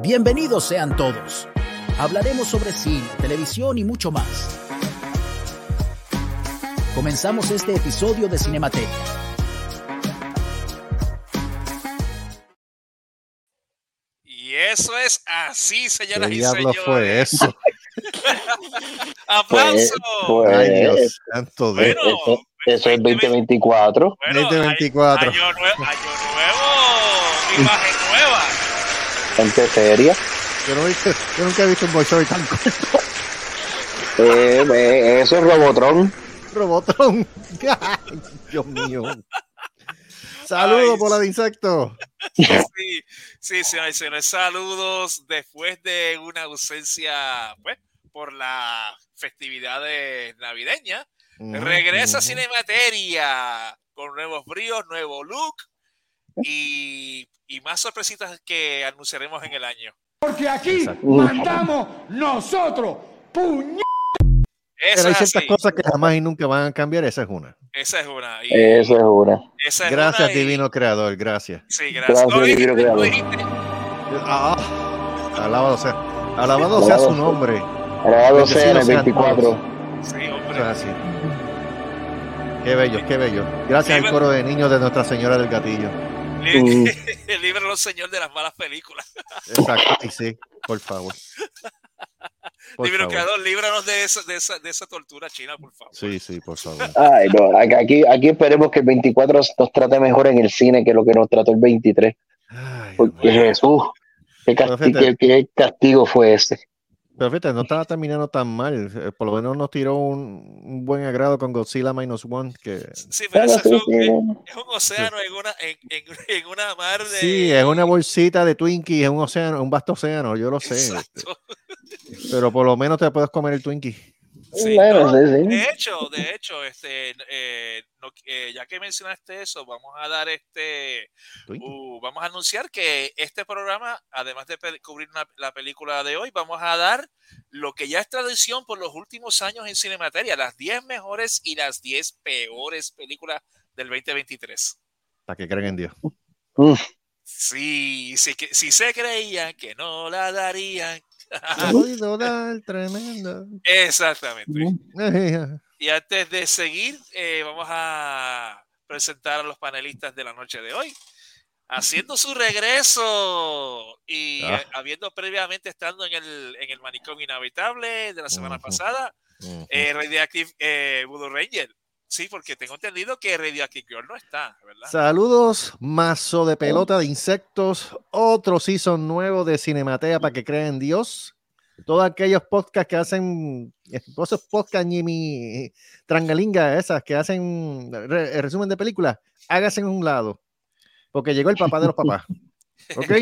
[0.00, 1.48] Bienvenidos sean todos.
[1.98, 4.58] Hablaremos sobre cine, televisión y mucho más.
[6.94, 8.88] Comenzamos este episodio de Cinemateria.
[14.24, 16.80] Y eso es así, señoras ¿Qué y diablo señores.
[16.84, 17.54] fue eso?
[19.26, 19.94] ¡Aplauso!
[20.26, 24.16] Pues, Ay, Dios santo Bueno, eso, eso es 2024.
[24.24, 25.30] Bueno, 2024.
[25.30, 27.97] Año, año nue- año nuevo, imagen
[29.38, 30.16] Gente seria.
[30.66, 32.70] Yo, no visto- yo nunca he visto un boxeo tan corto.
[34.20, 36.12] Eh, eh, eso es Robotron.
[36.52, 37.24] Robotron.
[38.50, 39.02] Dios mío.
[40.44, 41.96] Saludos por la de insecto.
[42.34, 43.00] Sí,
[43.38, 47.78] sí, señoras y señores, saludos después de una ausencia, pues,
[48.10, 51.06] por las festividades navideñas.
[51.38, 55.54] Regresa Cinemateria con nuevos bríos, nuevo look
[56.42, 59.92] y, y más sorpresitas que anunciaremos en el año.
[60.20, 61.06] Porque aquí Exacto.
[61.06, 62.96] mandamos nosotros,
[63.32, 63.78] puñ...
[64.80, 65.46] Esa Pero hay ciertas así.
[65.48, 67.02] cosas que jamás y nunca van a cambiar.
[67.04, 67.56] Esa es una.
[67.72, 68.44] Esa es una.
[68.44, 69.40] Y Eso es una.
[69.66, 71.16] esa es Gracias, una y- divino creador.
[71.16, 71.62] Gracias.
[71.68, 72.24] Sí, gracias.
[72.28, 73.08] Gracias, divino creador.
[74.24, 74.56] Ah,
[75.42, 75.96] alabado sea.
[76.36, 77.60] Alabado sea su nombre.
[78.04, 79.58] Grabado sea en el Bendecidos sean 24.
[80.02, 80.62] Sí, hombre.
[80.62, 80.86] así.
[82.62, 83.44] Qué bello, qué bello.
[83.68, 85.90] Gracias al coro de niños de Nuestra Señora del Gatillo.
[87.40, 89.12] Líbranos, Señor, de las malas películas.
[89.48, 90.06] Exacto.
[90.06, 91.14] Y sí, por favor.
[92.76, 93.08] Por favor.
[93.08, 95.94] Creador, líbranos de esa, de, esa, de esa tortura china, por favor.
[95.94, 96.88] Sí, sí, por favor.
[96.96, 100.92] Ay, no, aquí, aquí esperemos que el 24 nos trate mejor en el cine que
[100.92, 102.14] lo que nos trató el 23.
[102.50, 103.30] Ay, Porque.
[103.30, 103.82] Jesús,
[104.44, 105.16] qué, casti- fíjate.
[105.16, 106.67] qué- qué castigo fue ese.
[107.18, 108.90] Pero fíjate, no estaba terminando tan mal.
[108.94, 112.54] Eh, Por lo menos nos tiró un, un buen agrado con Godzilla Minus One.
[112.62, 114.06] Que Sí, pero sí, es, un, sí.
[114.46, 117.18] es un océano en una, en, en, en una mar de.
[117.18, 120.74] sí, es una bolsita de Twinkie, es un océano, un vasto océano, yo lo sé.
[120.74, 121.38] Exacto.
[122.30, 123.96] Pero por lo menos te puedes comer el Twinkie.
[124.52, 125.46] Sí, bueno, no, sí, sí.
[125.48, 130.28] De hecho, de hecho, este, eh, no- eh, ya que mencionaste eso, vamos a dar
[130.28, 131.10] este,
[131.60, 136.30] uh, vamos a anunciar que este programa, además de cubrir una- la película de hoy,
[136.32, 137.08] vamos a dar
[137.50, 141.54] lo que ya es tradición por los últimos años en Cinemateria, las 10 mejores y
[141.54, 143.42] las 10 peores películas
[143.74, 144.78] del 2023.
[145.24, 145.92] Para que crean en Dios.
[146.54, 146.80] Uf,
[147.30, 151.00] Sí, sí, que, si se creían que no la darían.
[152.66, 153.46] Tremendo.
[153.64, 154.52] Exactamente.
[155.80, 160.74] Y antes de seguir, eh, vamos a presentar a los panelistas de la noche de
[160.74, 160.92] hoy.
[161.68, 164.56] Haciendo su regreso y Ah.
[164.56, 168.62] eh, habiendo previamente estando en el, en el manicomio inhabitable de la semana Ujú.
[168.62, 169.66] pasada, Ujú.
[169.70, 171.72] eh, Radioactive eh, Voodoo Ranger.
[172.10, 174.88] Sí, porque tengo entendido que Radioactive Girl no está, ¿verdad?
[174.90, 180.78] Saludos, mazo de pelota de insectos, otro season nuevo de Cinematea para que crean en
[180.78, 181.34] Dios.
[181.84, 185.70] Todos aquellos podcasts que hacen, eh, esos podcasts y mi
[186.06, 190.40] trangalinga, esas que hacen re- resumen de películas, háganse en un lado,
[191.12, 192.24] porque llegó el papá de los papás.
[192.96, 193.12] ¿Ok?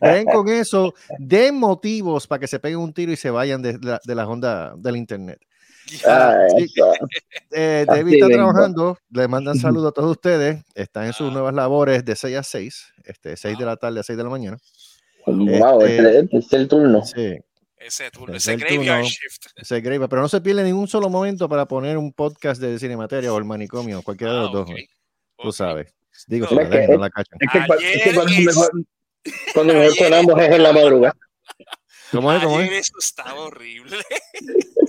[0.00, 3.78] Creen con eso, den motivos para que se peguen un tiro y se vayan de,
[3.80, 5.38] la, de la onda del internet.
[5.88, 6.74] Sí.
[7.50, 12.04] Eh, David está trabajando, le mandan saludos a todos ustedes, está en sus nuevas labores
[12.04, 14.58] de 6 a 6, este, 6 de la tarde a 6 de la mañana.
[15.26, 17.04] Wow, Este- este, este es el turno.
[17.04, 17.38] Sí,
[17.76, 19.08] Ese turno, Es ese el graveyard turno.
[19.08, 19.46] shift.
[19.62, 23.32] se graba, pero no se pierde ningún solo momento para poner un podcast de Cinemateria
[23.32, 24.76] o el manicomio, cualquiera de Ah, los dos, ok,
[25.38, 25.94] tú sabes.
[26.26, 27.38] Digo, No, si la es que- no la cachan.
[27.40, 28.70] Es que, es que cuando Ayer mejor,
[29.54, 31.16] cuando mejor sonamos es en la madrugada.
[32.10, 32.42] ¿Cómo es?
[32.42, 32.78] ¿Cómo Ayer es?
[32.88, 33.96] eso estaba horrible.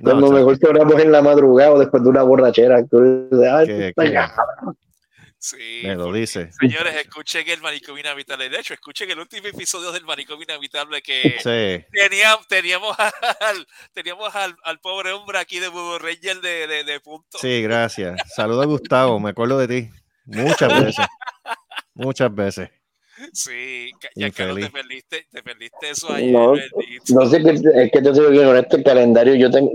[0.00, 2.84] No, Cuando chacho, mejor sonamos en la madrugada o después de una borrachera.
[2.86, 3.00] Tú
[3.30, 4.34] dices, ay, que- está que- ya.
[5.38, 6.50] Sí, me lo dice.
[6.52, 8.48] Señores, escuchen el manicomio inhabitable.
[8.48, 14.32] De hecho, escuchen el último episodio del manicomio inhabitable que Sí, teníamos, teníamos, al, teníamos
[14.36, 17.38] al, al pobre hombre aquí de Budo Ranger de, de, de punto.
[17.38, 18.20] sí, gracias.
[18.36, 19.90] Saludos a Gustavo, me acuerdo de ti.
[20.26, 21.06] Muchas veces.
[21.94, 22.70] Muchas veces.
[23.32, 26.30] Sí, ya que no te perdiste, te perdiste eso ayer.
[26.32, 26.52] No.
[27.14, 27.50] No sé, qué-
[27.84, 29.70] es que te soy bien honesto, el calendario, yo tengo,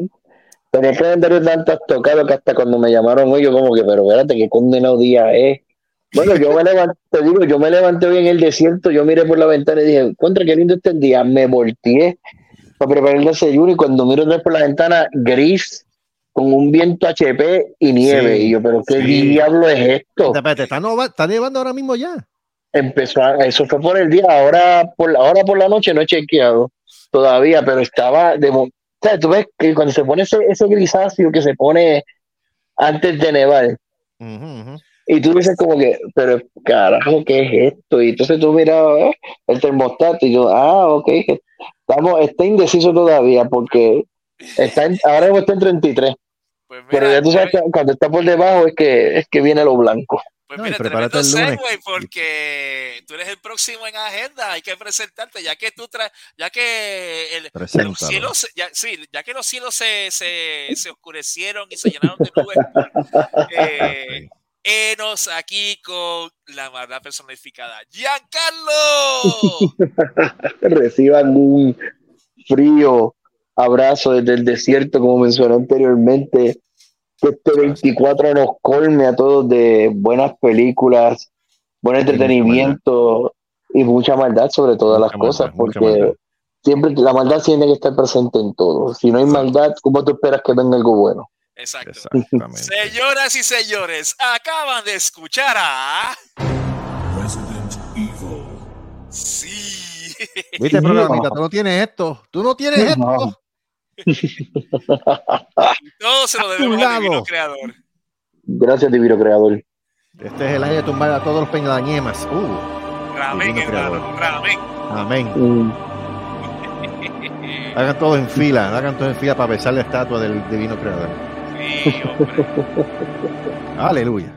[0.72, 4.04] tenía el calendario tanto tocado que hasta cuando me llamaron hoy, yo como que, pero
[4.04, 5.62] espérate, qué condenado día es.
[6.14, 9.26] Bueno, yo me levanté, te digo, yo me levanté hoy en el desierto, yo miré
[9.26, 12.20] por la ventana y dije, contra, qué lindo este día, me volteé
[12.78, 15.86] para preparar el desayuno y cuando miro otra vez por la ventana, gris,
[16.32, 19.04] con un viento HP y nieve, Sí, y yo, pero qué sí.
[19.30, 20.28] diablo es esto.
[20.36, 22.16] Espérate, ¿está, nova- está nevando ahora mismo ya?
[22.74, 26.02] Empezó a- eso fue por el día, ahora por, la- ahora por la noche no
[26.02, 26.72] he chequeado
[27.12, 28.68] todavía, pero estaba de o
[29.02, 32.04] sea, tú ves que cuando se pone ese, ese grisáceo que se pone
[32.76, 33.78] antes de nevar.
[35.06, 38.02] Y tú dices como que, pero carajo, ¿qué es esto?
[38.02, 39.12] Y entonces tú miras eh,
[39.48, 41.10] el termostato y yo, ah, ok,
[41.88, 44.04] estamos, está indeciso todavía porque
[44.58, 46.16] está en- ahora mismo está en 33.
[46.68, 49.42] Pues mira, Pero ya tú sabes que cuando está por debajo es que, es que
[49.42, 50.22] viene lo blanco.
[50.48, 51.60] Pues No, mira, prepárate el lunes.
[51.60, 56.10] segue, porque tú eres el próximo en agenda, hay que presentarte, ya que tú traes,
[56.38, 57.52] ya que el,
[57.84, 61.90] los cielos, se- ya, sí, ya que los cielos se, se, se oscurecieron y se
[61.90, 62.58] llenaron de nubes,
[63.58, 64.30] eh,
[64.64, 67.82] enos aquí con la maldad personificada.
[67.90, 69.74] ¡Giancarlo!
[70.62, 71.78] Reciban un
[72.48, 73.16] frío
[73.56, 76.60] abrazo desde el desierto, como mencioné anteriormente.
[77.20, 81.32] Que este 24 nos colme a todos de buenas películas,
[81.82, 83.34] buen entretenimiento
[83.74, 86.14] y mucha maldad sobre todas Mucha las cosas, maldad, mucha porque
[86.64, 88.94] siempre la maldad tiene que estar presente en todo.
[88.94, 91.30] Si no hay maldad, ¿cómo tú esperas que venga algo bueno?
[91.56, 91.90] Exacto.
[91.90, 92.62] Exactamente.
[92.62, 96.16] Señoras y señores, acaban de escuchar a.
[97.20, 98.44] Resident Evil.
[99.10, 100.14] Sí.
[100.60, 101.30] ¿Viste, programita?
[101.30, 102.22] Tú no tienes esto.
[102.30, 103.40] Tú no tienes esto.
[106.00, 107.24] Todo se lo debemos al divino lado.
[107.24, 107.74] creador.
[108.44, 109.64] Gracias, Divino Creador.
[110.20, 112.28] Este es el año de tumbar a todos los peñañemas.
[112.32, 112.58] Uh,
[113.18, 114.18] Ramen, Divino hermano.
[114.92, 115.32] amén.
[115.36, 115.72] Mm.
[117.78, 121.10] Hagan todos en fila, hagan todos en fila para besar la estatua del divino creador.
[121.84, 122.46] Sí, hombre.
[123.78, 124.34] Aleluya.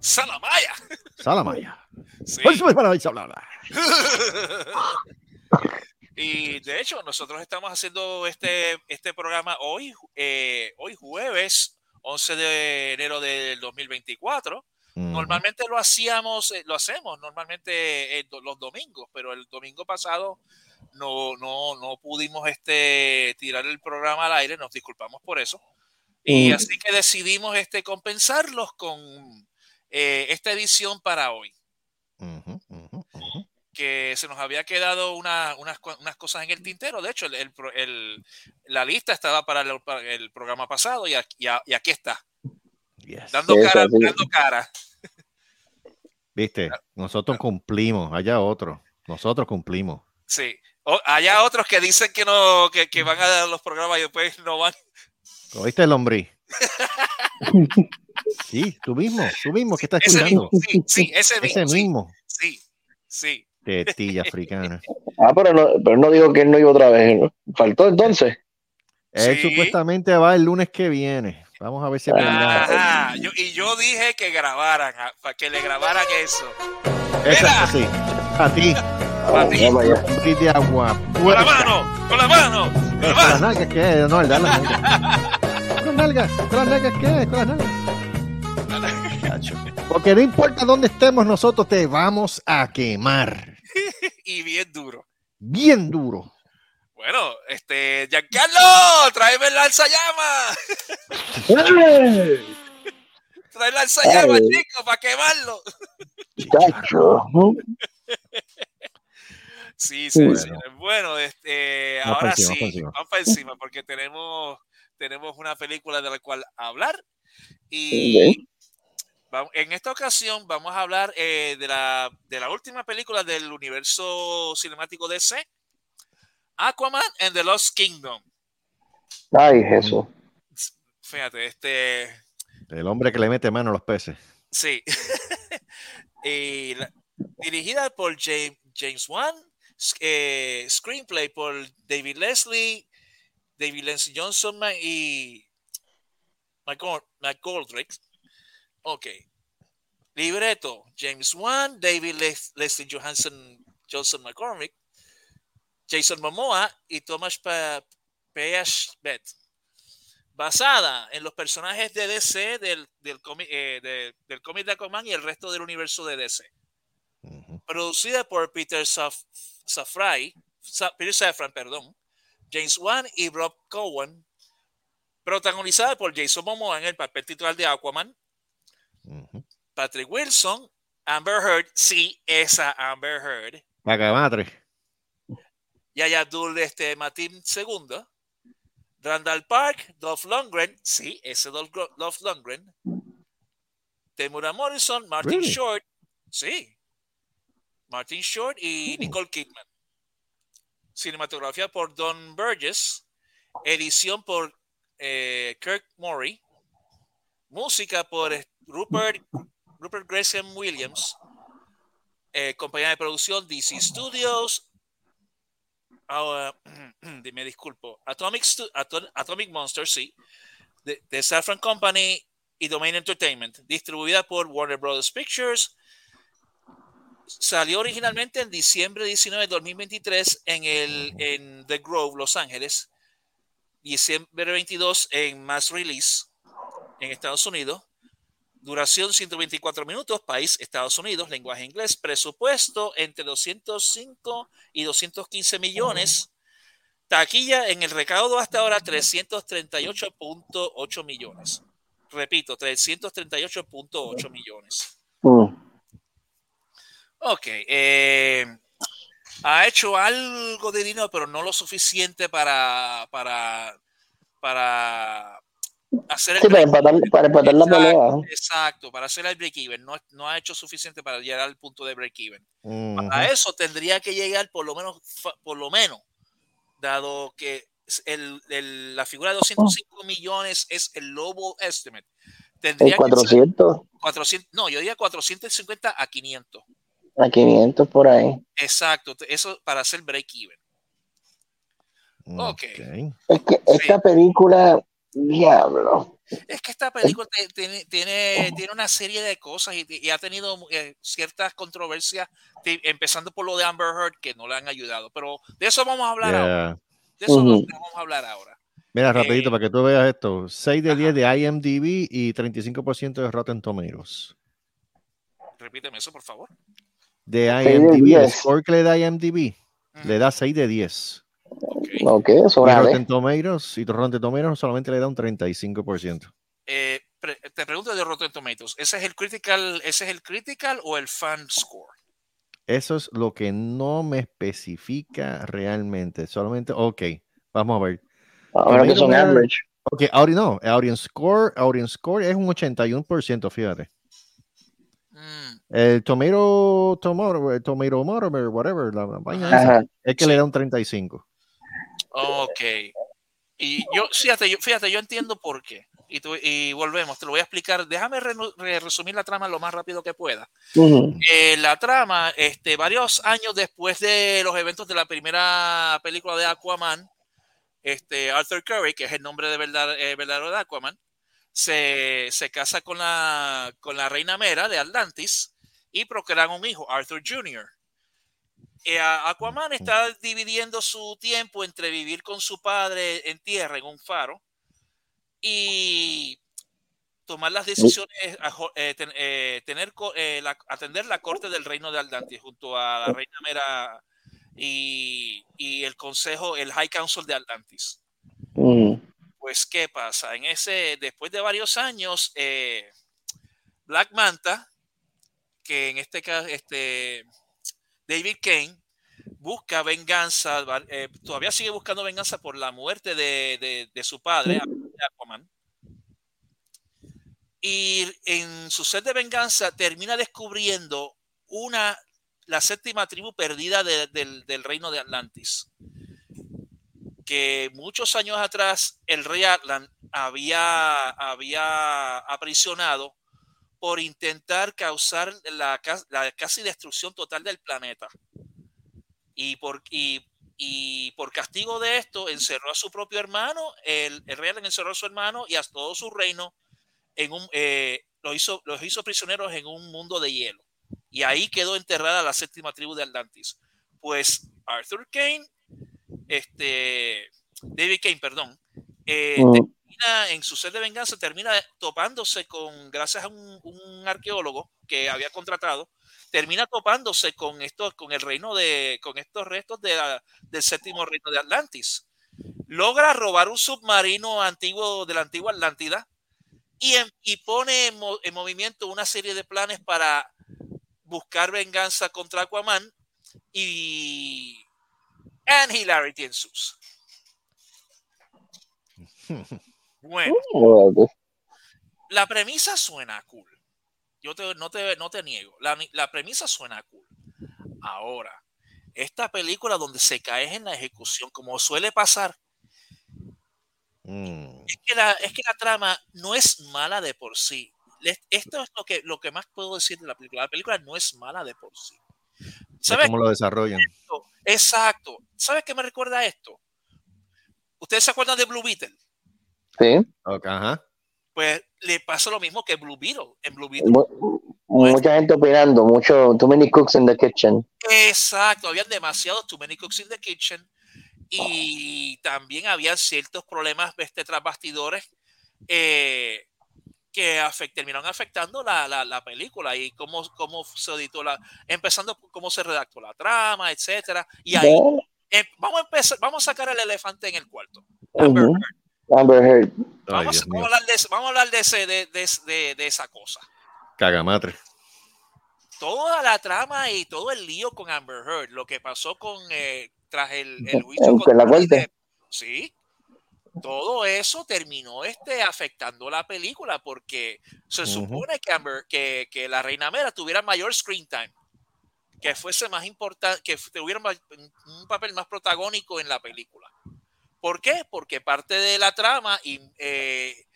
[0.00, 0.72] Salamaya.
[1.16, 1.78] Salamaya.
[2.24, 2.40] Sí.
[2.42, 3.28] Pues, para ahí se habla.
[6.16, 12.92] Y de hecho, nosotros estamos haciendo este, este programa hoy, eh, hoy jueves 11 de
[12.94, 14.64] enero del 2024.
[14.94, 15.12] Mm.
[15.12, 20.38] Normalmente lo hacíamos, eh, lo hacemos normalmente eh, los domingos, pero el domingo pasado
[20.92, 25.60] no, no, no pudimos este, tirar el programa al aire, nos disculpamos por eso.
[26.22, 26.54] Y Mm.
[26.54, 28.98] así que decidimos este, compensarlos con
[29.90, 31.52] eh, esta edición para hoy,
[32.18, 32.60] ujú.
[33.74, 37.02] Que se nos había quedado una- unas, unas cosas en el tintero.
[37.02, 38.24] De hecho, el, el
[38.66, 41.36] la lista estaba para el, para el programa pasado y aquí,
[41.66, 42.24] y está,
[42.98, 43.32] Yes.
[43.32, 43.98] dando Eso, cara, sí.
[44.04, 44.70] dando cara.
[46.34, 48.82] Viste, nosotros cumplimos, allá otro.
[49.06, 50.02] Nosotros cumplimos.
[50.26, 50.56] Sí.
[50.84, 54.02] O- allá otros que dicen que no, que, que van a dar los programas y
[54.02, 54.72] después no van.
[55.54, 56.28] ¿Oíste el lombriz?
[58.46, 60.48] Sí, tú mismo, tú mismo que estás Ese escuchando.
[60.52, 61.60] mismo, sí, sí, ese mismo.
[61.60, 62.12] Ese sí, mismo.
[62.26, 62.62] Sí,
[63.06, 63.48] sí.
[63.64, 64.80] Tetilla africana.
[65.18, 67.18] Ah, pero no, pero no digo que él no iba otra vez.
[67.20, 67.32] ¿no?
[67.56, 68.38] Faltó entonces.
[69.12, 69.48] Él Sí.
[69.50, 71.44] supuestamente va el lunes que viene.
[71.60, 72.10] Vamos a ver si.
[72.10, 73.14] Ajá.
[73.20, 76.44] Yo- y yo dije que grabaran, para que le grabaran eso.
[77.24, 77.86] Es así.
[78.38, 78.74] A ti,
[79.30, 79.58] Para ti.
[79.58, 80.98] De agua.
[81.12, 83.46] Con la mano, con la mano, con la ¿Con las mano.
[83.46, 84.06] nalgas qué?
[84.10, 85.28] No, el dar las nalgas.
[85.76, 86.30] ¿Con las nalgas?
[86.32, 87.26] ¿Con las nalgas qué?
[87.28, 87.68] ¿Con las nalgas?
[89.88, 93.53] Porque no importa dónde estemos, nosotros te vamos a quemar.
[94.24, 95.06] Y bien duro.
[95.38, 96.32] Bien duro.
[96.94, 100.58] Bueno, este, Giancarlo, tráeme el lanzallamas.
[103.52, 105.60] Trae el lanzallamas, chico, para quemarlo.
[106.38, 107.24] Chacho.
[109.76, 110.40] Sí, sí, Bueno.
[110.40, 110.50] sí.
[110.76, 114.58] Bueno, este, Vamos ahora encima, sí, vamos para encima, porque tenemos,
[114.96, 117.04] tenemos una película de la cual hablar.
[117.68, 118.48] Y
[119.54, 124.54] en esta ocasión vamos a hablar eh, de, la, de la última película del universo
[124.56, 125.46] cinemático DC,
[126.56, 128.22] Aquaman and the Lost Kingdom.
[129.32, 130.04] Ay, Jesús.
[131.02, 132.02] Fíjate, este,
[132.68, 134.16] El hombre que le mete mano a los peces.
[134.50, 134.82] sí.
[136.26, 136.90] Y la-
[137.38, 139.34] dirigida por James, James Wan,
[140.00, 141.54] eh, screenplay por
[141.86, 142.88] David Leslie,
[143.58, 145.44] David Leslie Johnson y
[146.66, 147.92] Mike Gol- Mike Goldrick.
[148.84, 149.06] Ok.
[150.14, 154.72] Libreto, James Wan, David Les- Leslie Johansson, Johnson McCormick,
[155.88, 157.40] Jason Momoa y Thomas
[158.32, 159.22] Peashbet.
[160.36, 165.06] Basada en los personajes de DC del, del cómic eh, de- del cómic de Aquaman
[165.06, 166.44] y el resto del universo de DC
[167.66, 169.22] producida por Peter Saf
[169.64, 171.96] Safrai, Sa- Peter Safran, perdón,
[172.52, 174.26] James Wan y Rob Cohen,
[175.22, 178.14] protagonizada por Jason Momoa en el papel titular de Aquaman,
[179.74, 180.68] Patrick Wilson,
[181.06, 184.46] Amber Heard, sí, esa Amber Heard, Paca madre.
[185.94, 188.04] Yaya Abdul este, Matin II,
[189.00, 192.74] Randall Park, Dolph Lundgren, sí, ese Dolph, Lundgren,
[194.14, 195.52] Temura Morrison, Martin Really?
[195.52, 195.84] Short,
[196.30, 196.76] sí,
[197.88, 199.00] Martin Short y Oh.
[199.00, 199.66] Nicole Kidman.
[200.94, 203.06] Cinematografía por Don Burgess,
[203.64, 204.56] edición por
[204.98, 206.40] eh, Kirk Murray,
[207.50, 208.32] música por
[208.66, 209.22] Rupert,
[209.78, 211.16] Rupert Gresham Williams,
[212.32, 214.68] eh, compañía de producción DC Studios,
[216.08, 216.54] ah,
[217.32, 220.14] me disculpo, Atomic, Stu- Ato- Atomic Monster, sí,
[220.84, 222.20] de, de Safran Company
[222.58, 225.76] y Domain Entertainment, distribuida por Warner Brothers Pictures.
[227.26, 232.90] Salió originalmente en diciembre 19 de 2023 en, el, en The Grove, Los Ángeles.
[233.82, 236.24] Diciembre 22 en Mass Release
[237.00, 237.82] en Estados Unidos.
[238.64, 246.30] Duración 124 minutos, país Estados Unidos, lenguaje inglés, presupuesto entre 205 y 215 millones.
[247.06, 251.62] Taquilla en el recaudo hasta ahora 338.8 millones.
[252.10, 254.98] Repito, 338.8 millones.
[255.20, 255.54] Mm.
[257.18, 257.46] Ok.
[257.46, 258.46] eh,
[259.42, 263.78] ha hecho algo de dinero, pero no lo suficiente para, para,
[264.40, 265.43] para
[266.08, 267.90] hacer el Sí, para empatar, para empatar la pelea.
[267.90, 269.84] Exacto, exacto, para hacer el break-even.
[269.84, 272.46] No, no ha hecho suficiente para llegar al punto de break-even.
[272.62, 272.96] Ujú.
[273.08, 274.98] Para eso tendría que llegar por lo menos,
[275.42, 276.00] por lo menos,
[276.80, 277.64] dado que
[278.06, 282.06] el, el- la figura de 205 millones es el lobo estimate.
[282.24, 286.62] El Tendría que ser 400 400, no, yo diría 450 a 500.
[287.18, 288.36] a 500 por ahí.
[288.56, 290.56] Exacto, eso para hacer break-even.
[292.26, 292.62] ok.
[293.28, 294.82] Es que esta película,
[295.14, 296.18] diablo.
[296.48, 300.58] Es que esta película tiene, tiene, tiene una serie de cosas y, y ha tenido
[300.70, 302.28] eh, ciertas controversias,
[302.64, 305.10] empezando por lo de Amber Heard, que no le han ayudado.
[305.10, 306.66] Pero de eso vamos a hablar ahora.
[306.66, 306.78] Yeah.
[307.18, 307.66] De eso Ujú.
[307.72, 308.58] vamos a hablar ahora.
[308.92, 310.48] Mira, rapidito, Eh, para que tú veas esto.
[310.48, 310.98] 6 de ajá.
[310.98, 314.36] 10 de IMDb y 35% de Rotten Tomatoes.
[315.58, 316.48] Repíteme eso, por favor.
[317.24, 318.34] De IMDb, el 10.
[318.34, 319.54] score que le da IMDb,
[319.94, 321.23] Ujú, le da 6 de 10.
[321.60, 321.88] Ok.
[322.06, 326.32] Ok, Y sobre Rotten Tomatoes, y Rotten Tomatoes solamente le da un 35%.
[326.66, 330.80] Eh, pre- te pregunto de Rotten Tomatoes, ¿ese es el critical, ese es el critical
[330.84, 331.92] o el fan score?
[332.66, 336.26] Eso es lo que no me especifica realmente.
[336.26, 337.02] Solamente, ok,
[337.52, 338.02] vamos a ver.
[338.54, 339.56] A menos que son Tomatoes- average.
[339.90, 343.90] Ok, audi- no, audience score, audience score es un 81%, fíjate.
[345.10, 350.50] Mm, El tomato, tomato, el tomato whatever, la, la vaina es que le da un
[350.50, 351.26] 35.
[352.10, 352.60] Ok.
[353.56, 355.86] Y yo, fíjate, yo, fíjate, yo entiendo por qué.
[356.08, 357.86] Y, tú- y volvemos, te lo voy a explicar.
[357.86, 360.48] Déjame re- resumir la trama lo más rápido que pueda.
[361.30, 366.46] Eh, la trama, este, varios años después de los eventos de la primera película de
[366.46, 367.08] Aquaman,
[367.82, 370.98] este, Arthur Curry, que es el nombre de verdad, eh, verdadero de Aquaman,
[371.52, 375.54] se, se casa con la, con la reina Mera de Atlantis
[375.92, 377.66] y procrean un hijo, Arthur Jr.
[378.84, 383.98] Eh, Aquaman está dividiendo su tiempo entre vivir con su padre en tierra, en un
[383.98, 384.42] faro,
[385.40, 386.38] y
[387.26, 388.14] tomar las decisiones,
[388.74, 393.00] eh, ten- eh, tener, eh, la- atender la corte del reino de Atlantis junto a
[393.00, 394.02] la reina Mera
[394.56, 398.00] y, y el consejo, el High Council de Atlantis.
[398.54, 399.00] Ujú.
[399.38, 400.34] Pues, ¿qué pasa?
[400.34, 402.90] En ese, después de varios años, eh,
[403.86, 404.70] Black Manta,
[405.62, 407.24] que en este caso, este,
[408.06, 408.76] David Kane,
[409.38, 414.60] busca venganza, eh, todavía sigue buscando venganza por la muerte de, de- de su padre,
[415.12, 415.48] Aquaman.
[417.60, 421.96] Y en su sed de venganza termina descubriendo una,
[422.46, 425.70] la séptima tribu perdida de- del, del reino de Atlantis
[427.24, 433.16] que muchos años atrás el rey Atlan había, había aprisionado
[433.84, 438.08] por intentar causar la, la casi destrucción total del planeta.
[439.34, 440.24] Y por, y,
[440.56, 444.94] y por castigo de esto encerró a su propio hermano, el, el rey encerró a
[444.94, 446.54] su hermano y a todo su reino,
[447.14, 450.64] en un, eh, los, hizo, los hizo prisioneros en un mundo de hielo.
[451.10, 453.60] Y ahí quedó enterrada la séptima tribu de Atlantis.
[454.00, 455.44] Pues Arthur Kane
[456.28, 457.28] este
[457.60, 458.58] David Kane, perdón,
[459.04, 459.73] eh, Mm.
[459.96, 465.30] Termina en su sed de venganza, termina topándose con, gracias a un, arqueólogo que había
[465.30, 465.90] contratado,
[466.30, 471.38] termina topándose con estos, con el reino de, con estos restos del séptimo reino de
[471.38, 472.06] Atlantis.
[472.66, 476.08] Logra robar un submarino antiguo de la antigua Atlántida
[476.78, 480.30] y, y pone en movimiento una serie de planes para
[481.04, 482.92] buscar venganza contra Aquaman
[483.52, 484.64] y
[485.46, 486.76] and hilarity ensues.
[490.06, 491.06] Bueno, Bueno,
[492.10, 493.48] la premisa suena cool.
[494.22, 495.56] Yo te- no, te, no te niego.
[495.60, 497.06] La, la premisa suena cool.
[497.82, 498.32] Ahora,
[498.94, 502.36] esta película donde se cae en la ejecución, como suele pasar,
[504.06, 504.64] Mm.
[504.68, 507.72] es que, la, es que la trama no es mala de por sí.
[508.28, 510.42] esto es lo que, lo que más puedo decir de la película.
[510.42, 511.96] La película no es mala de por sí.
[512.38, 513.80] Es ¿Sabes cómo lo desarrollan.
[513.80, 514.24] esto?
[514.44, 515.16] Exacto.
[515.38, 516.60] ¿Sabes qué me recuerda esto?
[517.78, 518.94] ¿Ustedes se acuerdan de Blue Beetle?
[519.78, 519.98] Sí.
[520.24, 520.82] Ajá.
[521.32, 523.34] Pues le pasa lo mismo que Blue Beetle.
[523.42, 523.90] En Blue Beetle.
[523.90, 527.66] Mu- mucha gente opinando, mucho, too many cooks in the kitchen.
[528.08, 530.68] Exacto, habían demasiados too many cooks in the kitchen
[531.28, 535.10] y también había ciertos problemas este, tras bastidores
[535.68, 536.46] eh,
[537.12, 542.16] que afect- terminaron afectando la, la- la película y cómo, cómo se editó la, empezando
[542.18, 544.26] por cómo se redactó la trama, etcétera.
[544.44, 544.68] Y ahí
[545.30, 547.84] eh, vamos a empezar, vamos a sacar el elefante en el cuarto.
[549.10, 549.70] Amber Heard.
[550.08, 552.86] Ay, Vamos, a hablar de, ese- vamos a hablar de, ese, de, de- de- de
[552.86, 553.40] esa cosa.
[553.98, 554.54] Cagamatre.
[555.78, 559.90] toda la trama y todo el lío con Amber Heard, lo que pasó con eh,
[560.08, 561.90] tras el, el juicio en con la corte.
[562.28, 562.74] Sí,
[563.62, 569.62] todo eso terminó este afectando la película porque se supone que Amber, que, que la
[569.62, 571.32] Reina Mera tuviera mayor screen time,
[572.20, 576.68] que fuese más importante, que tuviera un papel más protagónico en la película.
[577.44, 577.82] ¿Por qué?
[577.90, 580.46] Porque parte de la trama eh,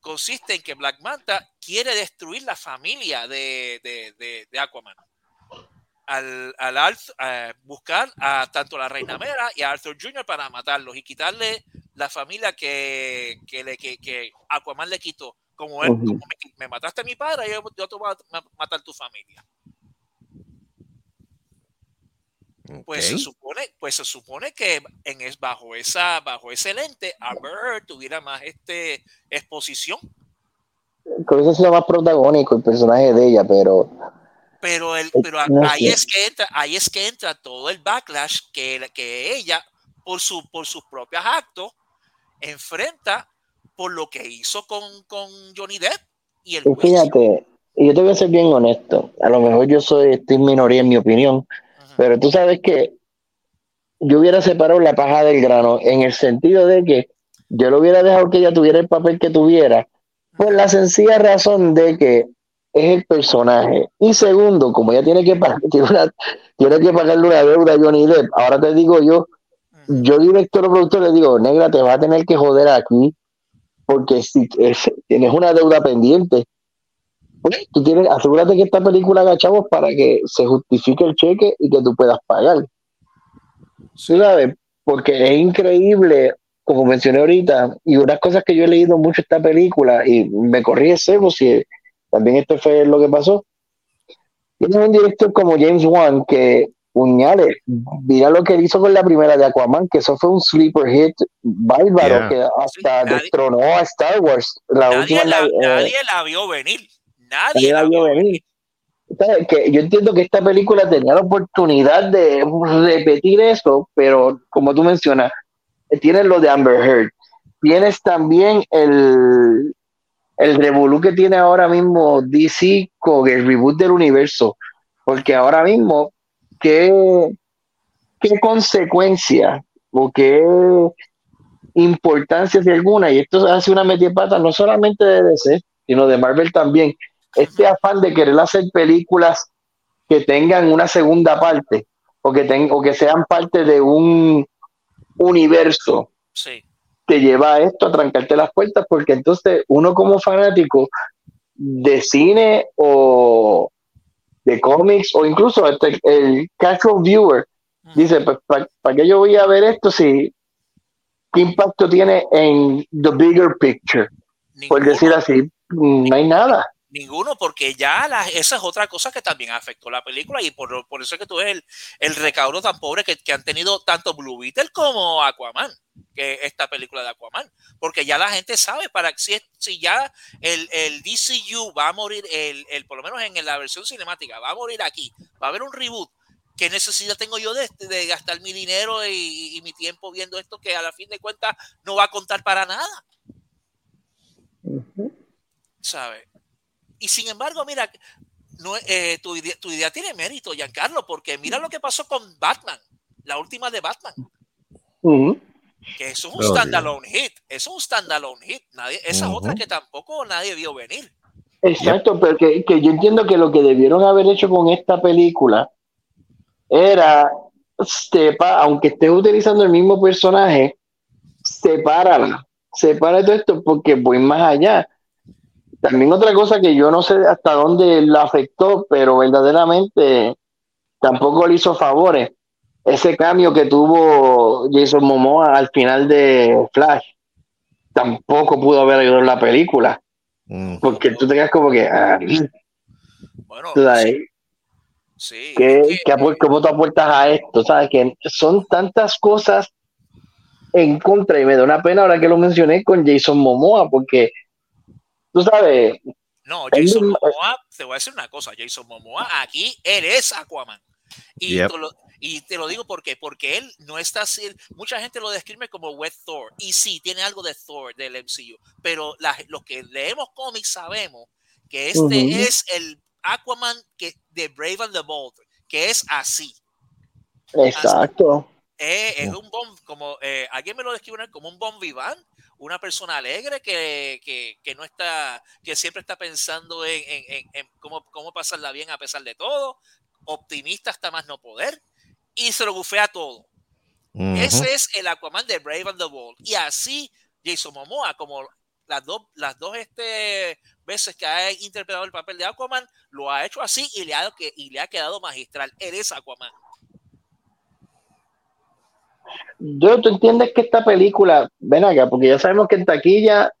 [0.00, 4.96] consiste en que Black Manta quiere destruir la familia de, de- de- de Aquaman.
[6.08, 10.26] Al, a buscar a tanto la Reina Mera y a Arthur Jr.
[10.26, 11.64] para matarlos y quitarle
[11.94, 15.36] la familia que, que, le, que, que Aquaman le quitó.
[15.54, 18.50] Como, él, como me, me mataste a mi padre, yo, yo te voy a ma-
[18.58, 19.44] matar tu familia.
[22.84, 27.52] Pues se supone, pues se supone que en es, bajo esa, bajo ese lente, Amber
[27.52, 29.98] Heard tuviera más este exposición.
[31.26, 33.88] Creo que lo más protagónico, el personaje de ella, pero
[34.60, 35.88] Pero, el, pero no ahí, sé.
[35.88, 39.64] es que entra, ahí es que entra todo el backlash que, que ella,
[40.04, 41.72] por, su, por sus propios actos,
[42.40, 43.28] enfrenta
[43.76, 46.00] por lo que hizo con, con Johnny Depp
[46.42, 47.46] y el fíjate,
[47.76, 50.44] y yo te voy a ser bien honesto, a lo mejor yo soy, estoy en
[50.44, 51.46] minoría en mi opinión.
[51.96, 52.92] Pero tú sabes que
[54.00, 57.08] yo hubiera separado la paja del grano en el sentido de que
[57.48, 59.86] yo le hubiera dejado que ella tuviera el papel que tuviera,
[60.36, 62.26] por la sencilla razón de que
[62.74, 63.88] es el personaje.
[63.98, 66.12] Y segundo, como ella tiene que, pagar, tiene, una-
[66.56, 69.26] tiene que pagarle una deuda a Johnny Depp, ahora te digo yo,
[69.88, 73.14] yo director o productor le digo, negra, te va a tener que joder aquí,
[73.86, 76.44] porque si es- tienes una deuda pendiente,
[77.50, 81.54] pues, tú tienes, asegúrate que esta película haga chavos para que se justifique el cheque
[81.58, 82.66] y que tú puedas pagar.
[83.94, 84.54] ¿Sí sabes?
[84.84, 89.40] Porque es increíble, como mencioné ahorita, y unas cosas que yo he leído mucho esta
[89.40, 91.62] película, y me corrí Sebo si
[92.10, 93.44] también esto fue lo que pasó.
[94.58, 97.58] Tienes un director como James Wan que, puñales,
[98.06, 100.88] mira lo que él hizo con la primera de Aquaman, que eso fue un sleeper
[100.90, 102.28] hit bárbaro Yeah.
[102.28, 104.58] que hasta nadie- destronó a Star Wars.
[104.68, 106.80] La Nadie última, la, eh, nadie la vio venir.
[107.30, 108.42] Nadie nadie la vio venir.
[109.18, 109.46] ¿sabes?
[109.48, 112.44] que yo entiendo que esta película tenía la oportunidad de
[112.84, 115.32] repetir eso, pero como tú mencionas,
[116.00, 117.10] tienes lo de Amber Heard,
[117.60, 119.74] tienes también el,
[120.38, 124.56] el revolú que tiene ahora mismo DC con el reboot del universo,
[125.04, 126.12] porque ahora mismo,
[126.60, 126.92] ¿qué,
[128.20, 130.42] qué consecuencia o qué
[131.74, 133.10] importancia si alguna?
[133.10, 136.94] Y esto hace una metida de pata no solamente de DC, sino de Marvel también.
[137.36, 139.50] Este afán de querer hacer películas
[140.08, 141.86] que tengan una segunda parte
[142.22, 144.44] o que, ten- o que sean parte de un
[145.18, 146.62] universo Sí.
[147.06, 150.88] te lleva a esto, a trancarte las puertas, porque entonces uno como fanático
[151.54, 153.70] de cine o
[154.44, 157.46] de cómics o incluso hasta el, casual viewer
[157.94, 160.32] dice, pues, ¿para qué yo voy a ver esto si
[161.32, 164.08] qué impacto tiene en the bigger picture?
[164.68, 166.66] Por decir así, mm, no hay nada.
[166.88, 170.86] Ninguno, porque ya la- esa es otra cosa que también afectó la película y por,
[170.86, 171.64] por eso es que tú ves el,
[171.98, 175.72] el recaudo tan pobre que, que han tenido tanto Blue Beetle como Aquaman,
[176.14, 180.68] que esta película de Aquaman, porque ya la gente sabe, para si, si ya el,
[180.72, 184.50] el DCU va a morir, el, el, por lo menos en la versión cinemática, va
[184.50, 185.10] a morir aquí,
[185.42, 186.08] va a haber un reboot,
[186.56, 190.60] ¿qué necesidad tengo yo de, de gastar mi dinero y, y mi tiempo viendo esto
[190.60, 192.86] que a la fin de cuentas no va a contar para nada?
[195.80, 196.25] ¿sabes?
[196.98, 197.90] Y sin embargo, mira,
[198.58, 202.22] no, eh, tu, idea, tu, idea, tiene mérito, Giancarlo, porque mira lo que pasó con
[202.38, 202.78] Batman,
[203.24, 204.14] la última de Batman.
[205.02, 205.40] Uh -huh.
[205.98, 208.62] Que eso es un oh, standalone hit, eso es un standalone hit.
[208.72, 209.36] Nadie, esa uh -huh.
[209.36, 211.12] otra que tampoco nadie vio venir.
[211.62, 215.70] Exacto, pero que, que, yo entiendo que lo que debieron haber hecho con esta película
[216.68, 217.30] era,
[217.84, 220.76] sepa, aunque estés utilizando el mismo personaje,
[221.42, 224.88] sepárala, separa todo esto porque voy más allá
[225.88, 230.34] también otra cosa que yo no sé hasta dónde la afectó, pero verdaderamente
[231.00, 232.30] tampoco le hizo favores.
[232.84, 237.04] Ese cambio que tuvo Jason Momoa al final de Flash
[237.92, 240.00] tampoco pudo haber ayudado en la película.
[240.46, 240.78] Mm.
[240.78, 241.86] Porque tú te quedas como que.
[241.88, 242.18] ah,
[243.46, 244.26] Bueno, sí,
[245.16, 247.64] sí, ¿qué- es que- qué apu- ¿Cómo tú apuestas a esto?
[247.64, 247.88] ¿Sabes?
[247.90, 249.68] Que son tantas cosas
[250.72, 254.30] en contra y me da una pena ahora que lo mencioné con Jason Momoa, porque
[255.36, 256.00] tú sabes,
[256.44, 260.32] No, Jason mismo- Momoa, te voy a decir una cosa, Jason Momoa, aquí él es
[260.32, 260.80] Aquaman.
[261.38, 261.70] Y, Yep.
[261.70, 265.28] te lo, y te lo digo porque, porque él no está así, mucha gente lo
[265.30, 269.62] describe como Wet Thor, y sí, tiene algo de Thor del MCU, pero la- los
[269.64, 271.28] que leemos cómics sabemos
[271.68, 275.34] que este es el Aquaman que, de Brave and the Bold,
[275.68, 276.54] que es así.
[277.52, 278.48] exacto.
[278.78, 282.18] Eh, es un bon, como eh, alguien me lo describe como un bon vivant,
[282.58, 287.70] una persona alegre que, que, que no está, que siempre está pensando en, en- en-
[287.78, 289.78] cómo, cómo pasarla bien a pesar de todo,
[290.24, 291.82] optimista hasta más no poder,
[292.34, 293.46] y se lo bufea todo.
[294.38, 296.36] Ese es el Aquaman de Brave and the Bold.
[296.40, 297.10] Y así
[297.44, 298.48] Jason Momoa, como
[298.86, 303.44] las dos, las dos este, veces que ha interpretado el papel de Aquaman, lo ha
[303.44, 305.70] hecho así y le ha, y le ha quedado magistral.
[305.78, 306.50] Él es Aquaman.
[309.58, 313.52] Yo, tú entiendes que esta película, ven acá, porque ya sabemos que en taquilla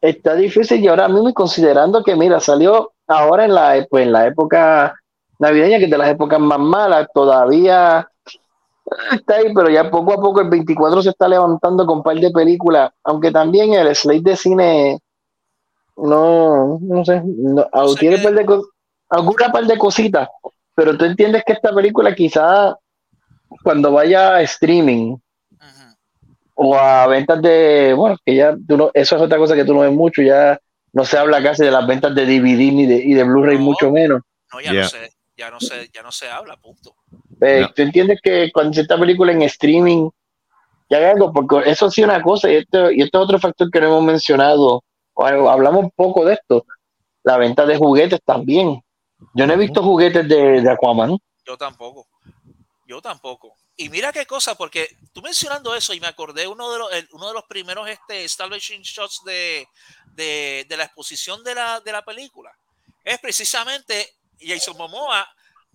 [0.00, 4.12] está difícil y ahora mismo y considerando que, mira, salió ahora en la, pues, en
[4.12, 4.94] la época
[5.38, 8.06] navideña, que es de las épocas más malas, todavía
[9.12, 12.16] está ahí, pero ya poco a poco el 24 se está levantando con un par
[12.16, 14.98] de películas, aunque también el slate de cine,
[15.96, 17.66] no, no sé, no,
[17.98, 18.46] tiene qué- par de
[19.10, 20.28] alguna par de cositas,
[20.74, 22.76] pero tú entiendes que esta película quizá
[23.62, 25.16] cuando vaya a streaming,
[26.56, 29.74] o a ventas de, bueno, que ya tú no, eso es otra cosa que tú
[29.74, 30.58] no ves mucho, ya
[30.92, 33.64] no se habla casi de las ventas de DVD ni de, y de Blu-ray, No.
[33.64, 34.20] mucho menos.
[34.52, 34.82] No, ya Yeah.
[34.84, 36.94] no sé, ya no sé, ya no se habla, punto.
[37.40, 37.72] Eh, No.
[37.74, 40.08] Tú entiendes que cuando se esta película en streaming,
[40.88, 43.68] ya hay algo, porque eso sí una cosa, y esto, y esto es otro factor
[43.70, 46.64] que no hemos mencionado, o algo- hablamos poco de esto,
[47.24, 48.80] la venta de juguetes también.
[49.34, 51.18] Yo no he visto juguetes de, de Aquaman.
[51.44, 52.06] Yo tampoco.
[52.94, 53.56] Yo tampoco.
[53.76, 57.08] Y mira qué cosa, porque tú mencionando eso y me acordé uno de los, el-
[57.10, 59.66] uno de los primeros este, establishing shots de,
[60.12, 62.56] de, de la exposición de la, de la película.
[63.02, 65.28] Es precisamente Jason Momoa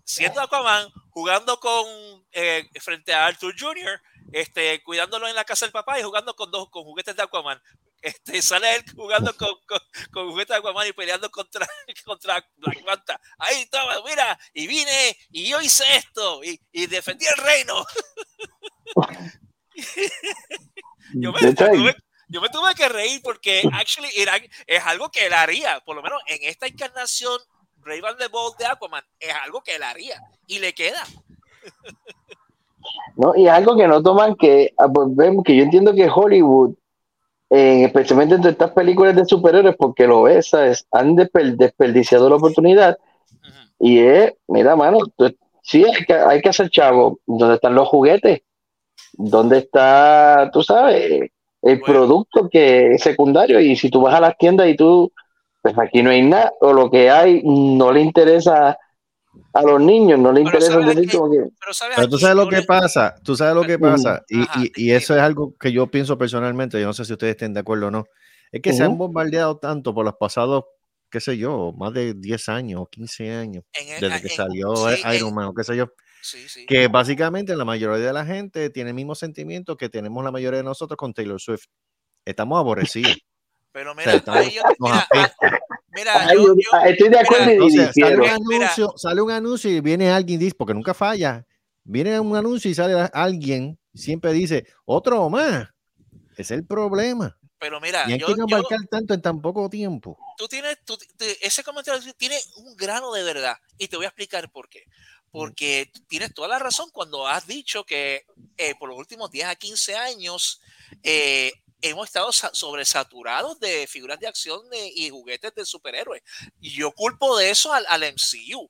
[0.06, 1.86] siendo Aquaman, jugando con
[2.32, 4.02] eh, frente a Arthur Jr.,
[4.32, 7.62] este, cuidándolo en la casa del papá y jugando con dos con juguetes de Aquaman.
[8.02, 9.80] Este, sale él jugando con, con,
[10.12, 11.68] con juguetes de Aquaman y peleando contra,
[12.06, 13.20] contra Black Manta.
[13.38, 17.86] Ahí toma, mira, y vine y yo hice esto y, y defendí el reino.
[21.14, 21.96] yo, me, tuve,
[22.30, 26.02] yo me tuve que reír porque actually era, es algo que él haría, por lo
[26.02, 27.40] menos en esta encarnación
[27.86, 31.04] and the Bold de Aquaman, es algo que él haría y le queda.
[33.16, 35.08] No, y algo que no toman que, ah, pues,
[35.46, 36.76] que yo entiendo que Hollywood,
[37.50, 40.86] eh, especialmente entre estas películas de superhéroes, porque lo ves, ¿sabes?
[40.92, 42.98] han desper- desperdiciado la oportunidad.
[43.80, 47.20] Y es, mira, mano, tú- sí, hay que, hay que hacer chavo.
[47.26, 48.42] ¿Dónde están los juguetes?
[49.14, 51.32] ¿Dónde está, tú sabes,
[51.62, 51.84] el Bueno.
[51.86, 53.60] producto que es secundario?
[53.60, 55.12] Y si tú vas a las tiendas y tú,
[55.62, 58.78] pues aquí no hay nada, o lo que hay no le interesa
[59.54, 62.18] a los niños, no le Pero interesa ¿sabes decir como que, Pero sabes, Pero tú
[62.18, 65.22] sabes lo que pasa, tú sabes lo que pasa, y, Ajá, y- y eso es
[65.22, 68.06] algo que yo pienso personalmente, yo no sé si ustedes estén de acuerdo o no,
[68.52, 70.66] es que se han bombardeado tanto por los pasados,
[71.12, 75.02] qué sé yo, más de 10 años, 15 años, el- desde que en- salió sí,
[75.16, 76.66] Iron Man o qué sé yo, sí, sí.
[76.66, 80.58] que básicamente la mayoría de la gente tiene el mismo sentimiento que tenemos la mayoría
[80.58, 81.66] de nosotros con Taylor Swift.
[82.26, 83.18] Estamos aborrecidos.
[83.72, 85.08] Pero O mira, sea, estamos- ahí yo- nos mira.
[85.94, 88.94] Mira, Ay, yo- yo- ah, estoy de acuerdo mira, y O sea, sale un anuncio,
[88.98, 91.46] sale un anuncio y viene alguien y dice, porque nunca falla,
[91.84, 95.68] viene un anuncio y sale alguien, siempre dice, otro más.
[96.38, 97.36] Es el problema.
[97.62, 100.18] pero mira, Y hay yo, que yo- abarcar tanto en tan poco tiempo.
[100.38, 104.08] tú tienes, tú- te- ese comentario tiene un grano de verdad y te voy a
[104.08, 104.86] explicar por qué.
[105.32, 108.24] Porque tienes toda la razón cuando has dicho que
[108.58, 110.62] eh, por los últimos 10 a 15 años
[111.04, 116.22] eh, hemos estado sa- sobresaturados de figuras de acción de- y juguetes de superhéroes.
[116.60, 118.70] Y yo culpo de eso al, al MCU.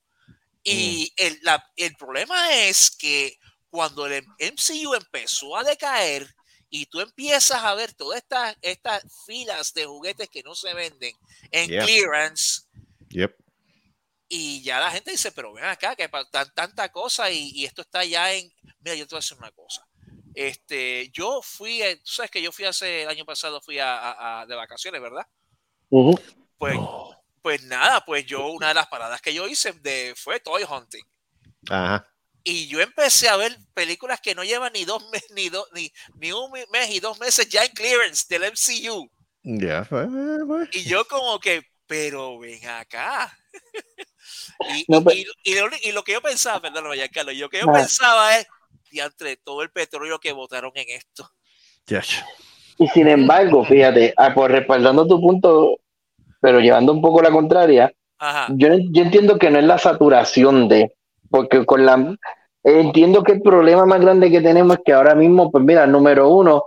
[0.63, 3.37] Y el, la- el problema es que
[3.69, 6.27] cuando el MCU empezó a decaer
[6.69, 11.15] y tú empiezas a ver todas estas, estas filas de juguetes que no se venden
[11.51, 11.85] en Yeah.
[11.85, 12.63] clearance,
[13.09, 13.35] Yep.
[14.27, 17.81] y ya la gente dice, pero ven acá, que tan, tanta cosa y, y esto
[17.81, 18.51] está ya en...
[18.81, 19.87] Mira, yo te voy a decir una cosa.
[20.41, 23.93] Este, yo fui, eh, tú sabes que yo fui hace el año pasado, fui a,
[23.97, 25.27] a- a- de vacaciones, ¿verdad?
[26.57, 26.77] Pues,
[27.41, 31.03] pues nada, pues yo, una de las paradas que yo hice de, fue Toy Hunting.
[31.69, 32.07] Ajá.
[32.43, 35.91] Y yo empecé a ver películas que no llevan ni dos meses, ni, dos ni,
[36.15, 39.11] ni un mes y dos meses ya en clearance del MCU.
[39.43, 40.07] Ya, pues.
[40.71, 43.37] Y yo como que, pero ven acá.
[44.73, 47.49] y, No, y- pero- y- y lo, y lo que yo pensaba, perdón, Carlos, yo
[47.49, 48.47] que yo pensaba es,
[48.91, 51.29] entre todo el petróleo que botaron en esto.
[52.77, 55.77] Y sin embargo, fíjate, ah, pues respaldando tu punto,
[56.39, 58.47] pero llevando un poco la contraria, Ajá.
[58.55, 60.93] yo, yo entiendo que no es la saturación de,
[61.29, 62.15] porque con la
[62.63, 66.29] entiendo que el problema más grande que tenemos es que ahora mismo, pues mira, número
[66.29, 66.65] uno,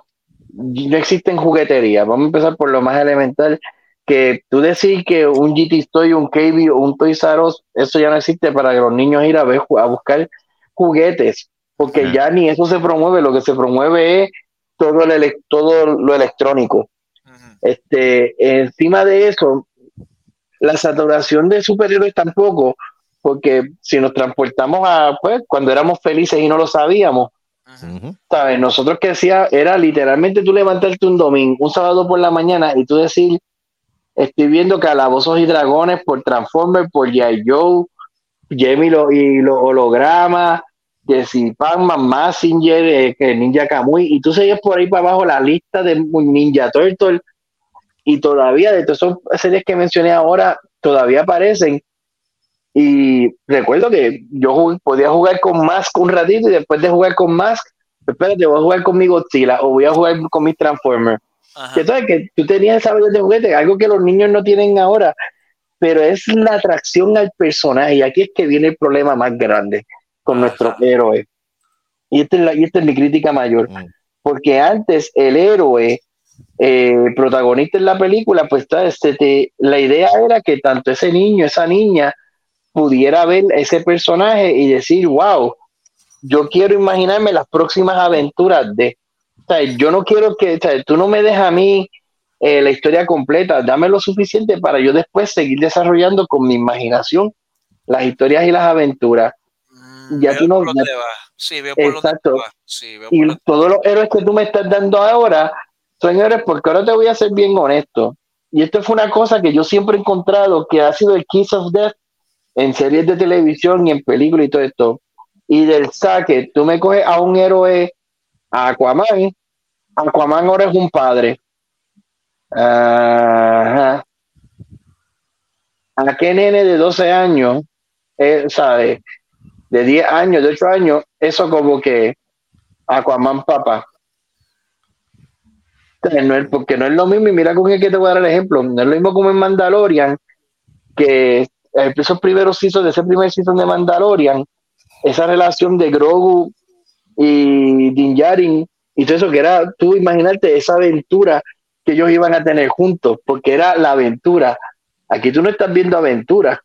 [0.52, 2.06] no existen jugueterías.
[2.06, 3.58] Vamos a empezar por lo más elemental,
[4.06, 7.98] que tú decir que un GT Toy, un KB o un Toys R Us, eso
[7.98, 10.28] ya no existe para que los niños ir a ver a buscar
[10.74, 11.50] juguetes,
[11.82, 14.30] porque ya ni eso se promueve, lo que se promueve es
[14.78, 16.88] todo, el todo lo electrónico.
[17.60, 19.66] Este, encima de eso,
[20.60, 22.76] la saturación de superhéroes tampoco,
[23.20, 27.30] porque si nos transportamos a pues, cuando éramos felices y no lo sabíamos.
[28.30, 28.60] ¿sabes?
[28.60, 32.84] Nosotros que hacía era literalmente tú levantarte un domingo, un sábado por la mañana y
[32.86, 33.40] tú decir,
[34.14, 37.42] estoy viendo calabozos y dragones por Transformers, por G.I.
[37.44, 37.86] Joe,
[38.50, 40.62] Jamie lo- y los hologramas,
[41.06, 45.24] que si Pac-Man, Massinger, eh, que Ninja Kamui, y tú seguías por ahí para abajo
[45.24, 47.20] la lista de Ninja Turtle,
[48.04, 51.80] y todavía de todas esas series que mencioné ahora, todavía aparecen.
[52.74, 57.14] Y recuerdo que yo jugué- podía jugar con Mask un ratito y después de jugar
[57.14, 57.64] con Mask,
[58.06, 61.20] espérate, voy a jugar con mi Godzilla o voy a jugar con mis Transformers.
[61.54, 61.74] Ajá.
[61.74, 64.78] Que entonces que tú tenías esa habilidad de juguete, algo que los niños no tienen
[64.78, 65.14] ahora,
[65.78, 67.96] pero es la atracción al personaje.
[67.96, 69.84] Y aquí es que viene el problema más grande
[70.22, 71.26] con nuestros héroes.
[72.10, 73.68] Y esta es, la- y esta es mi crítica mayor.
[73.70, 73.86] Mm.
[74.22, 76.00] Porque antes el héroe
[76.58, 81.44] eh, protagonista en la película, pues este, te- la idea era que tanto ese niño,
[81.44, 82.12] esa niña,
[82.72, 85.54] pudiera ver ese personaje y decir, wow,
[86.22, 88.96] yo quiero imaginarme las próximas aventuras de...
[89.40, 91.88] O sea, yo no quiero que, o sea, tú no me dejas a mí
[92.40, 97.32] eh, la historia completa, dame lo suficiente para yo después seguir desarrollando con mi imaginación
[97.86, 99.32] las historias y las aventuras.
[100.20, 101.02] Ya tú no- por ya- dónde va.
[101.36, 102.30] Sí, veo por Exacto.
[102.30, 102.52] dónde va.
[102.64, 105.52] Sí, veo por Y todos los héroes que tú me estás dando ahora
[106.00, 108.16] son héroes porque ahora te voy a ser bien honesto.
[108.50, 111.52] Y esto fue una cosa que yo siempre he encontrado que ha sido el Kiss
[111.52, 111.94] of Death
[112.54, 115.00] en series de televisión y en películas y todo esto.
[115.48, 117.92] Y del saque, tú me coges a un héroe,
[118.50, 119.06] a Aquaman,
[119.96, 121.38] Aquaman ahora es un padre.
[122.50, 124.04] Ajá.
[125.96, 127.62] ¿A qué nene de 12 años,
[128.18, 129.02] eh, sabe,
[129.72, 132.14] de 10 años, de 8 años, eso como que
[132.86, 133.86] Aquaman papá?
[136.50, 138.30] Porque no es lo mismo, y mira con el que te voy a dar el
[138.30, 140.18] ejemplo, no es lo mismo como en Mandalorian,
[140.94, 144.44] que esos primeros seasons, de ese primer season de Mandalorian,
[145.04, 146.52] esa relación de Grogu
[147.16, 151.40] y Din Djarin y todo eso que era, tú imaginarte esa aventura
[151.82, 154.58] que ellos iban a tener juntos, porque era la aventura.
[155.08, 156.60] Aquí tú no estás viendo aventura,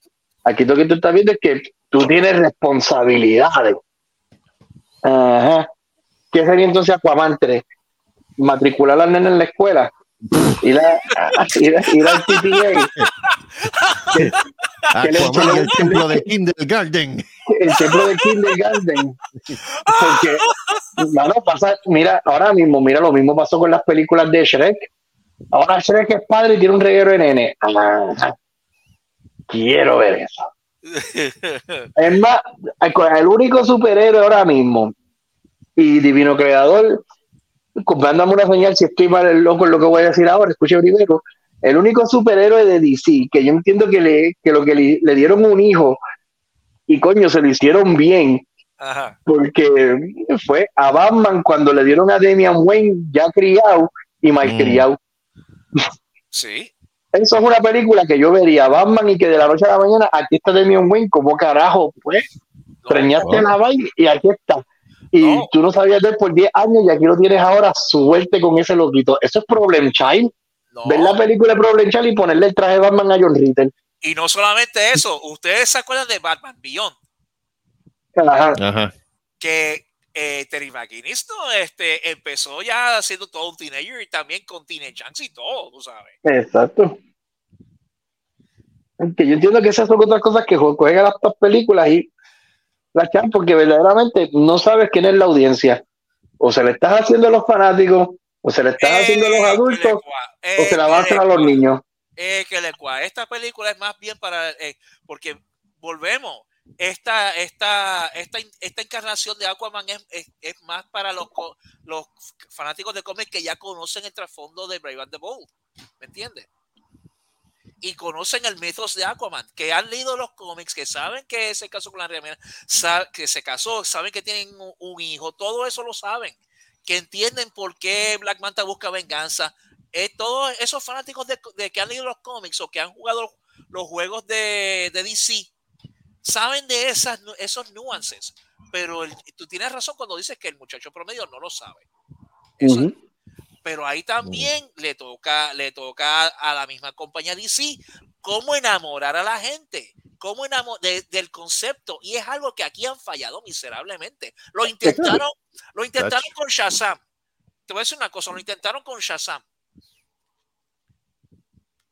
[0.47, 3.75] aquí lo que tú estás viendo es que tú tienes responsabilidades.
[5.03, 5.67] Ajá.
[6.31, 7.63] ¿Qué sería entonces Aquaman 3?
[8.37, 9.91] Matricular a la nena en la escuela.
[10.61, 10.79] Ir,
[11.17, 12.89] a, ir, a- ir al PTA.
[14.15, 14.23] ¿Qué
[15.11, 17.23] le- Aquaman y el templo de Kindergarten.
[17.59, 19.17] el templo de Kindergarten.
[19.85, 20.37] Porque,
[21.13, 24.75] mano, pasa, mira, ahora mismo, mira, lo mismo pasó con las películas de Shrek.
[25.51, 27.55] Ahora Shrek es padre y tiene un reguero de nene.
[27.61, 28.33] Ah,
[29.47, 30.43] quiero ver eso.
[31.95, 32.41] Es más,
[33.17, 34.93] el único superhéroe ahora mismo
[35.75, 37.03] y divino creador,
[37.97, 40.79] dándome una señal si estoy mal loco en lo que voy a decir ahora, escuche
[40.79, 41.21] primero.
[41.61, 45.15] El único superhéroe de DC que yo entiendo que, le, que lo que le, le
[45.15, 45.97] dieron un hijo
[46.85, 48.41] y coño se lo hicieron bien
[48.77, 49.19] Ajá.
[49.25, 49.97] porque
[50.45, 54.57] fue a Batman cuando le dieron a Damian Wayne ya criado y mal Mm.
[54.57, 54.97] criado.
[56.29, 56.71] Sí.
[57.21, 59.77] Eso es una película que yo vería Batman y que de la noche a la
[59.79, 62.39] mañana aquí está Damian Wayne, como carajo, pues
[62.83, 63.49] No, preñaste no.
[63.49, 64.65] la vaina y aquí está.
[65.11, 65.47] Y No.
[65.51, 68.57] tú no sabías de él por 10 años y aquí lo tienes ahora, suerte con
[68.59, 69.17] ese loquito.
[69.21, 70.31] Eso es Problem Child.
[70.71, 70.85] no.
[70.87, 73.69] Ver la película de Problem Child y ponerle el traje de Batman a John Ritter.
[74.01, 76.95] Y no solamente eso, ustedes se acuerdan de Batman Beyond,
[78.15, 78.53] Ajá.
[78.59, 78.93] Ajá.
[79.39, 84.65] que eh, Terry McGinnis no, este, empezó ya siendo todo un teenager y también con
[84.65, 86.13] teenage angst y todo, tú sabes.
[86.23, 86.97] Exacto.
[89.15, 92.11] Que yo entiendo que esas son otras cosas que jue- juegan las películas y
[92.93, 95.83] las chan porque verdaderamente no sabes quién es la audiencia.
[96.39, 98.09] O se le estás haciendo a los fanáticos,
[98.41, 99.93] o se le estás haciendo a los adultos,
[100.59, 101.81] o se la vas a hacer a los niños.
[102.15, 104.49] Eh, que le cua- Esta película es más bien para.
[104.51, 105.37] eh, porque
[105.77, 106.41] volvemos.
[106.77, 111.27] Esta, esta, esta, esta encarnación de Aquaman es, es- es más para los,
[111.85, 112.05] los
[112.49, 115.47] fanáticos de cómics que ya conocen el trasfondo de Brave and the Bold.
[115.99, 116.47] ¿Me entiendes?
[117.79, 121.69] Y conocen el mitos de Aquaman, que han leído los cómics, que saben que se
[121.69, 122.37] casó con la reina,
[123.13, 126.35] que se casó, saben que tienen un, hijo, todo eso lo saben,
[126.85, 129.53] que entienden por qué Black Manta busca venganza.
[129.91, 133.31] Eh, todos esos fanáticos de, de que han leído los cómics o que han jugado
[133.69, 135.51] los, juegos de, de DC
[136.21, 138.33] saben de esas, esos nuances,
[138.71, 141.87] pero el- tú tienes razón cuando dices que el muchacho promedio no lo sabe.
[142.59, 143.06] Eso- Ujú.
[143.63, 147.77] Pero ahí también le toca, le toca a la misma compañía DC
[148.21, 151.99] cómo enamorar a la gente, cómo enamo- de- del concepto.
[152.01, 154.33] Y es algo que aquí han fallado miserablemente.
[154.53, 155.29] Lo intentaron,
[155.73, 156.99] lo intentaron con Shazam.
[157.65, 159.43] Te voy a decir una cosa, lo intentaron con Shazam.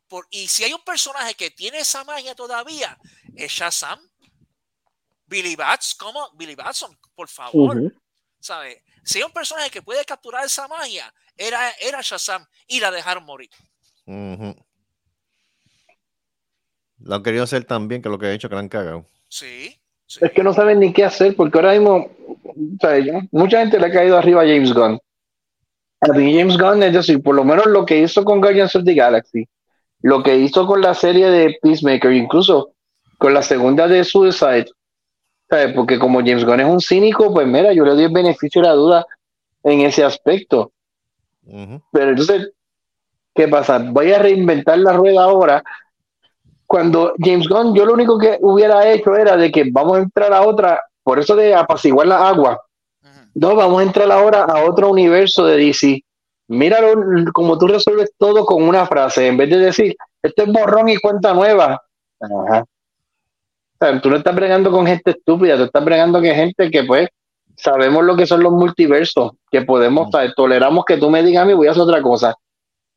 [0.08, 2.98] Por- y si hay un personaje que tiene esa magia todavía,
[3.36, 4.00] es Shazam.
[5.28, 6.30] Billy Bats, ¿cómo?
[6.36, 7.76] Billy Batson, por favor.
[8.40, 8.84] ¿sabes?
[9.04, 13.26] Si hay un personaje que puede capturar esa magia, era, era Shazam y la dejaron
[13.26, 13.50] morir.
[14.06, 14.56] Ujú.
[17.00, 19.06] Lo han querido hacer tan bien que lo que he hecho que la han cagado.
[19.28, 19.76] Sí.
[20.06, 20.20] sí.
[20.22, 22.98] Es que no saben ni qué hacer, porque ahora mismo, o sea,
[23.32, 25.00] mucha gente le ha caído arriba a James Gunn.
[26.02, 28.84] A mí James Gunn, es decir, por lo menos lo que hizo con Guardians of
[28.86, 29.48] the Galaxy,
[30.02, 32.74] lo que hizo con la serie de Peacemaker, incluso
[33.18, 34.68] con la segunda de Suicide,
[35.50, 35.74] ¿sabes?
[35.74, 38.68] porque como James Gunn es un cínico, pues mira, yo le doy el beneficio de
[38.68, 39.06] la duda
[39.64, 40.74] en ese aspecto.
[41.92, 42.52] Pero entonces,
[43.34, 43.80] ¿qué pasa?
[43.80, 45.64] Voy a reinventar la rueda ahora.
[46.66, 50.34] Cuando James Gunn, yo lo único que hubiera hecho era de que vamos a entrar
[50.34, 52.60] a otra, por eso de apaciguar la agua.
[53.36, 56.04] No, vamos a entrar ahora a otro universo de DC.
[56.48, 56.94] Míralo
[57.34, 60.98] como tú resuelves todo con una frase, en vez de decir, esto es borrón y
[60.98, 61.82] cuenta nueva.
[62.20, 62.62] Ajá.
[62.62, 66.84] O sea, tú no estás bregando con gente estúpida, tú estás bregando con gente que
[66.84, 67.10] pues
[67.58, 70.34] sabemos lo que son los multiversos, que podemos, ¿sabes?
[70.36, 72.36] toleramos que tú me digas a mí, voy a hacer otra cosa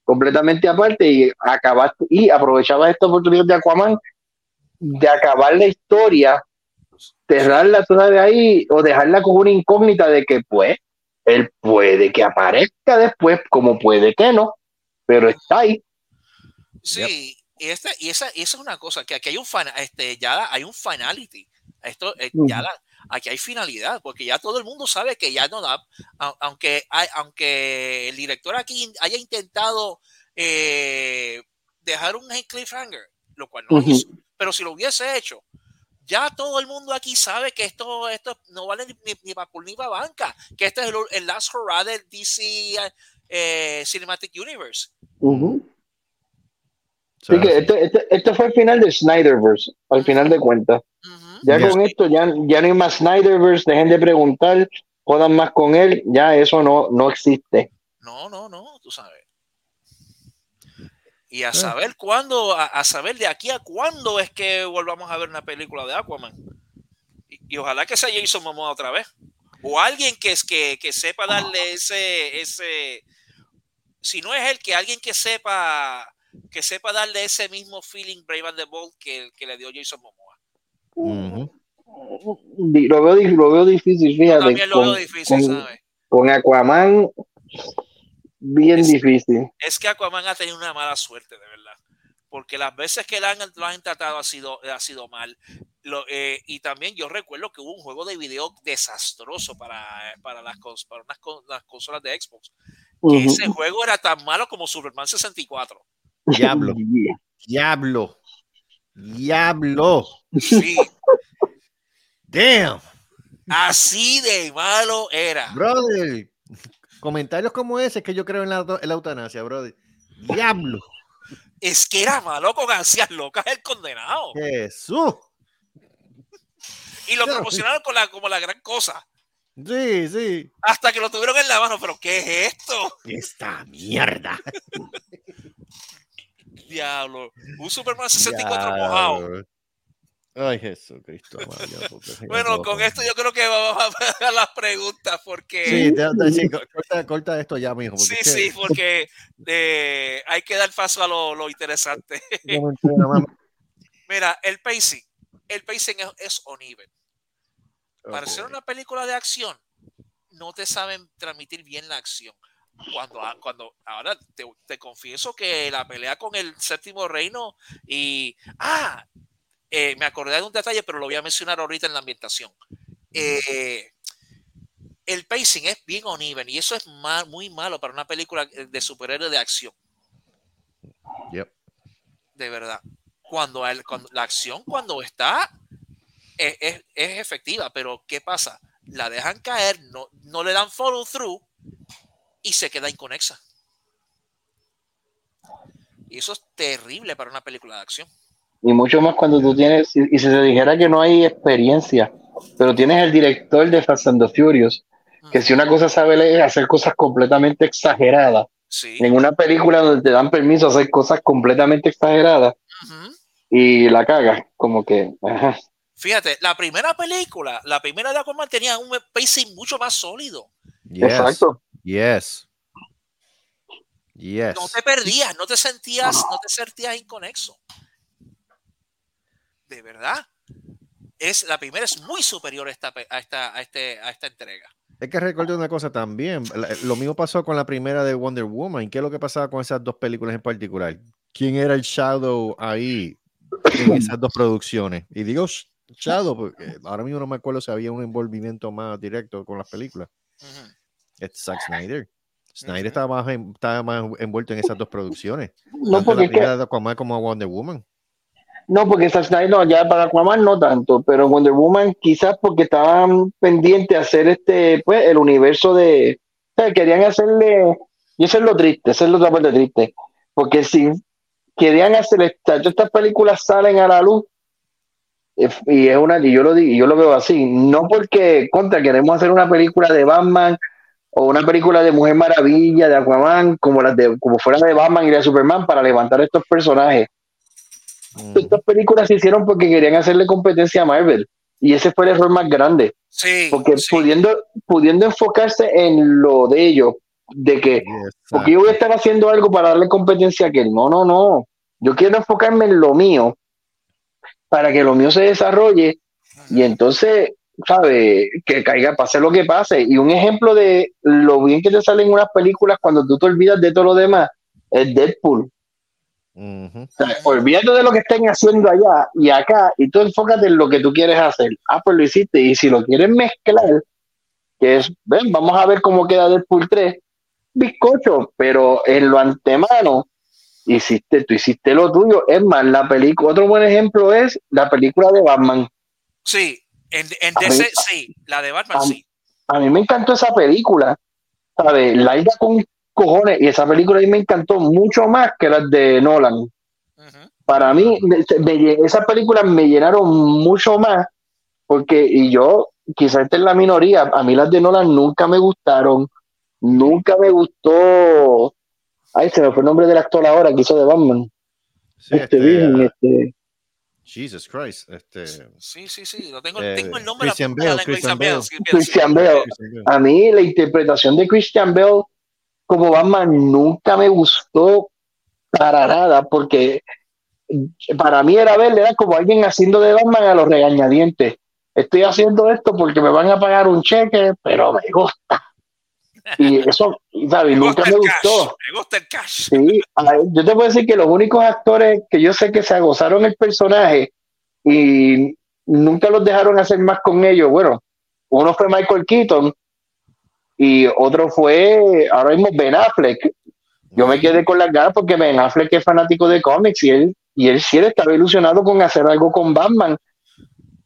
[0.04, 3.98] completamente aparte y acabaste y aprovechabas esta oportunidad de Aquaman
[4.80, 6.42] de acabar la historia,
[7.28, 10.78] cerrarla toda de ahí o dejarla con una incógnita de que pues
[11.26, 14.54] él puede que aparezca después, como puede que no,
[15.04, 15.82] pero está ahí.
[16.82, 19.66] Sí, y, esta, y, esa, y esa es una cosa, que aquí hay un fan,
[19.76, 21.46] este, ya hay un finality.
[21.82, 25.48] Esto, eh, ya la- aquí hay finalidad, porque ya todo el mundo sabe que ya
[25.48, 25.82] no da,
[26.40, 30.00] aunque, hay- aunque el director aquí haya intentado
[30.36, 31.42] eh,
[31.80, 33.00] dejar un cliffhanger,
[33.34, 33.90] lo cual no Ujú.
[33.90, 35.42] hizo, pero si lo hubiese hecho,
[36.04, 38.94] ya todo el mundo aquí sabe que esto, esto no vale ni,
[39.24, 42.76] ni para ni para banca, que este es el, el last hurrah del DC
[43.28, 44.88] eh, Cinematic Universe.
[47.26, 50.80] Que este, este, este fue el final de Snyderverse, al final de cuentas.
[51.42, 54.68] Ya con esto ya, ya no hay más Snyderverse, dejen de preguntar,
[55.04, 57.70] jodan más con él, ya eso no, no existe.
[58.00, 59.24] No, no, no, tú sabes.
[61.30, 65.16] Y a saber cuándo, a, a saber de aquí a cuándo es que volvamos a
[65.18, 66.34] ver una película de Aquaman.
[67.28, 69.06] Y, y ojalá que sea Jason Momoa otra vez.
[69.62, 73.02] O alguien que, es, que, que sepa darle ese, ese,
[74.00, 76.08] si no es él, que alguien que sepa,
[76.50, 80.00] que sepa darle ese mismo feeling Brave and the Bold que, que le dio Jason
[80.00, 80.27] Momoa.
[82.58, 84.44] Lo veo, lo veo difícil, Yo fíjate.
[84.44, 85.80] también lo con, veo difícil, con- ¿sabes?
[86.08, 87.08] con Aquaman,
[88.38, 89.48] bien Es- difícil.
[89.58, 91.72] es que Aquaman ha tenido una mala suerte, de verdad.
[92.30, 95.38] Porque las veces que la han, lo han tratado ha sido, ha sido mal.
[95.82, 99.86] Lo, eh, y también yo recuerdo que hubo un juego de video desastroso para,
[100.20, 102.52] para, las, cons- para unas las consolas de Xbox.
[103.14, 105.80] Ese juego era tan malo como Superman 64.
[106.26, 106.74] Diablo,
[107.46, 108.17] diablo,
[108.98, 110.06] diablo.
[110.38, 110.76] Sí,
[112.26, 112.80] Damn,
[113.48, 115.50] así de malo era.
[115.52, 116.30] brother.
[117.00, 119.74] Comentarios como ese es que yo creo en la, en la eutanasia, brother.
[120.28, 120.80] Diablo,
[121.60, 124.32] Es que era malo con ansias locas el condenado.
[124.34, 125.14] Jesús.
[127.06, 129.06] Y lo promocionaron con la, como la gran cosa.
[129.56, 130.52] Sí, sí.
[130.62, 131.78] Hasta que lo tuvieron en la mano.
[131.80, 132.98] ¿Pero qué es esto?
[133.04, 134.38] Esta mierda.
[136.68, 137.32] Diablo.
[137.58, 139.42] Un Superman 64 mojado.
[140.34, 141.38] Ay, Jesucristo.
[142.28, 143.82] Bueno, con esto yo creo que vamos
[144.20, 147.96] a a las preguntas porque Sí, te- te- sí, co- corta, corta esto ya, mijo.
[147.96, 149.08] sí, sí, porque
[149.46, 152.22] eh, hay que dar paso a lo, lo interesante.
[154.08, 155.02] Mira, el pacing,
[155.48, 156.90] el pacing es, es uneven.
[158.02, 158.28] Para Ok.
[158.32, 159.58] ser una película de acción,
[160.30, 162.34] no te saben transmitir bien la acción.
[162.92, 167.56] Cuando, cuando ahora te, te confieso que la pelea con el séptimo reino
[167.86, 169.04] y ah
[169.70, 172.52] eh, me acordé de un detalle pero lo voy a mencionar ahorita en la ambientación.
[173.12, 173.92] Eh,
[175.06, 178.80] el pacing es bien uneven y eso es mal, muy malo para una película de
[178.80, 179.72] superhéroe de acción.
[181.32, 181.52] Yep.
[182.34, 182.80] de verdad.
[183.22, 185.50] Cuando, el- cuando la acción cuando está
[186.38, 191.04] es, es- es efectiva pero qué pasa la dejan caer no, no le dan follow
[191.04, 191.42] through
[192.48, 193.38] y se queda inconexa
[196.08, 198.08] y eso es terrible para una película de acción
[198.62, 202.10] Y mucho más cuando tú tienes, y y si se dijera que no hay experiencia,
[202.56, 204.84] pero tienes el director de Fast and the Furious,
[205.30, 210.02] que si una cosa sabe es hacer cosas completamente exageradas, sí en una película donde
[210.02, 212.54] te dan permiso a hacer cosas completamente exageradas
[213.50, 215.58] y la cagas, como que, ajá.
[215.96, 220.50] fíjate la primera película la primera de Aquaman tenía un pacing mucho más sólido
[220.90, 221.12] Yes.
[221.12, 221.60] exacto.
[221.88, 222.46] Yes.
[224.14, 224.56] Yes.
[224.56, 227.56] no te perdías, no te sentías, no te sentías inconexo.
[229.68, 230.26] De verdad.
[231.18, 234.68] Es, la primera es muy superior a esta, a esta, a este, a esta entrega.
[235.00, 236.44] Es que recuerdo una cosa también.
[236.84, 238.90] Lo mismo pasó con la primera de Wonder Woman.
[238.90, 240.98] ¿Qué es lo que pasaba con esas dos películas en particular?
[241.32, 243.16] ¿Quién era el Shadow ahí
[243.64, 245.06] en esas dos producciones?
[245.10, 249.00] Y digo sh- Shadow porque ahora mismo no me acuerdo si había un envolvimiento más
[249.00, 250.08] directo con las películas.
[250.36, 250.77] Zack
[251.66, 252.08] Snyder.
[252.54, 255.52] Snyder estaba, más en- estaba más envuelto en esas dos producciones.
[255.72, 257.84] No, tanto porque la que, de Aquaman como Wonder Woman.
[258.66, 262.64] no, porque Zack Snyder, no, ya para Aquaman no tanto, pero Wonder Woman quizás porque
[262.64, 266.20] estaban pendientes a hacer este, pues, el universo de,
[266.56, 267.78] o sea, querían hacerle,
[268.16, 269.94] y eso es lo triste, eso es la otra parte triste,
[270.34, 270.90] porque si
[271.56, 274.24] querían hacer esta, estas películas salen a la luz,
[275.36, 278.82] eh, y es una, y yo lo digo, yo lo veo así, no porque contra
[278.82, 280.58] queremos hacer una película de Batman
[281.10, 285.06] o una película de Mujer Maravilla, de Aquaman, como las de, como fuera de Batman
[285.06, 287.08] y de Superman para levantar estos personajes
[288.16, 288.38] Ujú.
[288.38, 291.26] estas películas se hicieron porque querían hacerle competencia a Marvel.
[291.60, 292.94] Y ese fue el error más grande.
[293.08, 293.86] Sí, Porque sí.
[293.90, 296.94] pudiendo, pudiendo enfocarse en lo de ellos,
[297.28, 297.82] de que,
[298.30, 300.72] porque yo voy a estar haciendo algo para darle competencia a aquel.
[300.72, 301.44] No, no, no.
[301.80, 303.36] Yo quiero enfocarme en lo mío
[304.48, 305.98] para que lo mío se desarrolle
[306.50, 307.30] y entonces,
[307.66, 308.30] ¿sabes?
[308.44, 309.80] Que caiga, pase lo que pase.
[309.80, 313.60] Y un ejemplo de lo bien que te salen unas películas cuando tú te olvidas
[313.60, 314.28] de todo lo demás
[314.70, 315.50] es Deadpool.
[316.34, 316.82] Ujú.
[316.82, 320.56] O sea, olvídate de lo que estén haciendo allá y acá y tú enfócate en
[320.56, 321.50] lo que tú quieres hacer.
[321.68, 322.40] Ah, pues lo hiciste.
[322.40, 323.82] Y si lo quieres mezclar,
[324.60, 326.96] que es, ven, vamos a ver cómo queda Deadpool 3,
[327.54, 330.06] bizcocho, pero en lo antemano,
[330.64, 332.22] hiciste, tú hiciste lo tuyo.
[332.28, 335.68] Es más, la película, otro buen ejemplo es la película de Batman.
[336.24, 336.60] Sí,
[336.90, 339.04] en, en mí- DC, sí, la de Batman, a mí- sí.
[339.48, 340.96] A mí me encantó esa película,
[341.56, 341.96] ¿sabes?
[341.96, 342.62] Larga con
[342.92, 346.50] cojones, y esa película a mí me encantó mucho más que las de Nolan.
[347.46, 351.06] Para mí, me- me lle- esas películas me llenaron mucho más,
[351.66, 355.38] porque, y yo, quizás esta es la minoría, a mí las de Nolan nunca me
[355.38, 356.08] gustaron,
[356.60, 358.52] nunca me gustó,
[359.14, 361.30] ay, se me fue el nombre del actor ahora que hizo de Batman,
[361.96, 363.34] Sí, este, este, ah, este,
[364.08, 364.88] Jesus Christ.
[364.88, 365.26] Este,
[365.58, 366.30] Sí, sí, sí.
[366.32, 367.26] Lo tengo, Eh, tengo el nombre.
[367.26, 368.40] de la Christian de la Bale, Christian Bale.
[368.64, 369.44] Christian Bale.
[369.86, 372.02] a mí la interpretación de Christian Bale
[372.64, 374.88] como Batman nunca me gustó
[375.50, 376.82] para nada, porque
[377.96, 381.36] para mí era verle, era como alguien haciendo de Batman a los regañadientes.
[381.74, 385.42] Estoy haciendo esto porque me van a pagar un cheque, pero me gusta.
[386.36, 387.00] Y eso,
[387.30, 387.56] ¿sabes?
[387.58, 388.00] Me Nunca me cash.
[388.22, 388.56] gustó.
[388.70, 389.48] Me gusta el cash.
[389.50, 389.80] Sí,
[390.32, 393.34] yo te puedo decir que los únicos actores que yo sé que se gozaron el
[393.36, 394.12] personaje
[394.64, 395.34] y
[395.66, 397.80] nunca los dejaron hacer más con ellos, bueno,
[398.30, 399.52] uno fue Michael Keaton
[400.56, 403.32] y otro fue ahora mismo Ben Affleck.
[403.90, 407.14] Yo me quedé con las ganas porque Ben Affleck es fanático de cómics y él,
[407.34, 409.96] y él sí él estaba ilusionado con hacer algo con Batman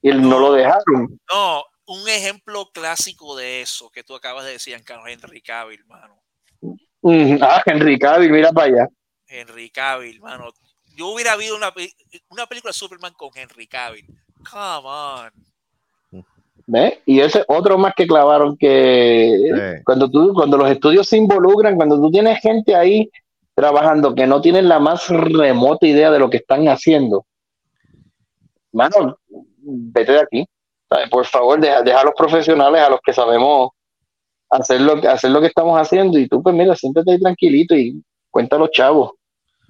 [0.01, 1.19] y él no lo dejaron.
[1.33, 6.23] No, un ejemplo clásico de eso que tú acabas de decir, Giancarlo Henry Cavill, hermano.
[7.03, 8.89] Mm, Ah, Henry Cavill, mira para allá.
[9.27, 10.51] Henry Cavill, mano.
[10.97, 11.73] Yo hubiera habido una,
[12.29, 14.07] una película de Superman con Henry Cavill.
[14.51, 15.31] Come on.
[16.67, 16.99] ¿Ves?
[17.07, 19.83] Y ese otro más que clavaron que Sí.
[19.85, 23.11] cuando tú, cuando los estudios se involucran, cuando tú tienes gente ahí
[23.55, 27.27] trabajando que no tienen la más remota idea de lo que están haciendo,
[28.71, 29.19] mano,
[29.59, 30.47] vete de aquí.
[30.93, 31.09] ¿Sabes?
[31.11, 33.71] Por favor, deja, deja a los profesionales, a los que sabemos
[34.51, 38.03] hacer lo, hacer lo que estamos haciendo, y tú, pues mira, siéntate ahí tranquilito y
[38.31, 39.13] cuenta a los chavos.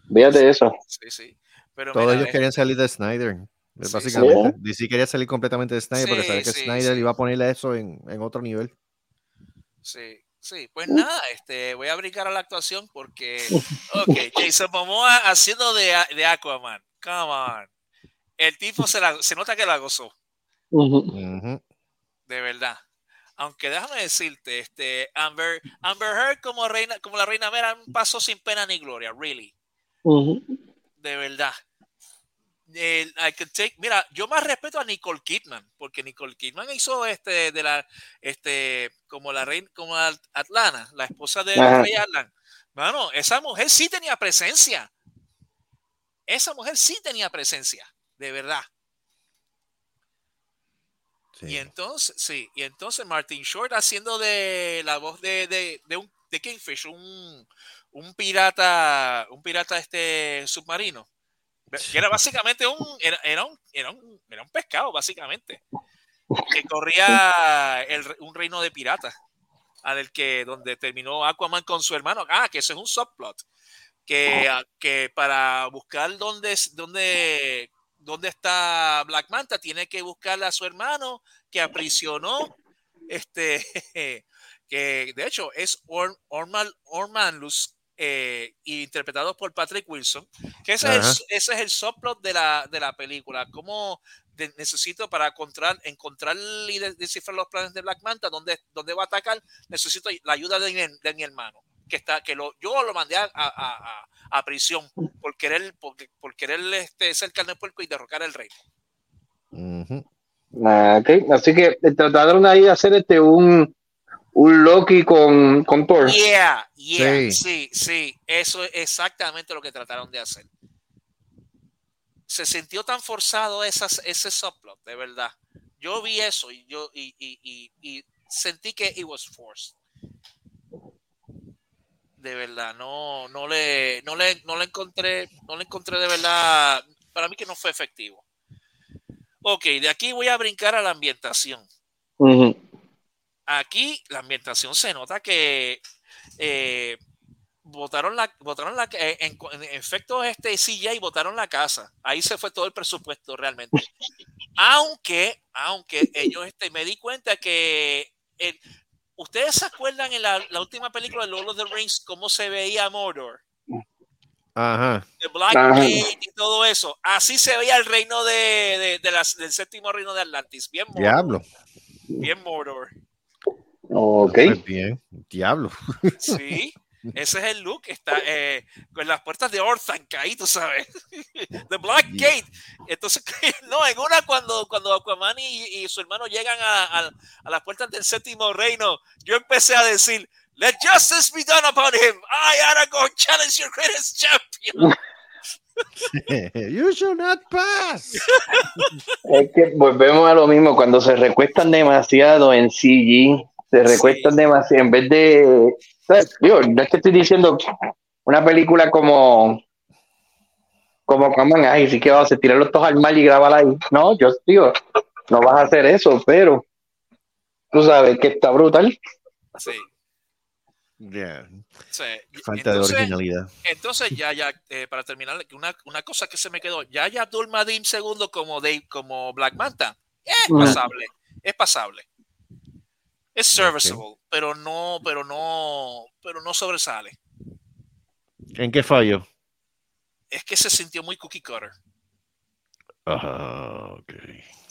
[0.04, 0.72] Véate de eso.
[0.88, 1.38] Sí, sí.
[1.74, 3.36] Pero Todos mira, ellos eh, querían salir de Snyder.
[3.80, 4.52] Sí, básicamente.
[4.58, 7.00] DC quería salir completamente de Snyder porque Sí, sabía que sí, Snyder sí.
[7.00, 8.72] iba a ponerle eso en, en otro nivel.
[9.80, 10.18] sí.
[10.44, 13.40] Sí, pues nada, este, voy a brincar a la actuación porque,
[13.94, 17.70] ok, Jason Momoa haciendo de, de Aquaman, come on.
[18.36, 20.12] El tipo se, la, se nota que la gozó,
[22.26, 22.78] De verdad.
[23.36, 28.38] Aunque déjame decirte, este, Amber, Amber Heard como reina, como la reina Mera pasó sin
[28.38, 29.54] pena ni gloria, really,
[30.96, 31.52] de verdad.
[32.74, 37.04] El- I could take- mira, yo más respeto a Nicole Kidman, porque Nicole Kidman hizo
[37.04, 37.86] este de la,
[38.20, 41.54] este, como la reina, como At- Atlana, la esposa de.
[41.82, 42.32] Rey Atlan.
[42.74, 44.90] Mano, esa mujer sí tenía presencia.
[46.24, 47.84] Esa mujer sí tenía presencia,
[48.16, 48.62] de verdad.
[51.42, 51.52] Sí.
[51.52, 56.10] Y entonces, sí, y entonces Martin Short haciendo de la voz de, de, de un
[56.30, 57.46] de Kingfish, un,
[57.90, 61.06] un pirata, un pirata este submarino.
[61.90, 65.62] Que era básicamente un, era, era un, era un, era un pescado, básicamente.
[66.52, 69.14] Que corría el un reino de piratas.
[69.82, 72.26] Al que donde terminó Aquaman con su hermano.
[72.28, 73.36] Ah, que eso es un subplot.
[74.06, 77.70] Que, ah, que para buscar dónde, dónde,
[78.04, 82.56] dónde está Black Manta, tiene que buscar a su hermano que aprisionó.
[83.08, 83.64] Este,
[84.68, 90.26] que de hecho es Or, Orman, Ormanlus, eh, interpretado por Patrick Wilson.
[90.64, 93.46] Que ese, es ese es el subplot de la, de la película.
[93.52, 94.00] Cómo
[94.34, 98.94] de- necesito para encontrar, encontrar y de- descifrar los planes de Black Manta, dónde, dónde
[98.94, 101.60] va a atacar, necesito la ayuda de mi, de mi hermano.
[101.88, 104.88] Que está, que lo, yo lo mandé a, a- a- a prisión
[105.20, 108.48] por querer, por, por querer este, ser carne de puerco y derrocar el rey.
[110.64, 111.02] Ah.
[111.32, 113.74] Así que eh, trataron ahí de hacer este un,
[114.32, 116.10] un Loki con, con Thor.
[116.10, 117.32] Yeah, yeah, Sí.
[117.32, 120.46] sí, sí, eso es exactamente lo que trataron de hacer.
[122.26, 125.30] Se sintió tan forzado esas, ese subplot, de verdad.
[125.78, 129.76] Yo vi eso y yo y, y, y, y sentí que it was forced.
[132.22, 136.84] De verdad, no, no le, no le, no le encontré, no le encontré de verdad.
[137.12, 138.24] Para mí que no fue efectivo.
[139.42, 141.66] Ok, de aquí voy a brincar a la ambientación
[143.46, 145.80] aquí la ambientación se nota que
[146.38, 146.96] eh,
[147.62, 151.92] votaron la, votaron la eh, en, en efecto este CGI votaron la casa.
[152.02, 153.76] Ahí se fue todo el presupuesto realmente.
[154.56, 158.60] aunque, aunque ellos este, me di cuenta que el-
[159.16, 162.48] ustedes se acuerdan en la, la última película de Lord of the Rings cómo se
[162.48, 163.40] veía Mordor,
[164.54, 165.06] Ajá.
[165.20, 165.68] de Black Ajá.
[165.80, 166.98] Gate y todo eso.
[167.02, 170.68] Así se veía el reino de, de- de las- del séptimo reino de Atlantis.
[170.70, 171.02] Bien Mordor.
[171.02, 171.42] Diablo.
[172.08, 172.88] Bien Mordor.
[173.88, 174.34] Ok.
[174.34, 175.02] Pues bien.
[175.30, 175.70] Diablo.
[176.18, 176.72] Sí,
[177.14, 177.82] ese es el look.
[177.86, 180.86] Está eh, con las puertas de Orthanc ahí, tú sabes.
[181.70, 182.44] The Black Gate.
[182.88, 183.22] Entonces,
[183.68, 187.10] no, en una cuando, cuando Aquaman y, y su hermano llegan a, a-
[187.44, 191.94] a las puertas del séptimo reino, yo empecé a decir, Let justice be done upon
[191.94, 192.20] him.
[192.30, 194.94] I, Aragorn, challenge your greatest champion.
[196.54, 198.12] you should not pass.
[199.24, 204.36] Es que volvemos a lo mismo, cuando se recuestan demasiado en CG, se recuestan Sí.
[204.36, 205.74] demasiado, en vez de.
[206.40, 207.58] Digo, no es que estoy diciendo
[208.24, 209.62] una película como,
[211.04, 213.76] como Aquaman, ay, sí que vas a tirarlos todos al mar y grabar ahí.
[213.90, 214.72] No, yo digo,
[215.30, 216.64] no vas a hacer eso, pero
[217.70, 218.98] tú sabes que está brutal.
[219.58, 219.72] Sí,
[220.98, 221.48] Yeah.
[221.90, 222.04] sí.
[222.44, 223.48] Falta Entonces, de originalidad.
[223.64, 227.22] Entonces, ya, ya, eh, para terminar, una, una cosa que se me quedó, ya, ya
[227.22, 230.58] Abdul Madim segundo como Dave, como Black Manta, es Mm.
[230.60, 231.06] pasable,
[231.42, 232.02] es pasable.
[233.34, 237.12] Es serviceable, pero no, pero no, pero no sobresale.
[238.54, 239.26] ¿En qué fallo?
[240.28, 241.70] Es que se sintió muy cookie cutter.
[243.06, 244.12] Ah, ok.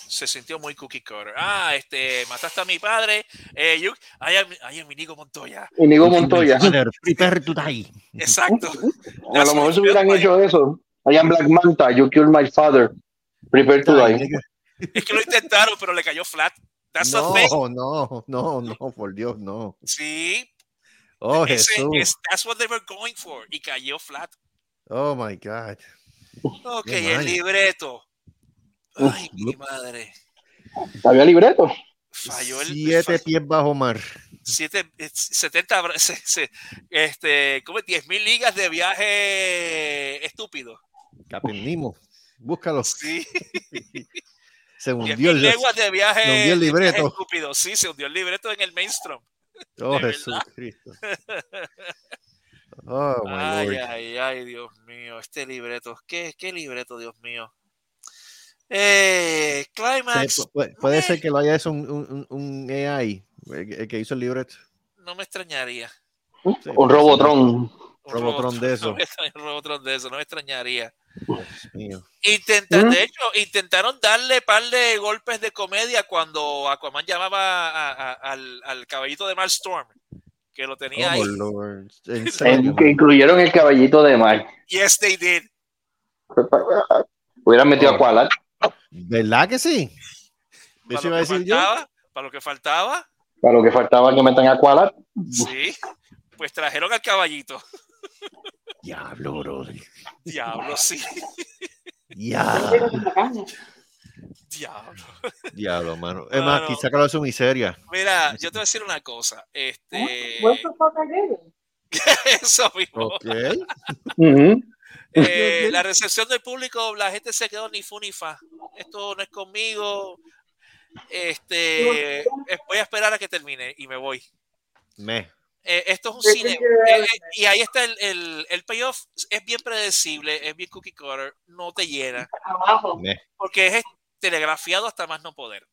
[0.08, 1.34] Se sintió muy cookie cutter.
[1.36, 3.26] Ah, este, mataste a mi padre.
[3.56, 5.68] Eh, you, ay, ay, ay, mi Nico Montoya.
[5.78, 6.60] Inigo Montoya.
[7.02, 7.92] Prepare to die.
[8.14, 8.72] Exacto.
[9.36, 10.80] A lo mejor si hubieran hecho eso.
[11.10, 12.92] I am Black Manta, you killed my father.
[13.50, 14.30] Prepare to die.
[14.94, 16.54] Es que lo intentaron, pero le cayó flat.
[16.94, 17.50] That's the thing.
[17.50, 19.78] No, no, no, no, por Dios, no.
[19.84, 20.48] Sí,
[21.20, 21.90] Oh, ese- Jesús.
[22.00, 23.46] es- that's what they were going for.
[23.52, 24.32] Y cayó flat.
[24.90, 25.78] Oh, my God.
[26.64, 27.26] Ok, Qué el mal.
[27.26, 28.04] libreto.
[28.96, 30.12] Ay, mi madre.
[31.04, 31.72] ¿Había libreto?
[32.12, 32.68] Falló el.
[32.74, 34.00] Siete pies bajo mar.
[34.44, 36.50] siete, eh, 70, bra- se- se-
[36.90, 37.86] este, ¿cómo es?
[37.86, 40.80] 10 mil ligas de viaje estúpido.
[41.30, 41.96] Captain Nemo.
[42.40, 42.84] Búscalo.
[42.84, 43.26] Sí,
[44.82, 47.08] Se 10 hundió el, leguas de viaje, se hundió el viaje libreto.
[47.08, 47.54] estúpido.
[47.54, 49.20] Sí, se hundió el libreto en el mainstream.
[49.80, 50.54] Oh, de Jesús verdad.
[50.56, 50.92] Cristo.
[52.88, 53.78] Oh, my ay, Lord.
[53.90, 55.98] ay, ay, Dios mío, este libreto.
[56.08, 57.54] ¿Qué, qué libreto, Dios mío?
[58.70, 60.48] Eh, Climax.
[60.80, 64.14] Puede, ser que lo haya hecho un, un, un AI, el que- el que hizo
[64.14, 64.56] el libreto.
[65.00, 65.90] no me extrañaría.
[66.64, 67.72] Sí, Un Robotron.
[68.04, 68.96] Robotron de eso.
[69.36, 70.94] Robotron de eso, no me extrañaría.
[72.24, 72.92] Intentan, ¿Mm?
[72.92, 78.62] De hecho, intentaron darle par de golpes de comedia cuando Aquaman llamaba a- a- al,
[78.66, 79.88] al caballito de Marstorm,
[80.54, 81.22] que lo tenía Oh, ahí.
[81.26, 81.92] Lord.
[82.08, 82.76] En En- serio.
[82.76, 84.48] que incluyeron el caballito de mar.
[84.68, 85.44] Yes, they did.
[87.44, 87.96] Hubieran metido Oh.
[87.96, 88.30] a Koala.
[88.90, 89.90] ¿Verdad que sí?
[90.88, 91.56] Para lo, iba a que decir yo.
[91.56, 93.10] faltaba, para lo que faltaba,
[93.42, 94.94] Para lo que faltaba que metan a Koala.
[95.32, 95.76] sí,
[96.38, 97.62] pues trajeron al caballito.
[98.82, 99.66] Diablo, bro.
[100.24, 101.00] Diablo, sí,
[102.10, 103.46] Diablo.
[104.50, 105.04] diablo.
[105.54, 106.28] Diablo, mano.
[106.32, 107.78] Es más, quizá sácalo de su miseria.
[107.92, 109.46] Mira, yo te voy a decir una cosa.
[109.54, 111.38] Este, did?
[112.42, 113.08] eso mismo.
[113.08, 113.26] Ok.
[114.18, 114.62] Ujú.
[115.14, 118.40] Eh, la recepción del público, la gente se quedó ni fu ni fa.
[118.78, 120.18] Esto no es conmigo.
[121.10, 122.26] Este, eh,
[122.66, 124.24] voy a esperar a que termine y me voy.
[124.96, 125.30] Me.
[125.64, 126.50] Eh, esto es un Sí, cine.
[126.52, 127.06] sí, eh, eh,
[127.36, 129.00] y ahí está el, el, el payoff.
[129.30, 132.28] Es bien predecible, es bien cookie cutter, no te llena.
[132.46, 133.00] Abajo.
[133.38, 133.84] Porque es
[134.20, 135.68] telegrafiado hasta más no poder.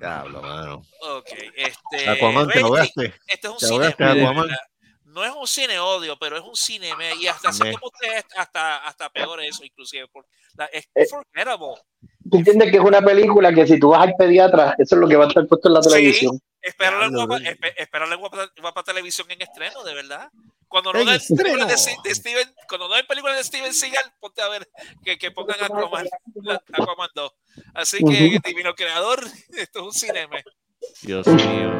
[0.00, 0.82] Diablo, mano.
[1.00, 2.08] Ok, este.
[2.08, 2.76] Aquaman, te lo.
[2.76, 3.96] Este es un Te cine.
[5.04, 6.88] No es un cine odio, pero es un cine
[7.20, 7.90] y hasta cierto
[8.36, 10.08] hasta, hasta peor eso, inclusive.
[10.08, 11.04] porque la- es Eh.
[11.06, 11.74] forgettable.
[12.30, 15.06] Tú entiendes que es una película que si tú vas al pediatra, eso es lo
[15.08, 16.28] que va a estar puesto en la Sí.
[16.62, 17.38] Esperarle guapa,
[17.76, 20.30] esperarle en guapa, guapa televisión en estreno, de verdad.
[20.68, 21.42] Cuando no En den estreno.
[21.42, 24.68] películas de, de Steven, cuando no den películas de Steven Seagal, ponte a ver
[25.04, 26.06] que, que pongan Aquaman,
[26.36, 27.32] la- Aquaman 2.
[27.74, 29.22] Así que, divino creador,
[29.56, 30.36] esto es un cinema.
[31.02, 31.70] Dios mío.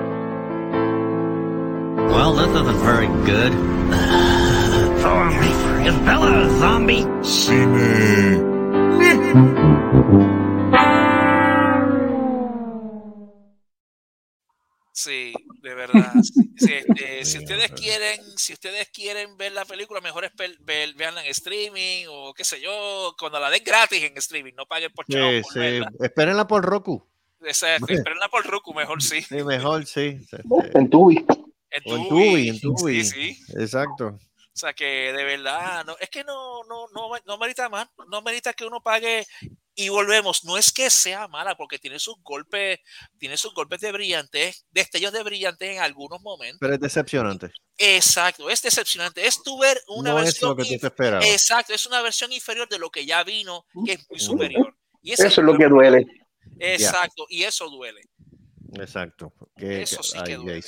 [2.11, 3.53] Well, this isn't very good.
[5.01, 5.53] Zombie.
[5.89, 7.07] Is Bella a zombie?
[7.23, 8.41] Cine.
[14.95, 15.33] Sí,
[15.63, 16.13] de verdad.
[16.23, 20.95] Sí, este, si ustedes quieren, si ustedes quieren ver la película, mejor es ver, ver-
[20.95, 24.93] veanla en streaming o qué sé yo, cuando la den gratis en streaming, no paguen
[24.93, 26.05] por chavo Sí, por.
[26.07, 27.09] Espérenla por Roku.
[27.41, 29.23] Esa- espérenla por Roku, mejor sí.
[29.23, 30.19] Sí, mejor, sí.
[30.31, 30.37] Sí.
[30.75, 31.17] En Tubi.
[31.17, 33.05] En O en Tubi, Tubi, en Tubi.
[33.05, 33.55] Sí, sí.
[33.59, 34.09] Exacto.
[34.09, 34.85] O sea que
[35.15, 38.83] de verdad, no, es que no, no, no, no merita más, no merita que uno
[38.83, 39.27] pague
[39.75, 40.45] y volvemos.
[40.45, 42.81] No es que sea mala, porque tiene sus golpes,
[43.19, 46.59] tiene sus golpes de brillantez, destellos de brillantez en algunos momentos.
[46.61, 47.53] Pero es decepcionante.
[47.79, 49.27] Exacto, es decepcionante.
[49.27, 50.51] Es tu ver una no es versión.
[50.51, 51.27] lo que tú te esperabas.
[51.27, 54.77] Exacto, es una versión inferior de lo que ya vino, que es muy superior.
[55.01, 56.07] Y Eso es lo que duele.
[56.59, 58.03] Exacto, y eso duele.
[58.75, 59.33] Exacto.
[59.57, 60.63] Que- Eso sí que ay, duele.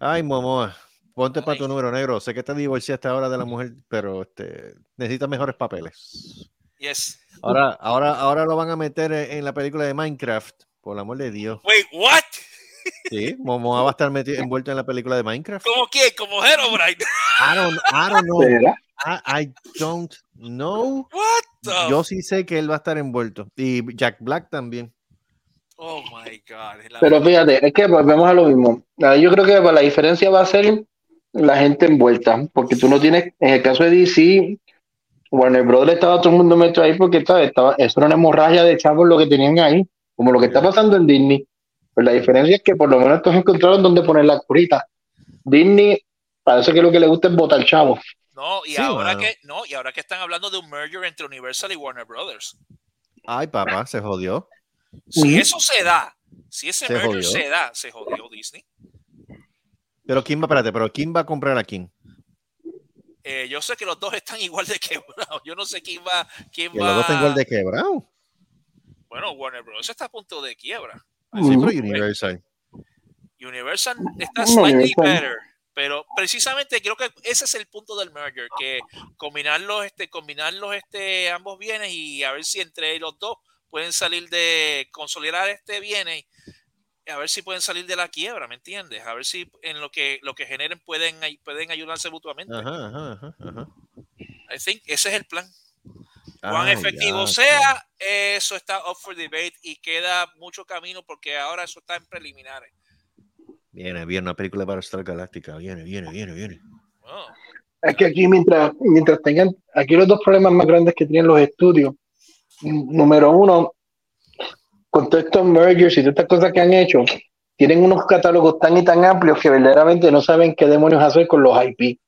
[0.00, 0.76] Ay, Momoa.
[1.14, 2.18] Ponte para tu número negro.
[2.20, 6.50] Sé que te divorciaste ahora de la mujer, pero este, necesitas mejores papeles.
[6.88, 7.18] Yes.
[7.42, 10.54] Ahora, ahora, ahora lo van a meter en en la película de Minecraft.
[10.80, 11.60] Por el amor de Dios.
[11.64, 12.20] Wait, what?
[13.10, 15.64] Sí, Momoa va a estar meti- envuelto en la película de Minecraft.
[15.64, 16.10] ¿Cómo quién?
[16.18, 16.98] Como Herobrine.
[17.40, 18.42] I don't, I don't know.
[19.06, 21.08] I, I don't know.
[21.10, 21.90] What the?
[21.90, 23.48] Yo sí sé que él va a estar envuelto.
[23.56, 24.92] Y Jack Black también.
[25.76, 26.98] Oh my God.
[27.00, 28.82] Pero fíjate, es que volvemos a lo mismo.
[29.02, 30.84] Ah, Yo creo que la diferencia va a ser
[31.32, 34.58] la gente envuelta, porque tú no tienes, en el caso de DC,
[35.34, 38.76] Warner Brothers estaba todo el mundo metido ahí porque estaba, eso era una hemorragia de
[38.76, 39.82] chavos lo que tenían ahí,
[40.14, 41.46] como lo que está pasando en Disney.
[41.92, 44.86] Pues la diferencia es que por lo menos estos encontraron dónde poner la curita.
[45.44, 46.00] Disney
[46.42, 48.00] parece que lo que le gusta es botar chavos.
[48.34, 51.26] No, y Sí, ahora que no, y ahora que están hablando de un merger entre
[51.26, 52.56] Universal y Warner Brothers.
[53.26, 54.48] Ay, papá, se jodió.
[55.08, 56.16] Si eso se da,
[56.48, 57.22] si ese Se merger jodió.
[57.22, 58.64] se da, se jodió Disney.
[60.06, 61.90] Pero quién va, espérate, pero quién va a comprar a quién?
[63.24, 65.40] Eh, yo sé que los dos están igual de quebrados.
[65.44, 66.86] Yo no sé quién va, quién Que va.
[66.88, 68.10] los dos están igual de quebrado.
[69.08, 69.88] Bueno, Warner Bros.
[69.88, 70.94] está a punto de quiebra.
[71.32, 71.66] Sí, Ujú.
[71.66, 72.44] pero Universal.
[73.40, 75.04] Universal está slightly Universal.
[75.04, 75.36] better.
[75.74, 78.78] Pero precisamente creo que ese es el punto del merger, que
[79.16, 84.28] combinarlos, este, combinarlos, este, ambos bienes y a ver si entre los dos pueden salir
[84.28, 86.28] de consolidar este bienes y
[87.06, 89.06] a ver si pueden salir de la quiebra, ¿me entiendes?
[89.06, 92.54] A ver si en lo que lo que generen pueden pueden ayudarse mutuamente.
[92.54, 93.68] Ajá, ajá, ajá.
[94.54, 95.46] I think ese es el plan.
[96.40, 101.38] Cuán Ah, efectivo ya, sea, eso está up for debate y queda mucho camino porque
[101.38, 102.70] ahora eso está en preliminares.
[103.72, 105.56] Viene, viene una película para Star Galáctica.
[105.56, 106.60] Viene, viene, viene, viene.
[107.00, 107.26] Oh,
[107.82, 111.40] Es que aquí mientras, mientras tengan, aquí los dos problemas más grandes que tienen los
[111.40, 111.94] estudios,
[112.62, 113.73] número uno,
[114.94, 117.00] con todos estos mergers y todas estas cosas que han hecho,
[117.56, 121.42] tienen unos catálogos tan y tan amplios que verdaderamente no saben qué demonios hacer con
[121.42, 121.98] los IP.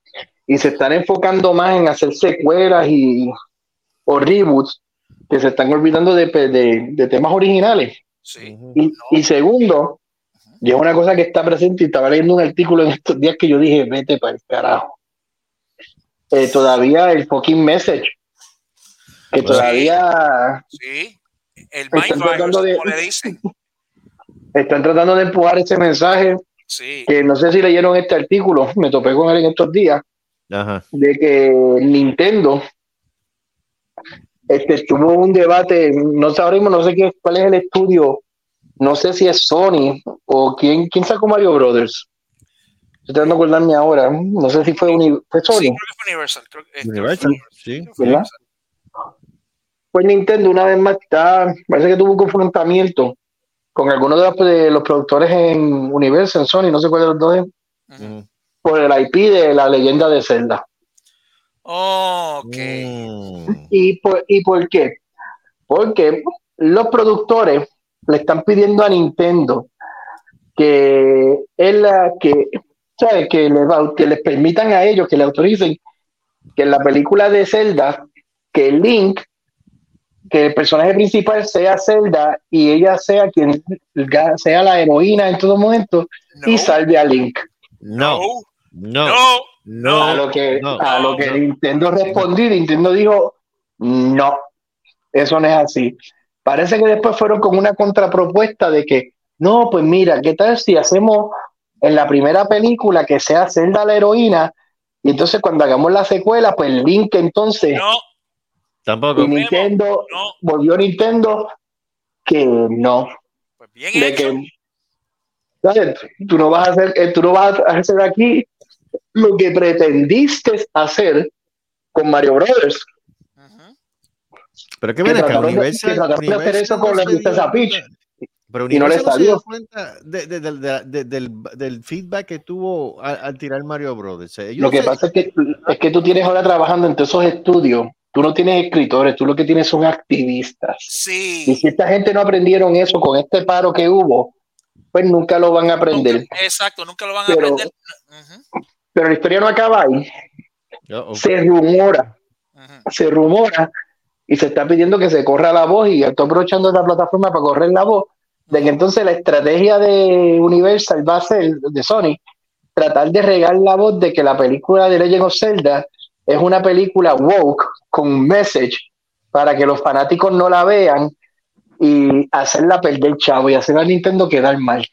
[0.47, 3.29] Y se están enfocando más en hacer secuelas y,
[4.05, 4.81] o reboots
[5.29, 7.99] que se están olvidando de, de- de temas originales.
[8.23, 8.57] sí.
[8.77, 9.99] Y, y segundo,
[10.61, 13.35] Y es una cosa que está presente y estaba leyendo un artículo en estos días
[13.37, 14.97] que yo dije, vete para el carajo.
[16.31, 18.09] Eh, todavía el fucking message.
[19.33, 21.19] Que todavía Sí.
[21.71, 23.39] El Están Mind Virus, tratando de- como le dicen.
[24.55, 26.37] están tratando de empujar ese mensaje.
[26.69, 27.05] Sí.
[27.07, 30.03] Que no sé si leyeron este artículo, me topé con él en estos días,
[30.51, 30.85] Ajá.
[30.91, 32.61] de que Nintendo
[34.49, 38.21] este, tuvo un debate, no sabemos, no sé qué, cuál es el estudio,
[38.81, 42.09] no sé si es Sony o quién, quién sacó Mario Brothers.
[43.01, 45.59] Estoy tratando de acordarme ahora, no sé si fue, Uni- fue Sí, Sony.
[45.61, 46.43] creo que fue Universal.
[46.51, 47.85] Creo, este, Universal, sí.
[49.97, 53.15] Pues Nintendo una vez más está, parece que tuvo un confrontamiento
[53.73, 57.07] con algunos de los, de los productores en Universal, en Sony, no sé cuál de
[57.09, 57.45] los dos es,
[58.61, 60.67] por el IP de la leyenda de Zelda.
[61.63, 62.57] Oh, ok.
[62.59, 63.67] Mm.
[63.71, 64.97] ¿Y por, ¿Y por qué?
[65.67, 66.23] Porque
[66.59, 67.67] los productores
[68.07, 69.69] le están pidiendo a Nintendo
[70.55, 72.51] que es la que,
[73.01, 73.29] ¿sabe?
[73.29, 75.75] que, le va- que les permitan a ellos, que le autoricen
[76.55, 78.07] que en la película de Zelda,
[78.53, 79.23] que Link,
[80.31, 83.63] que el personaje principal sea Zelda y ella sea quien
[84.37, 87.39] sea la heroína en todo momento No, y salve a Link.
[87.81, 88.21] No,
[88.73, 90.27] no, no, no, a no.
[90.27, 91.37] lo que, no, a lo que no.
[91.37, 93.35] Nintendo respondió, Nintendo dijo,
[93.79, 94.37] no,
[95.13, 95.97] eso no es así.
[96.43, 100.77] Parece que después fueron con una contrapropuesta de que, no, pues mira, ¿qué tal si
[100.77, 101.31] hacemos
[101.81, 104.53] en la primera película que sea Zelda la heroína?
[105.03, 107.93] Y entonces cuando hagamos la secuela, pues Link entonces, no,
[108.87, 109.23] Tampoco.
[109.25, 110.33] y Nintendo, no.
[110.43, 111.49] volvió Nintendo
[112.25, 113.09] que no,
[113.59, 114.31] Pues bien de hecho.
[114.31, 114.49] que
[115.61, 115.99] ¿sabes?
[116.29, 118.45] tú no vas a hacer, eh, tú no vas a hacer aquí
[119.13, 121.31] lo que pretendiste hacer
[121.91, 122.85] con Mario Brothers.
[124.81, 125.91] Pero qué ven acá, Universal.
[125.91, 127.83] que de hacer Universal eso con la princesa Peach.
[128.53, 129.25] Pero Y no le Universal no se salió.
[129.27, 133.65] dio cuenta de- de- de- de- de- del, del feedback que tuvo al, al tirar
[133.65, 134.39] Mario Brothers.
[134.39, 135.35] Ellos Lo que se- pasa es que,
[135.67, 139.37] es que tú tienes ahora trabajando entre esos estudios, tú no tienes escritores, tú lo
[139.37, 140.77] que tienes son activistas.
[140.81, 141.57] Y Sí.
[141.57, 144.35] si esta gente no aprendieron eso con este paro que hubo,
[144.91, 146.21] pues nunca lo van a aprender.
[146.21, 147.69] Nunca- exacto, nunca lo van a Pero- aprender.
[148.95, 150.09] Pero la historia no acaba ahí.
[150.95, 151.15] Oh.
[151.15, 152.17] Se rumora,
[152.91, 153.71] se rumora
[154.27, 157.41] y se está pidiendo que se corra la voz y estoy aprovechando esta plataforma para
[157.41, 158.05] correr la voz
[158.47, 162.17] de que entonces la estrategia de Universal va a ser de Sony
[162.73, 165.87] tratar de regar la voz de que la película de Legend of Zelda
[166.27, 168.77] es una película woke con un message
[169.31, 171.11] para que los fanáticos no la vean
[171.79, 174.85] y hacerla perder chavo y hacer a Nintendo quedar mal.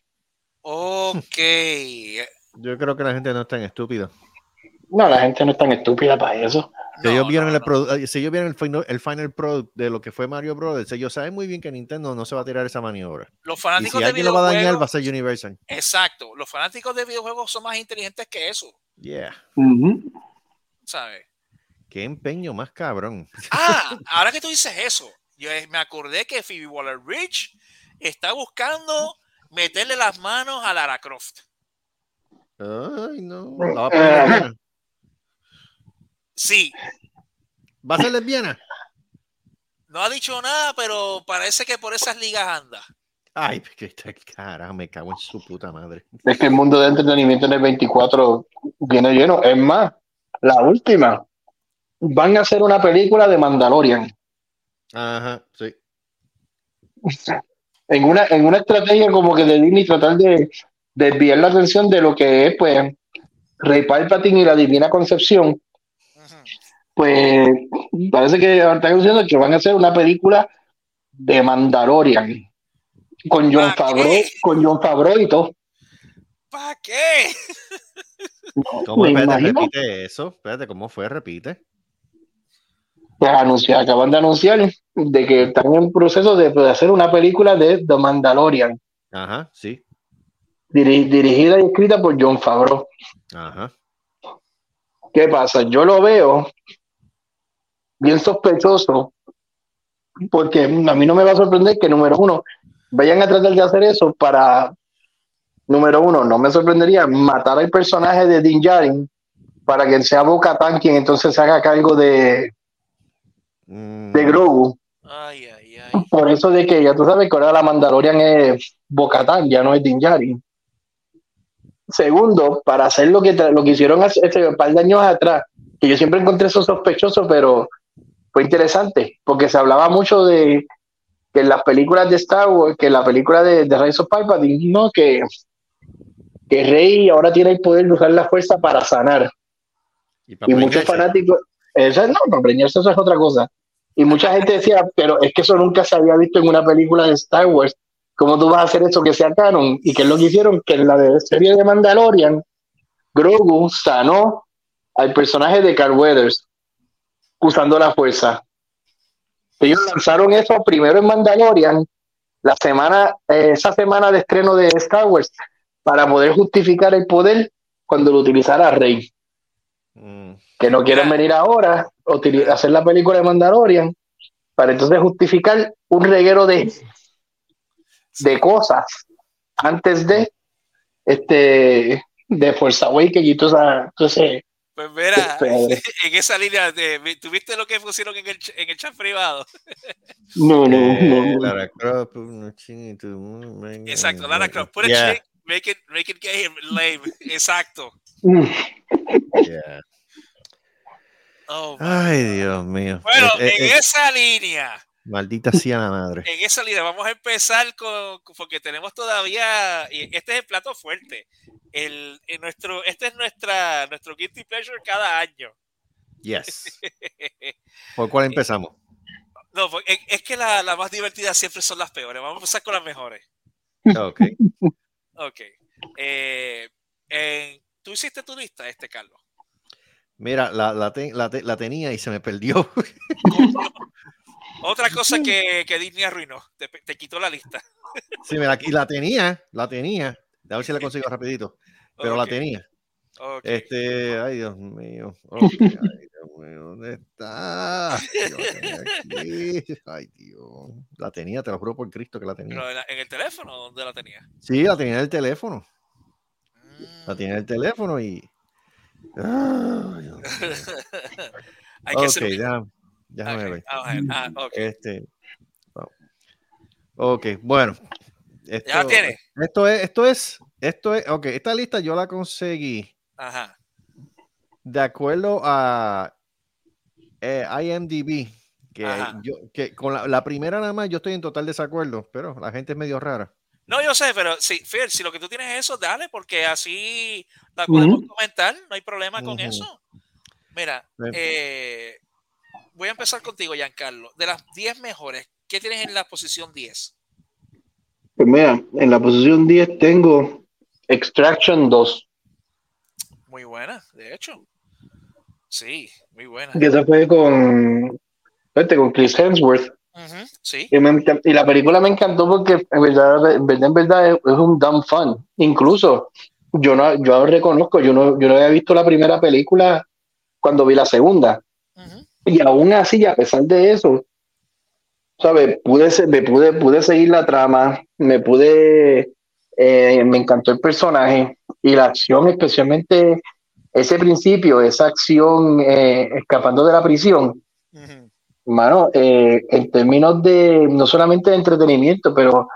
[0.62, 1.38] Ok.
[2.56, 4.10] Yo creo que la gente no es tan estúpida.
[4.90, 6.72] No, la gente no es tan estúpida para eso.
[7.02, 7.66] Si No, ellos vieron, no, el, no.
[7.66, 10.54] produ- eh, si ellos vieron el, final, el final product de lo que fue Mario
[10.56, 13.28] Brothers, ellos saben muy bien que Nintendo no se va a tirar esa maniobra.
[13.42, 15.58] Los Y fanáticos si de alguien lo va a dañar, va a ser Universal.
[15.68, 16.36] Exacto.
[16.36, 18.68] Los fanáticos de videojuegos son más inteligentes que eso.
[18.98, 19.34] Yeah.
[20.86, 21.26] ¿Sabes?
[21.90, 23.28] Qué empeño más cabrón.
[23.52, 27.58] Ah, ahora que tú dices eso, yo eh, me acordé que Phoebe Waller Rich
[28.00, 29.16] está buscando
[29.52, 31.40] meterle las manos a Lara Croft.
[32.60, 33.56] Ay, no.
[33.60, 34.54] La va a poner lesbiana.
[36.36, 36.72] Sí,
[37.90, 38.58] ¿Va a ser lesbiana?
[39.90, 42.82] no ha dicho nada, pero parece que por esas ligas anda.
[43.36, 46.06] Ay, que este carajo, me cago en su puta madre.
[46.24, 48.48] Es que el mundo de entretenimiento en el 24
[48.80, 49.44] viene lleno.
[49.44, 49.94] Es más,
[50.44, 51.26] la última.
[52.00, 54.12] Van a hacer una película de Mandalorian.
[54.94, 55.74] Ajá, sí.
[57.88, 60.50] En una, en una estrategia como que de Disney tratar de
[60.94, 62.94] desviar la atención de lo que es, pues,
[63.60, 65.60] Rey Palpatine y la Divina Concepción.
[66.94, 67.50] Pues
[68.12, 70.48] parece que están anunciando que van a hacer una película
[71.12, 72.52] de Mandalorian.
[73.30, 75.56] Con John ¿Para Favreau, con John Favreau y todo.
[76.50, 77.32] ¿Para qué?
[78.86, 79.06] ¿Cómo?
[79.06, 80.28] Espérate, repite eso.
[80.30, 81.10] Espérate, ¿cómo fue?
[81.10, 81.62] Repite.
[83.18, 84.60] pues acaban de anunciar
[84.96, 88.80] de que están en proceso de, de hacer una película de The Mandalorian,
[89.12, 89.82] Ajá, sí.
[90.70, 92.86] diri- dirigida y escrita por John Favreau.
[93.34, 93.72] Ajá.
[95.14, 95.62] ¿Qué pasa?
[95.64, 96.48] Yo lo veo
[98.00, 99.14] bien sospechoso,
[100.30, 102.44] porque a mí no me va a sorprender que, número uno,
[102.92, 104.74] vayan a tratar de hacer eso para,
[105.68, 109.10] número uno, no me sorprendería matar al personaje de Din Djarin
[109.66, 112.52] para que sea Bo-Katan quien entonces se haga cargo de,
[113.68, 114.78] Mm, de Grogu.
[115.04, 116.06] Ay, ay, ay.
[116.10, 119.74] Por eso de que ya tú sabes que ahora la Mandalorian es Bocatán, ya no
[119.74, 120.42] es Din Djarin.
[121.88, 125.44] Segundo, para hacer lo que, lo que hicieron hace hace un par de años atrás,
[125.80, 127.68] que yo siempre encontré eso sospechoso, pero
[128.32, 130.66] fue interesante, porque se hablaba mucho de
[131.34, 134.08] que en las películas de Star Wars, que en la película de, de Rise of
[134.08, 135.22] Palpatine, no, que
[136.54, 139.30] que Rey ahora tiene el poder de usar la fuerza para sanar.
[140.28, 141.40] Y, para Y muchos fanáticos,
[141.74, 143.48] eso no, para preñarse eso es otra cosa.
[143.96, 147.06] Y mucha gente decía, pero es que eso nunca se había visto en una película
[147.08, 147.74] de Star Wars.
[148.16, 149.80] ¿Cómo tú vas a hacer eso que sea canon?
[149.82, 150.62] ¿Y qué es lo que hicieron?
[150.64, 152.44] Que en la de- serie de Mandalorian,
[153.16, 154.44] Grogu sanó
[154.96, 156.48] al personaje de Carl Weathers
[157.40, 158.44] usando la fuerza.
[159.60, 161.86] Ellos lanzaron eso primero en Mandalorian,
[162.44, 165.32] la semana, eh, esa semana de estreno de Star Wars,
[165.84, 167.52] para poder justificar el poder
[167.86, 169.10] cuando lo utilizara Rey
[169.96, 170.34] Mm.
[170.58, 173.94] que no quieren venir ahora, utili- hacer la película de Mandalorian,
[174.56, 176.74] para entonces justificar un reguero de,
[178.20, 178.86] de cosas
[179.56, 180.32] antes de
[181.06, 183.92] este de Force Awakens y todo esa,
[184.74, 188.70] Pues mira, Este- en esa línea, de, ¿tuviste lo que pusieron en el, ch- en
[188.70, 189.46] el chat privado?
[190.36, 191.40] no, no, Eh, no, no.
[191.40, 193.08] Lara Croft, un chinito,
[193.60, 194.74] venga, Exacto, Lara Croft.
[194.74, 197.02] Put a Yeah, chick, make it, make it gay and lame.
[197.22, 197.92] Exacto.
[198.24, 199.82] Yeah.
[201.48, 202.24] Oh, Ay.
[202.38, 203.00] Dios mío.
[203.04, 206.24] Bueno, Eh, eh, en eh, esa línea, Maldita sea la madre.
[206.26, 210.74] en esa línea, vamos a empezar con, porque tenemos todavía, y este es el plato
[210.74, 211.28] fuerte.
[211.74, 215.52] El, nuestro, este es nuestra, nuestro guilty pleasure cada año.
[216.22, 216.80] Yes.
[217.98, 218.72] ¿Por cuál empezamos?
[219.52, 222.22] No, porque es- que la, la más divertida siempre son las peores.
[222.22, 223.28] Vamos a empezar con las mejores.
[223.98, 224.22] Ok.
[225.16, 225.42] Ok.
[225.98, 226.70] Eh,
[227.82, 229.20] ¿Tú hiciste tu lista, este, Carlos?
[230.18, 232.70] Mira, la, la, te- la te- la tenía y se me perdió.
[234.64, 237.62] Otra cosa que, que Disney arruinó, te, te quitó la lista.
[238.26, 240.18] Sí, mira, aquí la tenía, la tenía.
[240.50, 241.60] A ver si la consigo rapidito.
[241.96, 242.68] Pero la tenía.
[243.44, 245.14] Este, ay Dios mío.
[245.32, 246.08] Ay
[246.50, 248.00] Dios ¿dónde está?
[248.30, 249.64] Yo la tenía aquí.
[249.86, 250.72] Ay Dios.
[250.98, 252.56] La tenía, te lo juro por Cristo que la tenía.
[252.56, 254.28] Pero en, el teléfono, ¿dónde la tenía?
[254.40, 255.66] Sí, la tenía en el teléfono.
[257.08, 257.18] La Mm.
[257.18, 258.28] tenía en el teléfono y.
[259.16, 260.22] Ay, Dios mío.
[261.86, 262.72] Hay que ok, ser- déjame,
[263.10, 263.64] déjame Ok, ver.
[263.68, 264.52] Ah, ok.
[264.54, 265.08] Este.
[266.96, 267.76] Ok, bueno.
[268.48, 269.20] Esto, ¿Ya la tiene?
[269.36, 273.58] Esto es, esto es, esto es, ok, esta lista yo la conseguí Ajá.
[274.64, 276.14] de acuerdo a
[277.26, 278.28] eh, IMDb,
[278.74, 278.86] que,
[279.24, 282.52] yo, que con la, la primera nada más yo estoy en total desacuerdo, pero la
[282.52, 283.34] gente es medio rara.
[283.66, 286.46] No, yo sé, pero sí, Fer, si lo que tú tienes es eso, dale, porque
[286.46, 289.82] así la podemos comentar, no hay problema con eso.
[290.54, 291.06] Mira, Sí.
[291.14, 291.98] eh,
[292.74, 294.12] voy a empezar contigo, Giancarlo.
[294.18, 296.96] De las 10 mejores, ¿qué tienes en la posición 10?
[298.16, 300.46] Pues mira, en la posición 10 tengo
[300.90, 302.10] Extraction 2,
[303.28, 304.46] Muy buena, de hecho.
[305.48, 306.52] Sí, muy buena.
[306.54, 307.98] que esa fue con,
[308.54, 309.72] con Chris Hemsworth.
[310.42, 313.74] Sí, Y, me encan- y la película me encantó porque en verdad, en verdad, en
[313.74, 315.24] verdad es, es un dumb fun.
[315.38, 316.10] Incluso
[316.54, 319.88] yo no, yo reconozco, yo no, yo no había visto la primera película
[320.40, 321.42] cuando vi la segunda.
[322.26, 324.04] Y aún así, a pesar de eso,
[325.20, 325.60] ¿sabes?
[325.64, 329.14] Pude, me pude, pude seguir la trama, me pude,
[329.58, 333.22] eh, me encantó el personaje y la acción, especialmente
[333.74, 337.44] ese principio, esa acción eh, escapando de la prisión.
[337.74, 338.10] ujú.
[338.46, 342.48] Mano, eh, en términos de, no solamente de entretenimiento, pero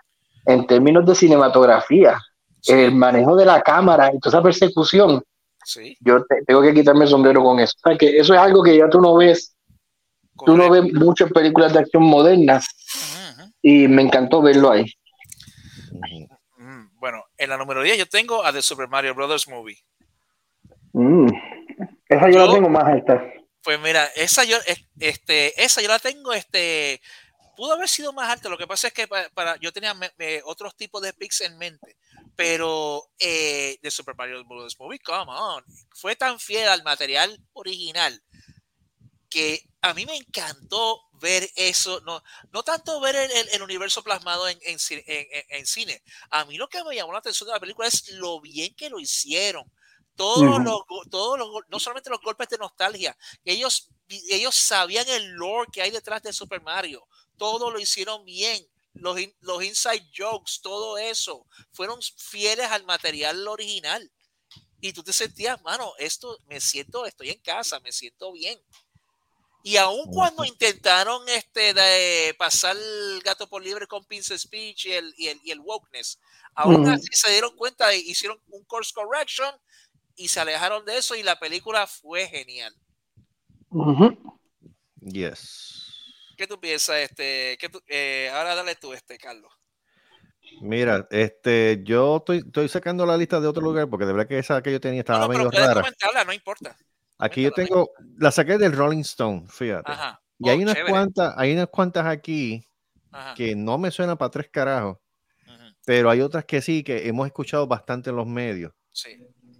[0.45, 2.19] en términos de cinematografía,
[2.67, 5.23] el manejo de la cámara y toda esa persecución,
[5.63, 7.73] Sí, yo te- tengo que quitarme el sombrero con eso.
[7.83, 9.53] O sea, que eso es algo que ya tú no ves,
[10.45, 10.71] tú no correcto.
[10.71, 12.65] ves muchas películas de acción modernas
[12.95, 13.51] Ujú, ujú.
[13.61, 14.85] y me encantó verlo ahí.
[16.57, 19.77] Mm, Bueno, en la número 10 yo tengo a The Super Mario Brothers Movie.
[20.97, 21.27] Mm.
[22.09, 23.23] Esa yo, Yo- la tengo más alta.
[23.63, 27.01] Pues mira, esa yo, es- este, esa yo la tengo, este,
[27.55, 28.49] pudo haber sido más alta.
[28.49, 31.41] Lo que pasa es que pa- para, yo tenía me- me- otros tipos de picks
[31.41, 31.97] en mente,
[32.35, 34.79] pero eh, de Super Mario Bros.
[34.79, 38.23] Movie, come on, fue tan fiel al material original
[39.29, 42.23] que a mí me encantó ver eso, no,
[42.53, 46.01] no tanto ver el, el- el universo plasmado en, en- en- en cine.
[46.29, 48.89] A mí lo que me llamó la atención de la película es lo bien que
[48.89, 49.69] lo hicieron.
[50.17, 50.59] Todos Ujú.
[50.59, 55.69] los, go- todos los, no solamente los golpes de nostalgia, ellos, ellos sabían el lore
[55.71, 57.07] que hay detrás de Super Mario.
[57.37, 58.67] Todo lo hicieron bien.
[58.93, 64.11] Los, los inside jokes, todo eso, fueron fieles al material original.
[64.81, 68.59] Y tú te sentías, mano, esto me siento, estoy en casa, me siento bien.
[69.63, 74.93] Y aun cuando intentaron este de pasar el gato por libre con Pince Speech y
[74.93, 76.19] el, y el, y el wokeness,
[76.55, 76.89] aún Ujú.
[76.91, 79.53] así se dieron cuenta y hicieron un course correction
[80.17, 82.73] y se alejaron de eso y la película fue genial.
[85.01, 85.93] Yes.
[86.37, 87.57] ¿Qué tú piensas, este?
[87.59, 89.51] ¿Qué tú- eh, ahora dale tú, este, Carlos.
[90.61, 94.39] Mira, este, yo estoy, estoy sacando la lista de otro lugar porque de verdad que
[94.39, 95.81] esa que yo tenía No, estaba no, medio rara.
[95.81, 96.75] comentarla, no importa.
[97.19, 99.91] Aquí yo tengo, la saqué del Rolling Stone, fíjate.
[99.91, 100.21] Ajá.
[100.39, 100.91] Y hay Oh, unas chévere.
[100.91, 102.67] cuantas, hay unas cuantas aquí
[103.11, 103.33] Ajá.
[103.35, 104.97] que no me suenan para tres carajos,
[105.85, 108.71] pero hay otras que sí, que hemos escuchado bastante en los medios.
[108.91, 109.17] Sí.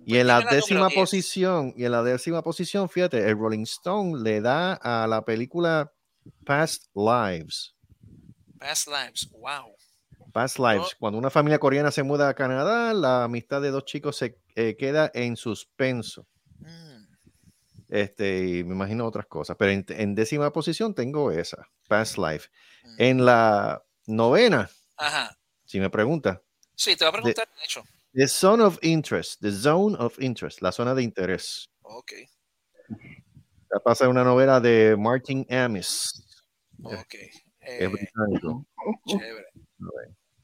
[0.07, 0.95] Y en la décima 10.
[0.95, 5.91] posición, y en la décima posición, fíjate, el Rolling Stone le da a la película
[6.45, 7.75] Past Lives.
[8.57, 9.29] Past Lives.
[9.31, 9.75] Wow.
[10.31, 10.95] Past Lives.
[10.97, 14.77] Cuando una familia coreana se muda a Canadá, la amistad de dos chicos se eh,
[14.77, 16.25] queda en suspenso.
[16.59, 17.03] Mm.
[17.89, 19.57] Este, y me imagino otras cosas.
[19.59, 22.47] Pero en, en décima posición tengo esa, Past Life.
[22.83, 22.95] Mm.
[22.97, 25.37] En la novena, Ajá.
[25.65, 26.41] si me pregunta,
[26.77, 27.83] Sí, te voy a preguntar, de hecho.
[28.17, 31.69] The Zone of Interest, The Zone of Interest, la zona de interés.
[31.83, 32.13] Ok,
[33.61, 36.09] Esta Pasa en una novela de Martin Amis.
[36.83, 37.13] ok.
[37.13, 38.65] Es Eh, británico.
[39.05, 39.45] chévere.
[39.53, 39.91] Pero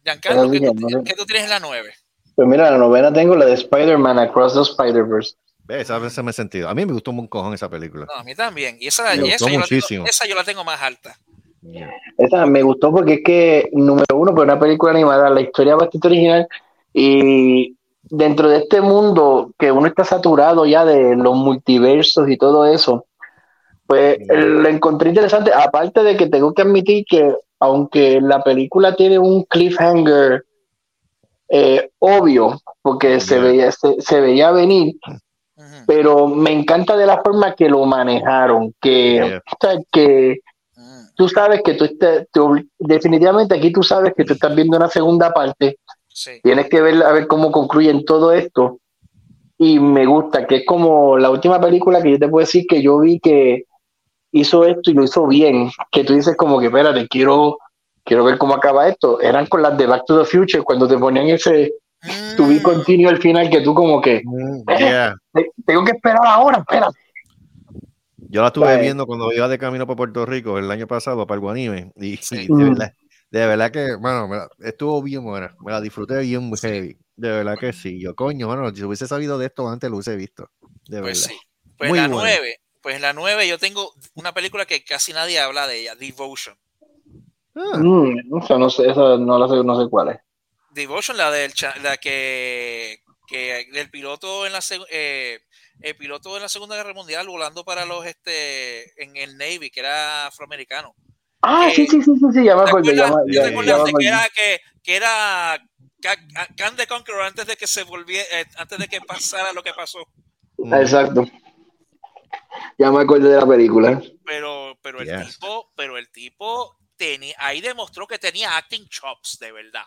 [0.03, 1.93] Giancarlo, ¿qué, tú, no- qué tú tienes en la 9?
[2.35, 5.33] Pues mira, la novena tengo la de Spider-Man Across the Spider-Verse.
[5.65, 6.69] Ve, Esa vez me he sentido.
[6.69, 8.05] A mí me gustó un cojón esa película.
[8.05, 8.77] No, a mí también.
[8.79, 11.17] Y esa, Me esa, yo la tengo, esa yo la tengo más alta.
[12.19, 16.07] Esa me gustó porque es que, número uno, pues una película animada, la historia bastante
[16.07, 16.47] original
[16.93, 22.65] y dentro de este mundo que uno está saturado ya de los multiversos y todo
[22.65, 23.05] eso,
[23.87, 29.17] pues lo encontré interesante, aparte de que tengo que admitir que aunque la película tiene
[29.17, 30.45] un cliffhanger
[31.49, 34.95] eh, obvio, porque se, veía, se, se veía venir,
[35.85, 39.37] pero me encanta de la forma que lo manejaron, que, Yeah.
[39.37, 40.39] o sea, que
[40.75, 42.27] Mm, tú sabes que tú estás,
[42.79, 45.77] definitivamente aquí tú sabes que tú estás viendo una segunda parte,
[46.13, 46.39] Sí.
[46.43, 48.79] tienes que ver a ver cómo concluyen todo esto.
[49.57, 52.81] Y me gusta, que es como la última película que yo te puedo decir que
[52.81, 53.63] yo vi que
[54.31, 57.57] hizo esto y lo hizo bien, que tú dices como que espérate, quiero,
[58.03, 59.21] quiero ver cómo acaba esto.
[59.21, 61.73] Eran con las de Back to the Future, cuando te ponían ese
[62.35, 65.15] to be Mm, continuo al final, que tú como que Mm, yeah.
[65.33, 66.97] "Te- tengo que esperar ahora, espérate.
[68.29, 71.35] Yo la estuve viendo cuando iba de camino para Puerto Rico el año pasado para
[71.35, 71.91] el Guanime.
[71.95, 72.35] Y, Sí.
[72.45, 72.69] y de, Mm.
[72.69, 72.93] verdad,
[73.39, 75.55] de verdad que, bueno, me la- estuvo bien buena.
[75.59, 76.67] Me la disfruté bien muy Sí.
[76.67, 76.97] heavy.
[77.15, 77.99] De verdad que sí.
[78.01, 80.49] Yo, coño, bueno, si hubiese sabido de esto antes, lo hubiese visto.
[80.87, 81.29] De Pues verdad.
[81.29, 81.39] sí.
[81.77, 82.39] Pues Muy en la buena.
[82.39, 86.57] 9, pues la 9 yo tengo una película que casi nadie habla de ella, Devotion.
[87.55, 90.17] Ah, Mm, o sea, no sé, esa no la sé, no sé cuál es.
[90.71, 91.53] Devotion, la del
[91.83, 94.59] la que, que del piloto en la
[94.89, 95.39] eh,
[95.81, 99.81] el piloto en la Segunda Guerra Mundial volando para los este en el Navy, que
[99.81, 100.95] era afroamericano.
[101.45, 102.91] Ah, Eh, sí, sí, sí, sí, sí, ya me ¿Te acuerdo.
[102.93, 103.99] Ya, acuerdas, me- ¿te ya- que acuerdo.
[104.07, 105.59] era que, que era
[106.01, 109.61] Ca- Khan the Conqueror antes de que se volviera eh, antes de que pasara lo
[109.63, 109.99] que pasó?
[110.57, 111.25] mm, Exacto.
[112.77, 114.01] Ya me acuerdo de la película.
[114.25, 115.33] Pero pero el Yes.
[115.35, 119.85] tipo, pero el tipo tenía ahí demostró que tenía acting chops de verdad.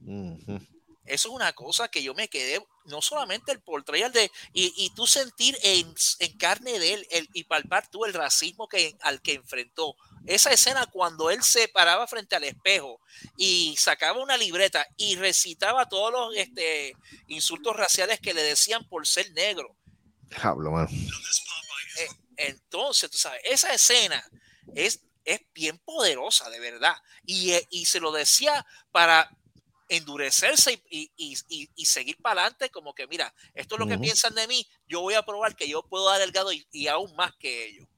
[0.00, 0.58] ujú.
[1.06, 4.94] Eso es una cosa que yo me quedé, no solamente el portrayal de, y, y
[4.94, 9.20] tú sentir en, en carne de él el, y palpar tú el racismo que, al
[9.20, 9.94] que enfrentó.
[10.26, 13.00] Esa escena cuando él se paraba frente al espejo
[13.36, 16.94] y sacaba una libreta y recitaba todos los este,
[17.26, 19.76] insultos raciales que le decían por ser negro.
[20.28, 20.88] Diablo, mano.
[21.98, 24.22] Eh, entonces, tú sabes, esa escena
[24.74, 26.94] es, es bien poderosa, de verdad.
[27.24, 29.28] Y, eh, y se lo decía para
[29.88, 33.94] endurecerse y, y- y- y seguir para adelante, como que, mira, esto es lo que
[34.02, 36.86] piensan de mí, yo voy a probar que yo puedo dar el gado y, y
[36.86, 37.88] aún más que ellos.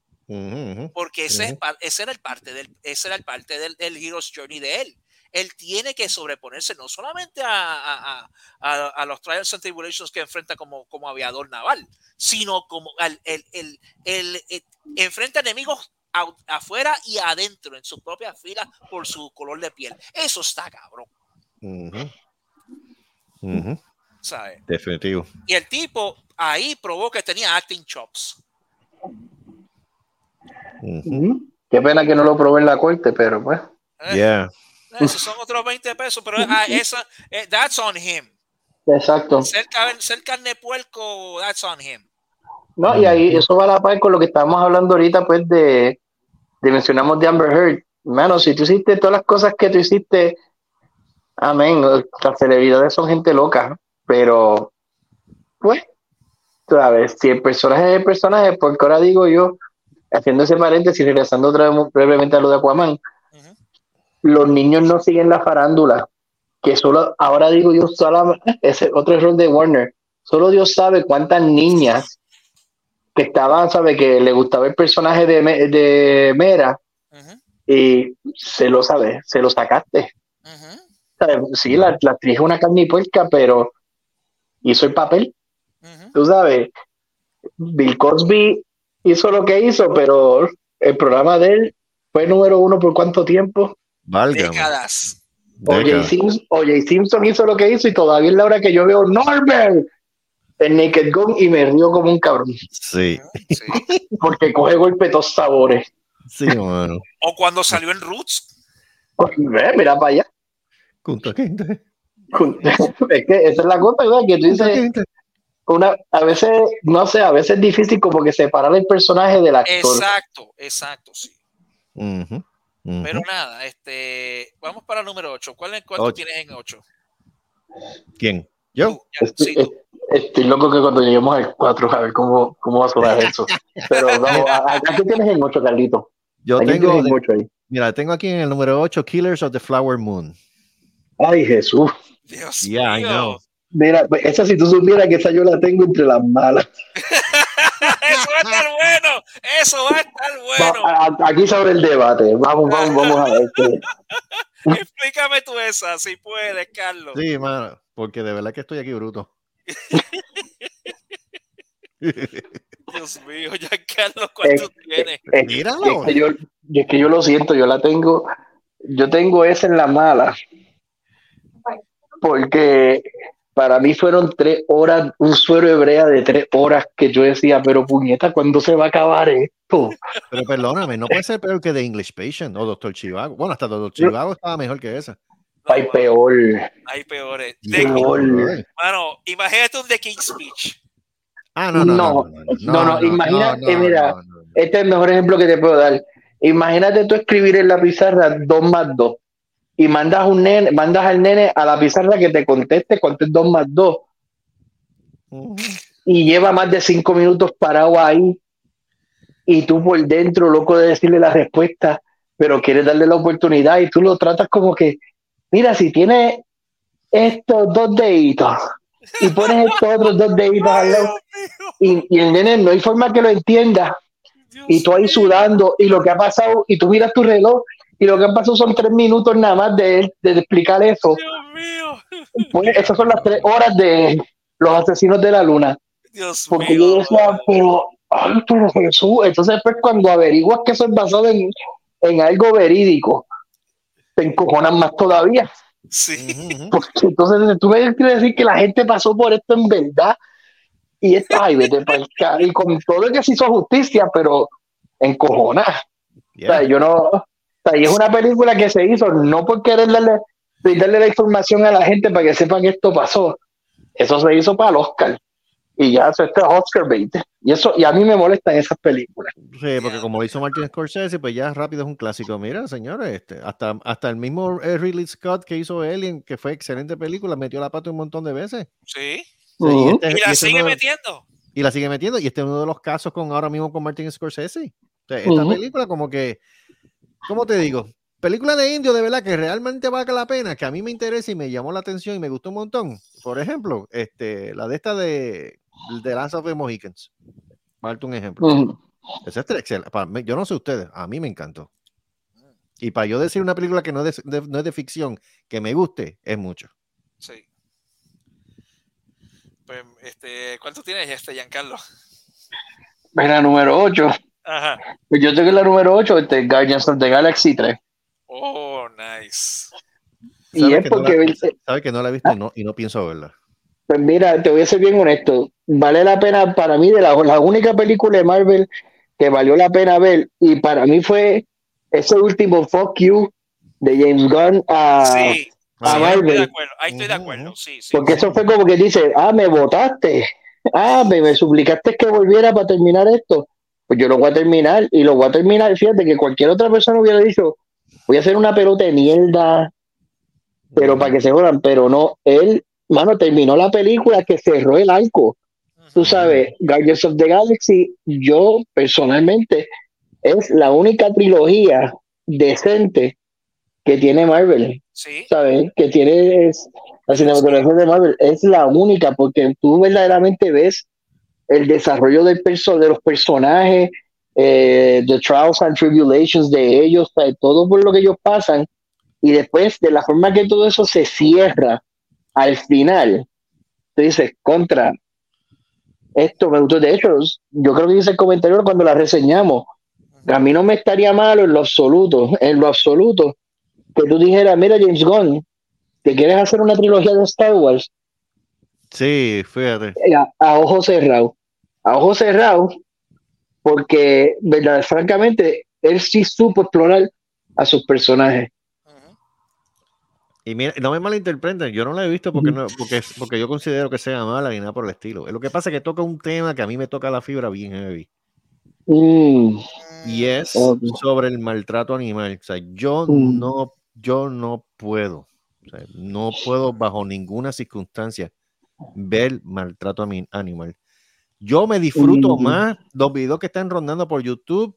[0.93, 4.59] Porque ese, ese era el parte del, ese era el parte del, del Hero's Journey
[4.59, 4.97] de él.
[5.31, 7.49] Él tiene que sobreponerse no solamente a,
[8.21, 8.29] a-
[8.87, 13.45] a- los trials and tribulations que enfrenta como, como aviador naval, sino como el, el-
[13.51, 14.63] el- el-
[14.95, 15.91] enfrenta enemigos
[16.45, 19.95] afuera y adentro, en su propia fila, por su color de piel.
[20.13, 21.05] Eso está cabrón.
[23.41, 23.81] Ujú.
[24.21, 24.63] ¿sabes?
[24.67, 25.25] Definitivo.
[25.47, 28.41] Y el tipo ahí probó que tenía acting chops.
[31.69, 33.59] Qué pena que no lo probé en la corte, pero pues.
[33.99, 34.49] Eh, Yeah.
[34.99, 38.29] Esos son otros 20 pesos, pero ah, esa, eh, that's on him.
[38.85, 39.41] Exacto.
[39.41, 39.65] Ser,
[39.99, 42.05] ser carne de puerco, that's on him.
[42.75, 45.47] No, y ahí eso va a la par con lo que estábamos hablando ahorita, pues,
[45.47, 45.99] de,
[46.61, 47.83] de mencionamos de Amber Heard.
[48.03, 50.37] Mano, si tú hiciste todas las cosas que tú hiciste,
[51.37, 54.73] amén, las celebridades son gente loca, pero,
[55.59, 55.83] pues,
[56.67, 59.57] tú sabes, si el personaje es el personaje, porque ahora digo yo,
[60.13, 62.99] haciendo ese paréntesis, regresando otra vez brevemente a lo de Aquaman,
[64.21, 66.07] los niños no siguen la farándula,
[66.61, 71.41] que solo, ahora digo yo, solo, ese otro error de Warner, solo Dios sabe cuántas
[71.41, 72.19] niñas
[73.13, 76.79] que estaban, sabe, que le gustaba el personaje de, de Mera
[77.11, 80.13] Ujú, y se lo sabe, se lo sacaste.
[81.53, 83.71] sí, la, la actriz es una carne y puerca, pero
[84.61, 85.35] hizo el papel.
[86.13, 86.69] Tú sabes,
[87.57, 88.63] Bill Cosby
[89.03, 90.47] hizo lo que hizo, pero
[90.79, 91.75] el programa de él
[92.11, 93.77] fue número uno por cuánto tiempo.
[94.03, 94.49] Válgame.
[94.49, 95.19] Décadas.
[95.65, 96.81] O.J.
[96.87, 99.85] Simpson, hizo lo que hizo y todavía es la hora que yo veo Norbert
[100.59, 103.17] en Naked Gun y me río como un cabrón Sí,
[103.49, 103.63] Sí.
[104.19, 105.87] porque coge golpe todos sabores.
[106.27, 106.99] sí, mano.
[107.21, 108.65] O cuando salió en Roots.
[109.15, 110.25] Pues, ve, mira para allá.
[111.01, 111.65] Punto quinta.
[113.09, 114.21] Es que esa es la cosa, ¿verdad?
[114.27, 114.91] Que tú dices.
[115.65, 116.49] Una, a veces,
[116.83, 119.75] no sé, a veces es difícil como que separar el personaje del actor.
[119.75, 121.31] Exacto, exacto, sí.
[122.85, 125.55] Pero nada, este, vamos para el número 8.
[125.55, 126.15] ¿Cuál, es- ¿Cuánto Ocho.
[126.15, 126.79] tienes en 8?
[128.19, 128.49] ¿Quién?
[128.73, 128.99] ¿Yo?
[129.21, 129.71] Estoy, est-
[130.09, 133.45] estoy loco que cuando lleguemos al 4, a ver cómo, cómo va a sonar eso.
[133.89, 136.11] Pero vamos, a- tienes en 8, Carlito.
[136.43, 137.47] Yo tengo, en 8 ahí.
[137.69, 140.35] mira, tengo aquí en el número 8 Killers of the Flower Moon.
[141.19, 141.89] Ay, Jesús.
[142.23, 143.09] Dios Yeah, I mío.
[143.09, 143.37] know.
[143.73, 146.67] Mira, pues, esa si tú supieras que esa yo la tengo entre las malas.
[147.83, 149.23] Eso va a estar bueno.
[149.61, 150.83] Eso va a estar bueno.
[150.83, 152.33] Va- a- aquí sobre el debate.
[152.35, 153.51] Vamos, vamos, vamos a ver.
[153.55, 153.79] qué-
[154.79, 157.13] Explícame tú esa, si puedes, Carlos.
[157.17, 159.35] Sí, mano, porque de verdad que estoy aquí bruto.
[161.99, 165.19] Dios mío, ya Carlos, ¿cuánto tienes?
[165.31, 166.01] Es, Míralo.
[166.01, 166.27] es que yo,
[166.73, 168.27] es que yo lo siento, yo la tengo,
[168.79, 170.35] yo tengo esa en la mala.
[172.21, 173.01] Porque
[173.53, 177.85] para mí fueron tres horas, un suero hebrea de tres horas que yo decía, pero
[177.85, 179.89] puñeta, ¿cuándo se va a acabar esto?
[180.29, 183.35] Pero perdóname, no puede ser peor que The English Patient o Doctor Chivago.
[183.35, 185.17] Bueno, hasta Doctor Chivago estaba mejor que esa.
[185.65, 186.33] No, Hay peor.
[186.87, 187.55] hay peores.
[187.71, 188.21] Peor.
[188.21, 190.81] mano, imagínate un The King's Speech.
[191.55, 192.25] Ah, no, no, no.
[192.61, 193.11] No, no, eh,
[193.77, 194.43] mira, no, no, no.
[194.55, 196.03] Este es el mejor ejemplo que te puedo dar.
[196.41, 199.15] Imagínate tú escribir en la pizarra 2 más 2
[199.75, 203.31] y mandas, un nene, mandas al nene a la pizarra que te conteste cuánto es
[203.31, 203.97] 2 más 2
[205.31, 205.55] Ujú.
[206.05, 208.39] y lleva más de 5 minutos parado ahí.
[209.45, 212.01] Y tú por dentro loco de decirle la respuesta,
[212.37, 214.97] pero quieres darle la oportunidad y tú lo tratas como que,
[215.51, 216.39] mira, si tienes
[217.11, 218.57] estos dos deditos
[219.19, 221.15] y pones estos otros dos deditos al lado
[221.79, 223.97] y, y el nene no hay forma que lo entienda.
[224.67, 227.63] Y tú ahí sudando y lo que ha pasado y tú miras tu reloj
[228.03, 231.15] y lo que han pasado son tres minutos nada más de, de explicar eso.
[231.15, 234.21] Dios mío, Pues esas son las tres horas de
[234.59, 235.77] los asesinos de la luna.
[236.11, 236.97] Dios Porque yo mío.
[236.99, 241.49] decía, pero, ay, pero Jesús, entonces pues cuando averiguas que eso es basado en,
[242.01, 243.25] en algo verídico,
[244.15, 245.49] te encojonan más todavía.
[245.89, 246.67] Sí.
[246.71, 250.15] Porque entonces tú me quieres decir que la gente pasó por esto en verdad
[250.99, 251.83] y esto, ay, vete
[252.39, 254.47] y con todo el que se hizo justicia, pero
[254.99, 255.67] encojonar.
[255.69, 256.63] O sea, Yeah.
[256.63, 257.09] yo no.
[257.65, 260.19] O sea, y es una película que se hizo no por querer darle,
[260.63, 263.37] darle la información a la gente para que sepan que esto pasó.
[263.93, 265.17] Eso se hizo para el Oscar.
[265.75, 267.15] Y ya, eso este es Oscar bait.
[267.41, 269.33] Y eso, y a mí me molestan esas películas.
[269.59, 272.37] Sí, porque como lo hizo Martin Scorsese, pues ya rápido es un clásico.
[272.37, 276.51] Mira, señores, este, hasta, hasta el mismo eh, Ridley Scott que hizo Alien, que fue
[276.53, 278.67] excelente película, metió la pata un montón de veces.
[278.85, 279.23] sí.
[279.59, 281.25] Sí, y, este- Y y la este sigue uno metiendo.
[281.53, 282.17] y la sigue metiendo.
[282.19, 284.73] Y este es uno de los casos con ahora mismo con Martin Scorsese.
[285.05, 286.39] O sea, esta película, como que,
[287.27, 287.87] ¿cómo te digo?
[288.19, 291.31] Película de indio de verdad que realmente valga la pena, que a mí me interesa
[291.31, 292.97] y me llamó la atención y me gustó un montón.
[293.21, 295.59] Por ejemplo, este, la de esta de
[296.03, 297.11] The Last of the Mohicans.
[297.81, 298.79] Para darte un ejemplo.
[299.25, 299.89] Esa es excelente.
[300.23, 301.69] Yo no sé ustedes, a mí me encantó.
[302.79, 305.19] Y para yo decir una película que no es de, de- no es de ficción,
[305.49, 306.69] que me guste, es mucho.
[307.17, 307.45] Sí.
[309.65, 311.75] Pues, este, ¿cuánto tienes, este, Giancarlo?
[313.13, 314.09] Mira, número 8.
[314.45, 314.77] Ajá.
[315.09, 317.75] Yo tengo la número 8, este, Guardians of the Galaxy 3.
[318.27, 319.67] Oh, nice.
[320.51, 322.63] Y es que no porque, la- sabes que no la he visto y no, y
[322.63, 323.33] no pienso verla.
[323.87, 325.49] pues mira, te voy a ser bien honesto.
[325.65, 328.69] Vale la pena para mí, de la, la única película de Marvel
[329.17, 331.45] que valió la pena ver, y para mí fue
[331.91, 333.29] ese último Fuck You
[333.79, 335.05] de James Gunn a.
[335.05, 335.47] sí,
[335.79, 336.43] a sí, ahí estoy de Marvel.
[336.43, 336.71] acuerdo.
[336.79, 337.55] Ahí estoy de acuerdo.
[337.55, 337.95] Sí, sí.
[337.95, 340.27] Porque eso fue como que dice, ah, me votaste,
[340.73, 343.47] ah, me, me suplicaste que volviera para terminar esto.
[343.93, 345.77] Pues yo lo voy a terminar y lo voy a terminar.
[345.77, 347.57] Fíjate que cualquier otra persona hubiera dicho,
[348.07, 349.71] voy a hacer una pelota de mierda,
[350.73, 354.89] pero para que se jodan, pero no, él, mano, terminó la película que cerró el
[354.89, 355.37] arco.
[355.93, 359.67] Tú sabes, Guardians of the Galaxy, yo personalmente,
[360.23, 361.93] es la única trilogía
[362.25, 363.15] decente
[363.85, 364.81] que tiene Marvel.
[364.91, 365.69] Sí, ¿sabes?
[365.75, 366.67] Que tiene es-
[367.05, 370.87] la cinematografía de Marvel es la única porque tú verdaderamente ves
[371.47, 373.89] el desarrollo del de los personajes,
[374.35, 378.65] eh, the trials and tribulations de ellos, todo por lo que ellos pasan
[379.21, 381.81] y después de la forma que todo eso se cierra
[382.33, 383.25] al final,
[383.95, 384.91] tú dices, contra,
[386.13, 386.79] esto me gustó.
[386.79, 387.09] De hecho,
[387.51, 389.63] yo creo que hice el comentario cuando la reseñamos.
[390.27, 393.35] A mí no me estaría malo en lo absoluto, en lo absoluto,
[393.95, 395.45] que tú dijeras, mira James Gunn,
[396.03, 397.89] que quieres hacer una trilogía de Star Wars
[398.93, 399.93] Sí, fíjate.
[400.05, 401.31] Eh, a, a ojos cerrados.
[401.83, 402.77] A ojos cerrados,
[403.61, 407.09] porque, verdad, francamente, él sí supo explorar
[407.55, 408.49] a sus personajes.
[410.45, 413.47] Y mira, no me malinterpreten, yo no la he visto porque, no, porque, porque yo
[413.47, 415.25] considero que sea mala ni nada por el estilo.
[415.31, 417.49] Lo que pasa es que toca un tema que a mí me toca la fibra
[417.49, 418.09] bien heavy.
[418.85, 419.57] Mm,
[420.05, 422.37] Y es sobre el maltrato animal.
[422.41, 423.39] O sea, yo Mm.
[423.39, 425.27] no, yo no puedo.
[425.65, 428.29] o sea, no puedo bajo ninguna circunstancia
[428.95, 430.75] ver maltrato ami- animal.
[431.39, 432.43] Yo me disfruto Mm.
[432.43, 434.75] más los videos que están rondando por YouTube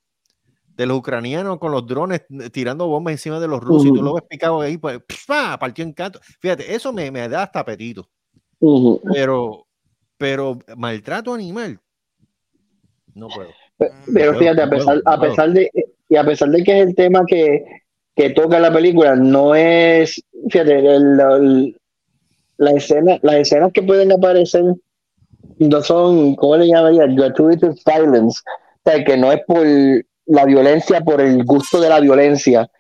[0.77, 4.15] de los ucranianos con los drones tirando bombas encima de los rusos y tú lo
[4.15, 6.21] ves picado ahí, pues partió en canto.
[6.41, 8.09] Fíjate, eso me, me da hasta apetito.
[8.59, 9.01] ujú.
[9.13, 9.67] Pero,
[10.19, 11.79] pero maltrato animal,
[13.15, 13.49] no puedo.
[13.79, 14.15] Mm.
[14.15, 15.71] Pero No fíjate, a puedo, pesar, no a pesar de,
[16.09, 17.65] y a pesar de que es el tema que,
[18.15, 21.81] que toca la película, no es, fíjate, el- el-
[22.59, 24.65] la escena, las escenas que pueden aparecer
[25.59, 27.07] no son, ¿cómo le llamaría?
[27.07, 28.41] Gratuitous violence.
[28.85, 29.67] O sea, que no es por
[30.27, 32.71] la violencia, por el gusto de la violencia.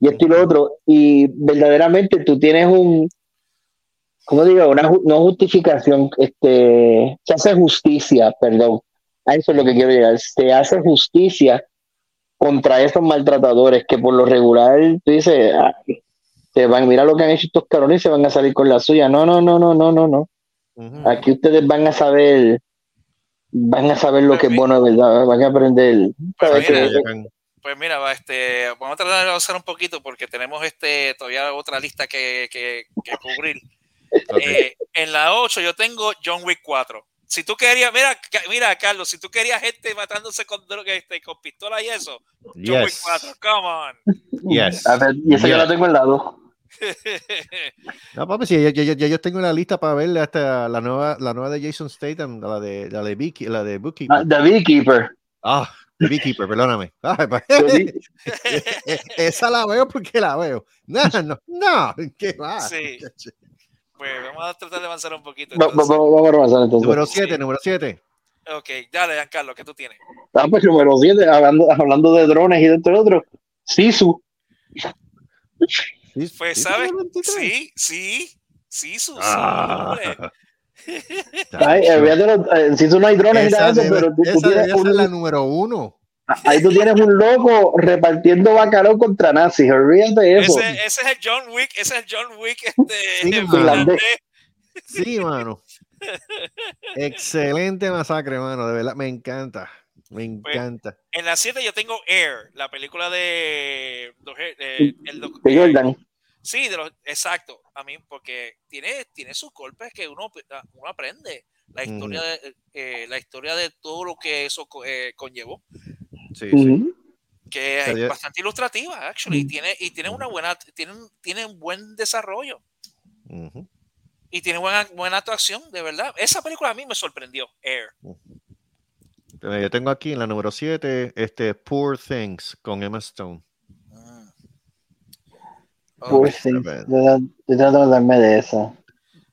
[0.00, 0.76] Y esto y lo otro.
[0.86, 3.08] Y verdaderamente tú tienes un,
[4.24, 4.68] ¿cómo digo?
[4.68, 8.80] Una no justificación, este, se hace justicia, perdón.
[9.26, 10.18] A eso es lo que quiero llegar.
[10.18, 11.64] Se hace justicia
[12.36, 16.02] contra esos maltratadores que por lo regular tú dices, "Ay,
[16.54, 18.68] se van, mira lo que han hecho estos cabrones y se van a salir con
[18.68, 19.08] la suya.
[19.08, 20.28] No, no, no, no, no, no, no.
[20.76, 21.08] Ujú.
[21.08, 22.60] Aquí ustedes van a saber,
[23.50, 25.26] van a saber lo que es Pues bueno, de ¿verdad?
[25.26, 26.10] Van a aprender.
[26.38, 27.24] Pues mira, Que-
[27.62, 31.52] Pues mira, va, este, vamos a tratar de avanzar un poquito porque tenemos este todavía
[31.54, 33.56] otra lista que, que- que cubrir.
[34.30, 34.38] Ok.
[34.40, 37.04] Eh, en la 8 yo tengo John Wick 4.
[37.26, 38.16] Si tú querías, mira,
[38.50, 42.20] mira, Carlos, si tú querías gente matándose con droga, este, con pistola y eso,
[42.54, 43.02] John Wick Yes.
[43.02, 43.96] 4, come on.
[44.50, 44.86] Yes.
[44.86, 45.64] A ver, y esa yo Yeah.
[45.64, 46.38] la tengo al lado.
[48.14, 50.80] No, papi, sí, ya, ya- ya- ya yo tengo la lista para verle hasta la
[50.80, 54.16] nueva, la nueva de Jason Statham, la de, la de, Beeky- la de Bookkeeper.
[54.18, 55.10] Ah, The Beekeeper.
[55.42, 56.92] Ah, The Beekeeper, perdóname.
[57.02, 57.92] Ay,
[59.16, 60.64] Esa la veo porque la veo.
[60.86, 62.60] No, no, no, ¿qué va?
[62.60, 62.98] Sí.
[63.96, 65.56] Pues vamos a tratar de avanzar un poquito.
[65.58, 66.86] Va- va- Vamos a avanzar entonces.
[66.86, 67.38] Número 7, Sí.
[67.38, 68.00] número 7.
[68.56, 69.98] Ok, dale, Giancarlo, ¿qué tú tienes?
[70.34, 73.00] Ah, pues número 7, hablando, hablando de drones y de esto y lo
[76.38, 76.90] Pues, ¿sabes?
[77.22, 78.30] Sí, sí,
[78.68, 79.96] sí, su, sí, Ah.
[81.52, 84.96] Ay, los- eh, en Sisu no hay drones esa eso, debe- pero tú, tienes un,
[84.96, 85.98] la número uno.
[86.44, 89.70] ahí tú tienes un loco repartiendo bacalao contra nazis.
[89.70, 90.58] Olvídate de eso.
[90.60, 92.94] Ese, ese es el John Wick, ese es el John Wick este.
[94.86, 95.62] Sí, mano.
[96.96, 98.66] Excelente masacre, mano.
[98.68, 99.70] De verdad, me encanta.
[100.14, 100.96] Me Pues, encanta.
[101.10, 105.96] En la 7 yo tengo Air, la película de, de- de- el doc- De Jordan.
[106.40, 107.60] Sí, de los, exacto.
[107.74, 110.30] A mí, porque tiene, tiene sus golpes que uno,
[110.74, 111.46] uno aprende.
[111.72, 115.62] La historia, de, eh, la historia de todo lo que eso eh, conllevó,
[116.34, 116.50] Sí,
[117.50, 119.40] que es bastante ilustrativa, actually.
[119.40, 122.60] Y tiene, y tiene una buena, tiene, un- tiene un buen desarrollo.
[124.30, 126.14] Y tiene buena, buena actuación, de verdad.
[126.18, 127.88] Esa película a mí me sorprendió, Air.
[129.44, 133.42] Eh, Yo tengo aquí en la número 7, este Poor Things con Emma Stone.
[135.98, 137.18] Pues sí, Tremendo.
[137.46, 138.72] yo trato de darme de esa.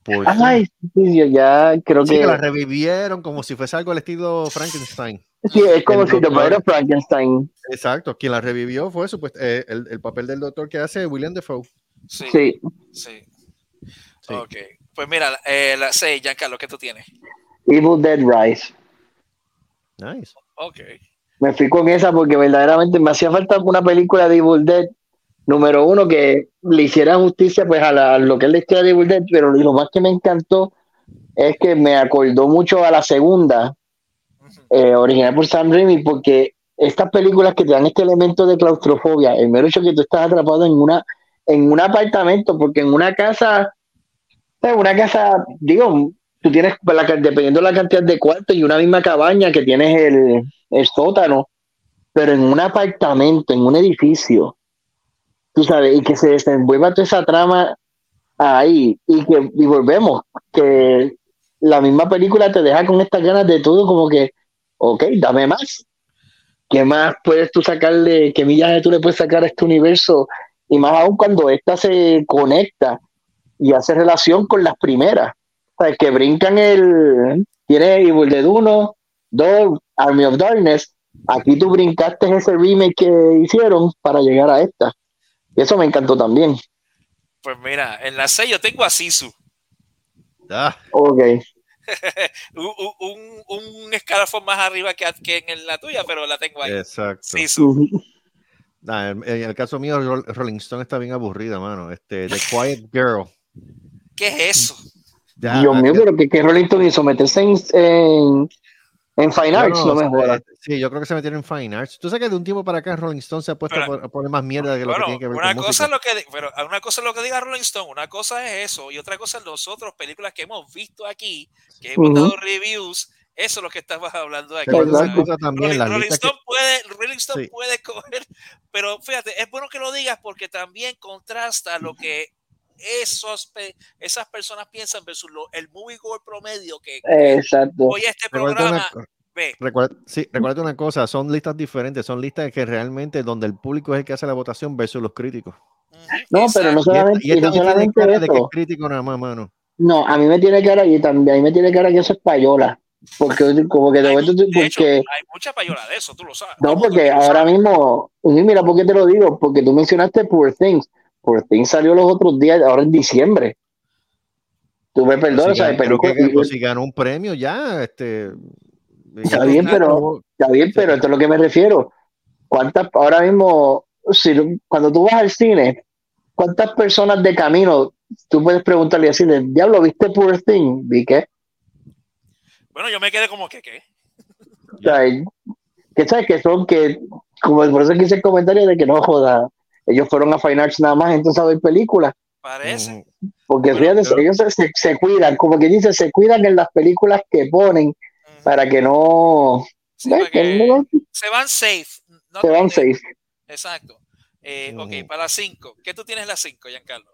[0.02, 0.64] Poor Ay,
[0.94, 2.08] sí, yo ya creo Things.
[2.10, 2.20] Sí, que.
[2.22, 5.22] que la revivieron como si fuese algo al estilo Frankenstein.
[5.52, 6.40] Sí, es como el si te doctor.
[6.40, 7.52] fuera Frankenstein.
[7.70, 11.34] Exacto, quien la revivió fue supuest- eh, el, el papel del doctor que hace William
[11.34, 11.62] Defoe.
[12.08, 12.60] Sí, Sí.
[12.92, 13.24] sí.
[14.20, 14.34] Sí.
[14.34, 14.54] Ok.
[14.94, 17.04] Pues mira, eh, la 6, Giancarlo, ¿qué tú tienes?
[17.66, 18.72] Evil Dead Rise.
[19.98, 20.32] Nice.
[20.56, 20.80] Ok.
[21.40, 24.84] Me fui con esa porque verdaderamente me hacía falta una película de Evil Dead.
[25.44, 28.84] Número uno, que le hiciera justicia pues a, la- a lo que es la historia
[28.84, 30.72] de Evil Dead, pero lo más que me encantó
[31.34, 33.74] es que me acordó mucho a la segunda,
[34.70, 39.34] eh, original por Sam Raimi, porque estas películas que te dan este elemento de claustrofobia,
[39.34, 41.04] el mero hecho que tú estás atrapado en una
[41.46, 43.74] en un apartamento, porque en una casa,
[44.60, 46.12] en una casa, digo,
[46.42, 46.74] tú tienes,
[47.20, 51.48] dependiendo de la cantidad de cuartos y una misma cabaña que tienes el, el sótano,
[52.12, 54.56] pero en un apartamento, en un edificio,
[55.54, 57.76] tú sabes, y que se desenvuelva toda esa trama
[58.38, 61.16] ahí, y que y volvemos, que
[61.60, 64.30] la misma película te deja con estas ganas de todo, como que,
[64.78, 65.84] ok, dame más.
[66.68, 70.26] ¿Qué más puedes tú sacarle, qué millaje tú le puedes sacar a este universo
[70.68, 72.98] y más aún cuando esta se conecta
[73.58, 75.34] y hace relación con las primeras.
[75.86, 77.44] Sea, que brincan el.
[77.66, 78.96] Tiene Evil Dead 1,
[79.30, 80.94] 2, Army of Darkness.
[81.28, 84.92] Aquí tú brincaste ese remake que hicieron para llegar a esta.
[85.56, 86.56] Y eso me encantó también.
[87.42, 89.32] Pues mira, en la 6 yo tengo a Sisu.
[90.50, 91.18] Ah, Ok.
[92.54, 92.66] un,
[93.00, 93.42] un,
[93.84, 96.72] un escalafón más arriba que, que en la tuya, pero la tengo ahí.
[96.72, 97.22] exacto.
[97.22, 97.88] Sisu.
[98.80, 101.90] Nah, en, en el caso mío, Ro- Rolling Stone está bien aburrida, mano.
[101.92, 103.24] Este, The Quiet Girl.
[104.16, 104.76] ¿Qué es eso?
[105.42, 108.48] Ya, Dios mío, ya- pero que, que Rollington hizo meterse en, en,
[109.16, 110.42] en Fine no, Arts, no, no, me eh, jodas.
[110.60, 111.98] Sí, yo creo que se metieron en Fine Arts.
[111.98, 114.08] Tú sabes que de un tiempo para acá Rolling Stone se ha puesto Pero- a
[114.08, 115.84] poner más mierda que lo Bueno, que tiene que ver una con cosa música.
[115.84, 118.70] es lo que pero una cosa es lo que diga Rolling Stone, una cosa es
[118.72, 121.50] eso, y otra cosa es nosotros, películas que hemos visto aquí,
[121.80, 122.14] que hemos Ujú.
[122.20, 124.70] dado reviews, eso es lo que estamos hablando aquí.
[124.70, 124.88] Pero
[125.38, 127.50] también, Rolling, Rolling listas que- Stone puede, Rolling Stone Sí.
[127.50, 128.26] puede coger,
[128.70, 132.28] pero fíjate, es bueno que lo digas porque también contrasta lo que
[133.02, 133.52] esos
[133.98, 137.84] esas personas piensan versus lo- el movie gore promedio que Exacto.
[137.84, 139.04] hoy este Recuerda programa una,
[139.34, 139.54] ve.
[139.60, 143.94] recuerda- sí, recuerda una cosa, son listas diferentes, son listas que realmente donde el público
[143.94, 145.54] es el que hace la votación versus los críticos.
[146.30, 146.80] No, pero no exacto.
[146.80, 149.52] Y esta, solamente, y esta no solamente cara de que es crítico nada más, mano.
[149.78, 152.12] No, a mí me tiene cara y también a mí me tiene cara que eso
[152.14, 152.78] es payola.
[153.18, 156.22] Porque como que de Hay momento de hecho, porque hay mucha payola de eso, tú
[156.24, 156.54] lo sabes.
[156.60, 159.38] no, porque ahora mismo, mira, ¿por qué te lo digo?
[159.40, 160.88] Porque tú mencionaste Poor Things.
[161.22, 163.56] Poor Things salió los otros días, ahora en diciembre.
[164.92, 168.30] Tú me perdonas, pero que- pues si ganó un premio ya, este.
[169.16, 171.92] Está ya bien, pero- como- Está bien, pero esto es lo que me refiero.
[172.48, 175.84] ¿Cuántas, ahora mismo, si, cuando tú vas al cine,
[176.34, 177.94] cuántas personas de camino
[178.28, 180.82] tú puedes preguntarle y decirle, diablo, ¿viste Poor Thing?
[180.88, 181.26] ¿Vi qué?
[182.72, 183.82] Bueno, yo me quedé como que, ¿qué?
[184.74, 185.00] O sea,
[185.94, 186.98] que sabes que son que,
[187.42, 189.48] como por eso que hice el comentario de que no joda,
[189.86, 193.04] ellos fueron a Fine Arts nada más entonces a ver películas, Parece.
[193.46, 196.56] Porque Bueno, fíjate, pero- ellos se, se- se cuidan, como que dice, se cuidan en
[196.56, 197.94] las películas que ponen
[198.42, 199.64] para que no,
[199.96, 200.18] Sí, ¿ves?
[200.20, 201.86] para que que no se van safe.
[202.30, 202.98] no se van safe.
[203.46, 203.98] Exacto.
[204.42, 205.76] Eh, Ok, para las 5.
[205.84, 207.10] ¿Qué tú tienes las 5, Giancarlo?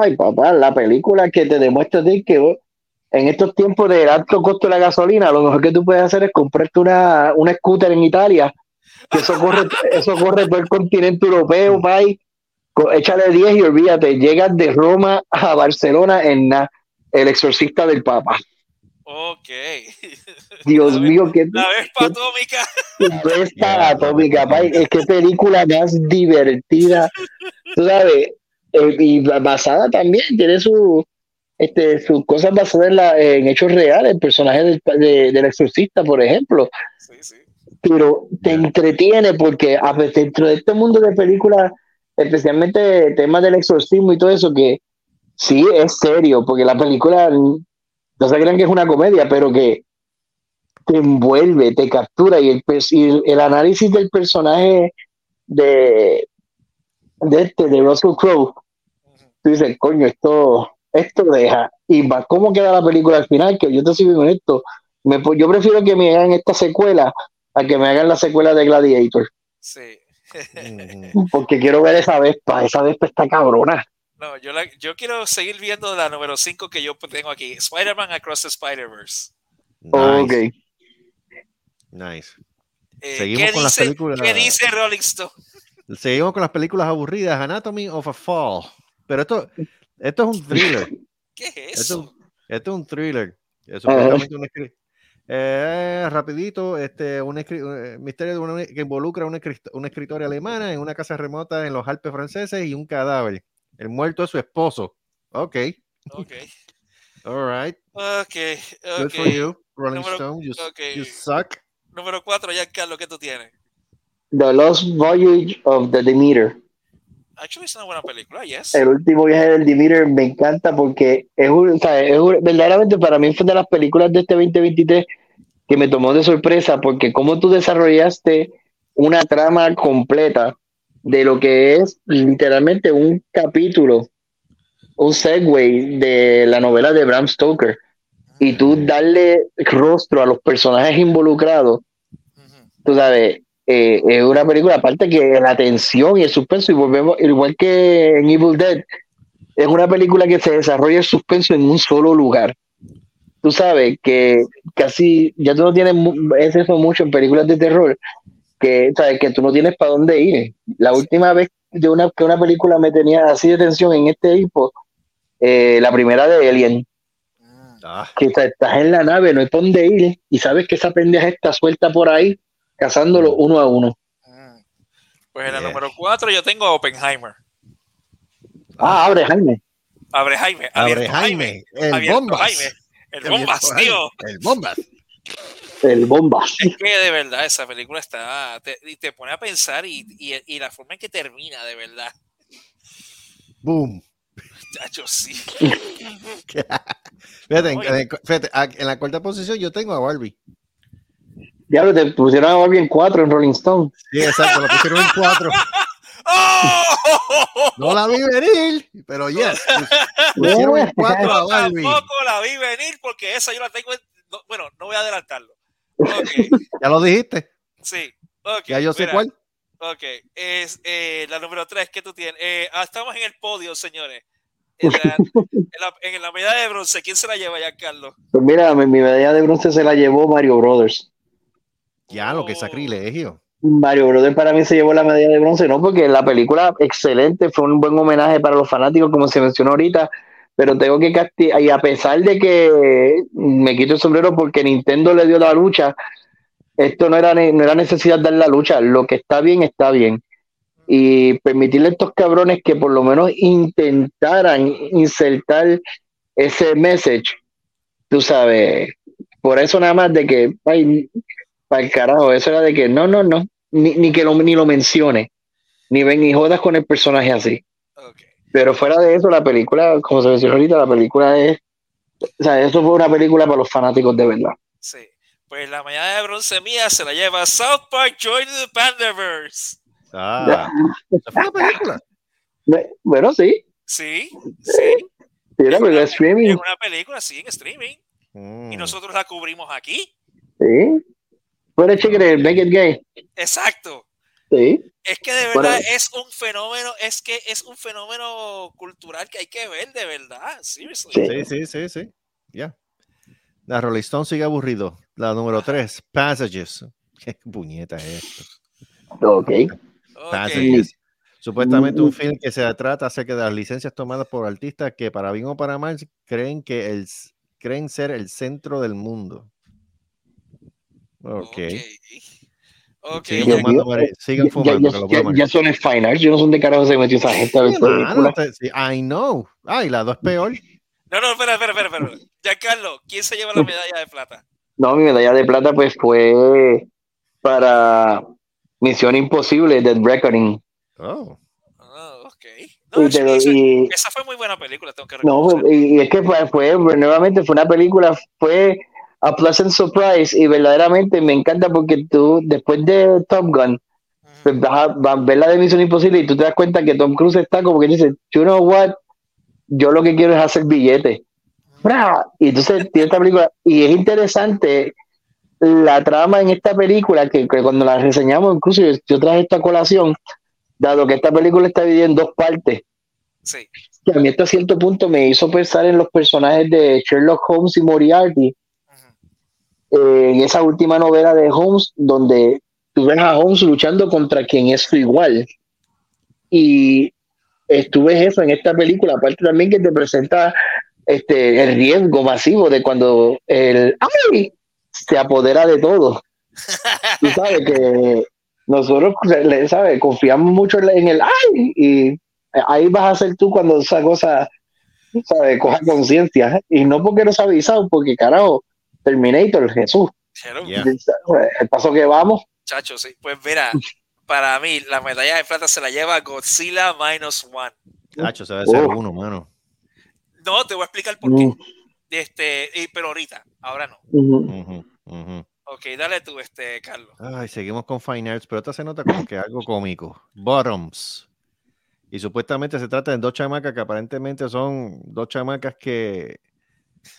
[0.00, 2.56] Ay, papá, la película que te demuestra a ti que oh,
[3.10, 6.22] en estos tiempos de alto costo de la gasolina, lo mejor que tú puedes hacer
[6.24, 8.50] es comprarte una, una scooter en Italia,
[9.10, 12.18] eso corre, eso corre todo el continente europeo, país.
[12.92, 16.68] Échale 10 y olvídate, llegas de Roma a Barcelona en na-
[17.12, 18.38] El exorcista del Papa.
[19.04, 19.48] Ok.
[20.64, 22.58] Dios La mío, qué La Vespa Atómica.
[23.24, 24.74] Vespa atómica, país.
[24.74, 27.10] Es que película más divertida.
[27.74, 28.28] Tú sabes,
[28.72, 31.04] eh, y ba- basada también, tiene su,
[31.58, 36.02] este, sus cosas basadas en, la- en hechos reales, el personaje del, de- del exorcista,
[36.02, 37.36] por ejemplo, Sí, sí.
[37.82, 41.72] Pero te entretiene porque a veces dentro de este mundo de películas,
[42.16, 44.78] especialmente temas del exorcismo y todo eso, que
[45.36, 47.58] sí es serio, porque la película no
[48.28, 49.82] se crean que es una comedia, pero que
[50.86, 52.62] te envuelve, te captura y el,
[53.24, 54.92] y análisis del personaje
[55.46, 56.28] de,
[57.20, 58.54] de este, de Russell Crowe,
[59.42, 61.70] tú dices, coño, esto, esto deja.
[61.88, 64.62] Y más cómo queda la película al final, que yo te sigo con esto.
[65.04, 67.12] Me, po- yo prefiero que me hagan esta secuela
[67.54, 69.28] a que me hagan la secuela de Gladiator,
[69.60, 69.98] Sí.
[71.30, 73.84] Porque quiero ver esa Vespa, esa Vespa está cabrona.
[74.16, 77.52] No, yo, la- yo quiero seguir viendo la número 5 que yo tengo aquí.
[77.52, 79.32] Spider-Man Across the Spider-Verse.
[79.80, 80.54] Nice, Ok.
[81.90, 82.30] nice.
[83.00, 84.20] Eh, Seguimos ¿qué con las películas.
[84.20, 85.30] ¿Qué dice Rolling Stone?
[85.98, 87.40] Seguimos con las películas aburridas.
[87.40, 88.62] Anatomy of a Fall.
[89.06, 89.50] Pero esto,
[89.98, 90.88] esto es un thriller.
[91.34, 92.14] ¿Qué es Esto, eso?
[92.48, 93.36] esto es un thriller.
[93.66, 93.84] Es
[95.34, 99.40] eh, rapidito, este, un eh, misterio de una- que involucra a una,
[99.72, 103.42] una escritora alemana en una casa remota en los Alpes franceses y un cadáver.
[103.78, 104.94] El muerto es su esposo.
[105.30, 105.56] Ok,
[106.10, 106.32] Ok.
[107.24, 107.76] all right.
[107.92, 108.34] Ok.
[108.98, 109.12] Good ok.
[109.14, 110.44] for you, Rolling Número- Stone.
[110.44, 110.80] You, ok.
[110.96, 111.56] you suck.
[111.92, 113.50] Número 4, Giancarlo, ¿qué tú tienes?
[114.30, 116.56] The Lost Voyage of the Demeter.
[117.36, 118.74] Actually, es una buena película, yes.
[118.74, 122.98] El último viaje del Demeter me encanta porque es, un, o sea, es un- verdaderamente
[122.98, 125.06] para mí fue de las películas de este 2023
[125.68, 128.52] que me tomó de sorpresa porque como tú desarrollaste
[128.94, 130.54] una trama completa
[131.02, 134.08] de lo que es literalmente un capítulo,
[134.96, 137.78] un segue de la novela de Bram Stoker
[138.38, 141.80] y tú darle rostro a los personajes involucrados
[142.84, 147.16] tú sabes, eh, es una película aparte que la tensión y el suspenso, y volvemos,
[147.20, 148.82] igual que en Evil Dead,
[149.54, 152.54] es una película que se desarrolla el suspenso en un solo lugar.
[153.42, 154.44] Tú sabes que
[154.74, 155.94] casi, ya tú no tienes,
[156.38, 157.98] es eso mucho en películas de terror,
[158.60, 160.54] que sabes que tú no tienes para dónde ir.
[160.78, 164.36] La última vez de una, que una película me tenía así de tensión en este
[164.36, 164.72] tipo,
[165.40, 166.86] eh, la primera de Alien,
[167.38, 170.68] Mm, Ah, que está- estás en la nave, no hay por dónde ir, y sabes
[170.68, 172.38] que esa pendeja está suelta por ahí,
[172.82, 173.96] cazándolo uno a uno.
[174.26, 174.56] mm.
[175.32, 175.68] Pues en la Yeah.
[175.68, 177.34] número 4 yo tengo a Oppenheimer.
[178.78, 179.62] Ah, abre, Jaime.
[180.12, 180.70] Abre Jaime.
[180.74, 182.40] Abre Jaime, el bombas.
[182.40, 182.72] Jaime.
[183.12, 184.10] El bombas, tío.
[184.26, 184.80] El bombas.
[185.82, 186.44] El bomba.
[186.58, 188.60] Es que de verdad esa película está.
[188.62, 191.74] Te, y te pone a pensar y, y, y la forma en que termina, de
[191.76, 192.12] verdad.
[193.60, 194.02] Boom.
[194.74, 195.34] Chacho, sí.
[197.48, 198.50] Fíjate, en, fíjate,
[198.80, 200.36] en la cuarta posición yo tengo a Barbie.
[201.72, 203.90] Diablo, te pusieron a Barbie en cuatro en Rolling Stone.
[204.10, 205.50] Sí, exacto, lo pusieron en cuatro.
[206.26, 207.72] ¡Oh!
[207.78, 209.60] No la vi venir, pero yes.
[210.36, 211.82] Pusieron en cuatro a Yo Barbie.
[211.82, 213.92] tampoco la vi venir porque esa yo la tengo.
[213.92, 214.00] en-
[214.30, 215.52] no, bueno, no voy a adelantarlo.
[215.96, 216.08] Ok,
[216.82, 217.50] Ya lo dijiste.
[217.82, 218.12] sí.
[218.44, 219.34] Ok, Ya yo sé mira, cuál.
[219.78, 220.02] Ok,
[220.34, 222.34] es eh, la número 3 que tú tienes.
[222.40, 224.22] Eh, ah, estamos en el podio, señores.
[224.78, 228.14] En la, en la, en la medalla de bronce, ¿quién se la lleva ya, Carlos?
[228.30, 231.11] Pues mira, mi, mi medalla de bronce se la llevó Mario Brothers.
[232.12, 232.56] Ya, lo que Oh.
[232.56, 233.40] sacrilegio.
[233.62, 237.50] Mario Brothers para mí se llevó la medalla de bronce, no, porque la película excelente,
[237.50, 240.10] fue un buen homenaje para los fanáticos, como se mencionó ahorita,
[240.56, 245.14] pero tengo que castigar, y a pesar de que me quito el sombrero porque Nintendo
[245.14, 245.94] le dio la lucha,
[246.76, 250.20] esto no era, no era necesidad dar la lucha, lo que está bien, está bien.
[250.88, 255.80] Y permitirle a estos cabrones que por lo menos intentaran insertar
[256.34, 257.36] ese message,
[258.08, 258.92] tú sabes,
[259.40, 260.54] por eso nada más de que,
[261.72, 264.54] para el carajo, eso era de que no, no, no, ni, ni que lo, ni
[264.54, 265.32] lo mencione,
[265.88, 267.64] ni ven ni jodas con el personaje así.
[268.52, 271.58] Pero fuera de eso, la película, como se mencionó ahorita, la película es,
[272.20, 274.50] o sea, eso fue una película para los fanáticos de verdad.
[274.80, 274.98] Sí.
[275.48, 279.78] Pues la medalla de bronce mía se la lleva South Park Join the Pandaverse.
[280.12, 280.68] Ah,
[281.10, 282.00] esa fue la película.
[282.66, 284.28] Me- Bueno, sí, Sí,
[284.60, 284.72] sí.
[285.56, 287.96] sí, la Es una, streaming, es una película, sí, en streaming.
[288.34, 288.72] Mm.
[288.72, 290.14] Y nosotros la cubrimos aquí.
[290.58, 291.02] sí.
[291.74, 293.00] Fuera Make It Gay,
[293.36, 294.06] Exacto.
[294.50, 294.80] sí.
[295.04, 295.62] Es que de Bueno.
[295.62, 300.06] verdad es un fenómeno, es que es un fenómeno cultural que hay que ver, de
[300.06, 300.58] verdad.
[300.62, 301.12] Seriously.
[301.12, 301.26] Sí.
[301.26, 302.10] Sí, sí, sí, sí.
[302.52, 302.76] Ya.
[303.66, 304.98] La Rolling Stone sigue aburrido.
[305.16, 306.84] La número 3, Passages.
[307.24, 308.44] Qué puñeta es esto.
[309.20, 309.50] Ok.
[310.30, 310.94] Passages.
[311.40, 312.04] Supuestamente Mm.
[312.04, 315.46] un film que se trata acerca de las licencias tomadas por artistas que para bien
[315.46, 317.08] o para mal creen que el,
[317.58, 319.50] creen ser el centro del mundo.
[321.24, 321.42] Ok.
[321.44, 321.58] Ok.
[323.04, 323.26] Ok.
[323.26, 325.74] Siguen Ya- fumando, ya- Mari- sigan Ya, fumando, ya- que lo ya- ya son en
[325.74, 328.66] fine arts, yo no sé dónde carajo se metió esa gente Sí, mano, te- sí,
[328.68, 329.46] I know.
[329.64, 330.52] Ay, la dos es peor.
[331.10, 332.18] No, no, espera, espera, espera, espera.
[332.42, 334.44] Giancarlo, ¿quién se lleva la medalla de plata?
[334.76, 336.86] No, mi medalla de plata pues fue
[337.40, 338.24] para
[338.80, 340.60] Misión Imposible, Dead Reckoning.
[340.98, 341.38] Oh,
[341.78, 342.22] Oh.
[342.26, 342.44] ok.
[342.96, 345.72] No, Y eso- esa fue muy buena película, tengo que No, reconocer.
[345.72, 348.78] y, y es que fue, fue- nuevamente fue una película, fue
[349.22, 353.78] a pleasant surprise y verdaderamente me encanta porque tú, después de Top Gun,
[354.42, 356.84] pues vas a, vas a ver la de Misión Imposible y tú te das cuenta
[356.84, 358.94] que Tom Cruise está como que dice, you know what,
[359.68, 361.20] yo lo que quiero es hacer billetes.
[361.82, 362.26] ¡Bra!
[362.38, 364.94] Y entonces tiene esta película, y es interesante
[365.60, 369.60] la trama en esta película, que, que cuando la reseñamos, incluso yo, yo traje esta
[369.60, 370.14] colación,
[370.78, 372.80] dado que esta película está dividida en dos partes,
[373.44, 373.58] Sí.
[374.04, 377.76] que a mí hasta cierto punto me hizo pensar en los personajes de Sherlock Holmes
[377.76, 378.54] y Moriarty.
[379.92, 382.60] Eh, en esa última novela de Holmes, donde
[382.94, 385.46] tú ves a Holmes luchando contra quien es su igual.
[386.50, 387.12] Y
[387.68, 390.52] estuve eso en esta película, aparte también que te presenta
[391.06, 393.96] este, el riesgo masivo de cuando el
[394.30, 394.52] ¡ay!
[394.90, 396.20] se apodera de todo.
[397.20, 398.24] Tú sabes que
[398.66, 399.98] nosotros le- ¿sabes?
[400.00, 401.72] confiamos mucho en el ¡ay!
[401.76, 402.18] y
[402.68, 404.48] ahí vas a ser tú cuando esa cosa
[405.24, 405.58] ¿sabes?
[405.58, 406.60] coja conciencia.
[406.68, 408.62] Y no porque nos ha avisado, porque carajo,
[409.04, 410.10] Terminator, Jesús.
[410.66, 410.84] Yeah.
[411.60, 413.14] El paso que vamos, Chacho, sí.
[413.20, 413.70] Pues mira,
[414.26, 417.72] para mí, la medalla de plata se la lleva Godzilla Minus One.
[418.16, 418.98] Nacho, se debe ser Oh.
[418.98, 419.50] uno, mano.
[420.44, 421.46] No, te voy a explicar por qué.
[421.46, 421.58] Mm.
[422.10, 423.98] Este, y- pero ahorita, ahora no.
[424.10, 424.36] Ujú.
[424.60, 425.46] Ujú, ujú.
[425.64, 427.10] Ok, dale tú, este, Carlos.
[427.18, 430.22] Ay, seguimos con Fine Arts, pero esta se nota como que algo cómico.
[430.34, 431.28] Bottoms.
[432.10, 436.40] Y supuestamente se trata de dos chamacas que aparentemente son dos chamacas que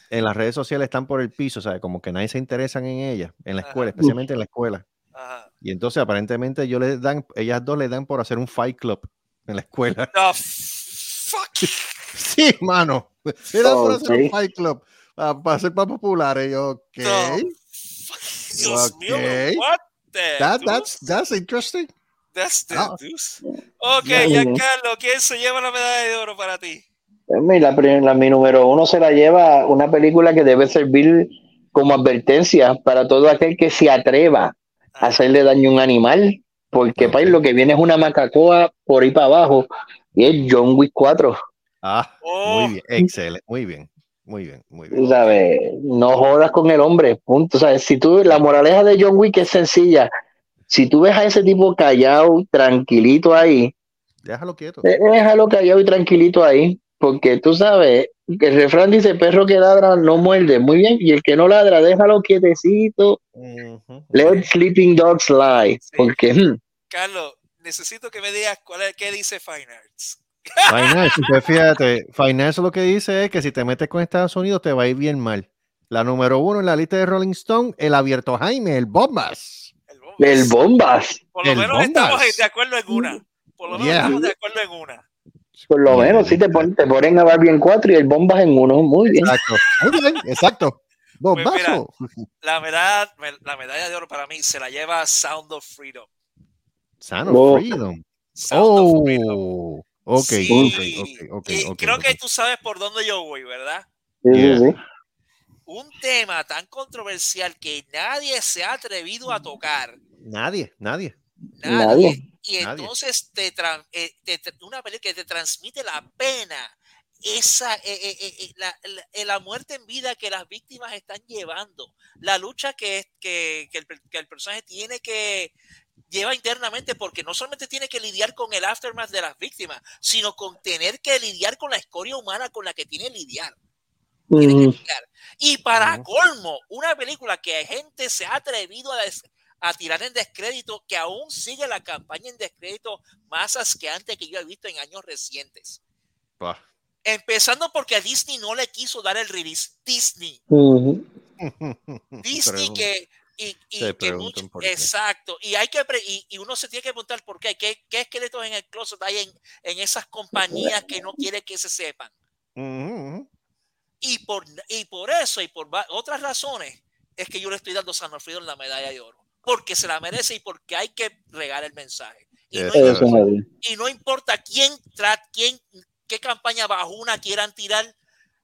[0.10, 1.80] en las redes sociales están por el piso, ¿sabes?
[1.82, 3.70] Como que nadie se interesan en ellas, en la Ajá.
[3.72, 4.86] escuela, especialmente en la escuela.
[5.14, 5.52] Ajá.
[5.62, 9.00] Y entonces aparentemente ellos les dan, ellas dos le dan por hacer un fight club
[9.48, 10.10] en la escuela.
[10.14, 11.50] The fuck.
[12.16, 13.10] Sí, mano.
[13.24, 14.84] Le dan por hacer un fight club
[15.18, 16.52] ah, para ser más populares.
[16.52, 16.92] Yo, ok.
[16.94, 18.20] The fuck.
[18.60, 19.58] Dios mío, Ok.
[19.58, 19.78] what
[20.12, 21.88] the That, that's, that's interesting.
[22.34, 22.96] That's the Ah.
[23.00, 23.42] deuce.
[23.80, 24.28] Ok, Ya.
[24.28, 26.84] Giancarlo, ¿quién se lleva la medalla de oro para ti?
[27.26, 31.30] Pues mira, La, la- mi número uno se la lleva una película que debe servir
[31.72, 34.56] como advertencia para todo aquel que se atreva
[34.94, 39.04] a hacerle daño a un animal, porque país lo que viene es una macacoa por
[39.04, 39.66] ahí para abajo
[40.14, 41.36] y es John Wick 4.
[41.82, 43.90] Ah, Oh, muy bien, excelente, muy bien,
[44.24, 45.04] muy bien, muy bien.
[45.08, 47.58] sabes, no jodas con el hombre, punto.
[47.58, 50.10] O sea, si tú, la moraleja de John Wick es sencilla.
[50.68, 53.74] Si tú ves a ese tipo callado, tranquilito ahí,
[54.24, 54.82] Déjalo quieto.
[54.84, 58.08] eh, déjalo callado y tranquilito ahí, porque tú sabes
[58.40, 61.50] que el refrán dice perro que ladra no muerde, muy bien, y el que no
[61.50, 64.06] ladra, déjalo quietecito, Ujú.
[64.14, 65.98] let sleeping dogs lie, Sí.
[65.98, 66.58] porque hmm,
[66.88, 70.24] Carlos, necesito que me digas cuál es, qué dice Fine Arts.
[70.70, 74.62] Finance, pues fíjate, Finance lo que dice es que si te metes con Estados Unidos
[74.62, 75.50] te va a ir bien mal.
[75.90, 79.74] La número uno en la lista de Rolling Stone, el abierto Jaime, el Bombas.
[79.90, 80.20] El Bombas.
[80.30, 83.26] el bombas, Por lo el menos estamos de acuerdo en una.
[83.58, 83.98] Por lo menos Yeah.
[83.98, 85.10] estamos de acuerdo en una.
[85.68, 88.42] Por lo menos si te, pon- te ponen a Barbie en cuatro y el bombas
[88.42, 89.26] en uno, muy bien.
[89.26, 89.56] Exacto.
[89.82, 90.82] Muy bien, exacto.
[91.22, 91.84] Pues mira.
[92.42, 96.06] La medalla, me- la medalla de oro para mí se la lleva Sound of Freedom.
[97.00, 97.58] Sound of Oh.
[97.58, 98.04] Freedom.
[98.34, 99.36] Sound of Freedom.
[99.38, 100.50] Oh, ok, Sí.
[100.52, 101.50] ok, ok, ok.
[101.50, 103.86] Y ok, creo que tú sabes por dónde yo voy, ¿verdad?
[104.24, 104.58] Sí, sí, Yeah.
[104.60, 104.76] sí.
[105.66, 109.96] Un tema tan controversial que nadie se ha atrevido a tocar.
[110.20, 111.16] Nadie, nadie.
[111.64, 111.86] Nadie.
[111.86, 112.33] Nadie.
[112.44, 112.82] Y Nadie.
[112.84, 113.54] entonces te,
[113.92, 116.78] eh, te- te- una película que te transmite la pena,
[117.22, 122.38] esa, eh, eh, la, la- la muerte en vida que las víctimas están llevando, la
[122.38, 125.54] lucha que, que, que el, per- que el personaje tiene que
[126.10, 130.36] lleva internamente, porque no solamente tiene que lidiar con el aftermath de las víctimas, sino
[130.36, 133.56] con tener que lidiar con la escoria humana con la que tiene que lidiar.
[134.28, 135.10] tiene que lidiar.
[135.40, 139.24] Y para colmo, una película que gente se ha atrevido a, des-
[139.66, 143.00] a tirar en descrédito, que aún sigue la campaña en descrédito
[143.30, 145.82] más asqueante que yo he visto en años recientes.
[146.38, 146.62] Bah.
[147.02, 149.72] Empezando porque a Disney no le quiso dar el release.
[149.86, 150.42] Disney.
[152.10, 153.10] Disney que...
[153.36, 156.84] Y, y Se que preguntan mucho- exacto y hay que y, y uno se tiene
[156.84, 160.84] que preguntar por qué qué, qué esqueletos en el closet hay en, en esas compañías
[160.84, 162.12] que no quiere que se sepan.
[164.00, 166.84] Y por, y por eso y por otras razones
[167.16, 169.23] es que yo le estoy dando a San Alfredo la medalla de oro.
[169.44, 172.28] Porque se la merece y porque hay que regar el mensaje.
[172.50, 173.06] Y no, así.
[173.62, 174.72] y no importa quién,
[176.08, 177.96] qué campaña bajuna quieran tirar.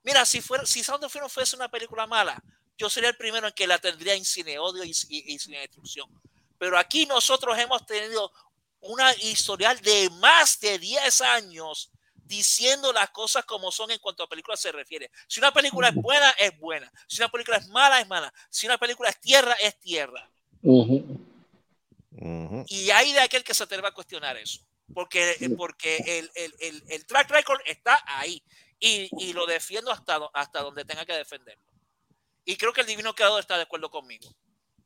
[0.04, 2.42] Mira, si fuera, si Sound of Freedom fuese una película mala,
[2.78, 5.60] yo sería el primero en que la tendría en cine odio y, y, y cine
[5.60, 6.10] destrucción.
[6.58, 8.32] Pero aquí nosotros hemos tenido
[8.82, 11.92] una historial de más de 10 años
[12.30, 15.10] diciendo las cosas como son en cuanto a películas se refiere.
[15.28, 16.92] Si una película es buena, es buena.
[17.08, 18.32] Si una película es mala, es mala.
[18.50, 20.30] Si una película es tierra, es tierra.
[22.68, 24.62] Y hay de aquel que se atreva a cuestionar eso.
[24.94, 28.42] Porque, porque el, el, el, el track record está ahí.
[28.80, 31.64] Y, y lo defiendo hasta, hasta donde tenga que defenderlo.
[32.46, 34.28] Y creo que el divino creador está de acuerdo conmigo.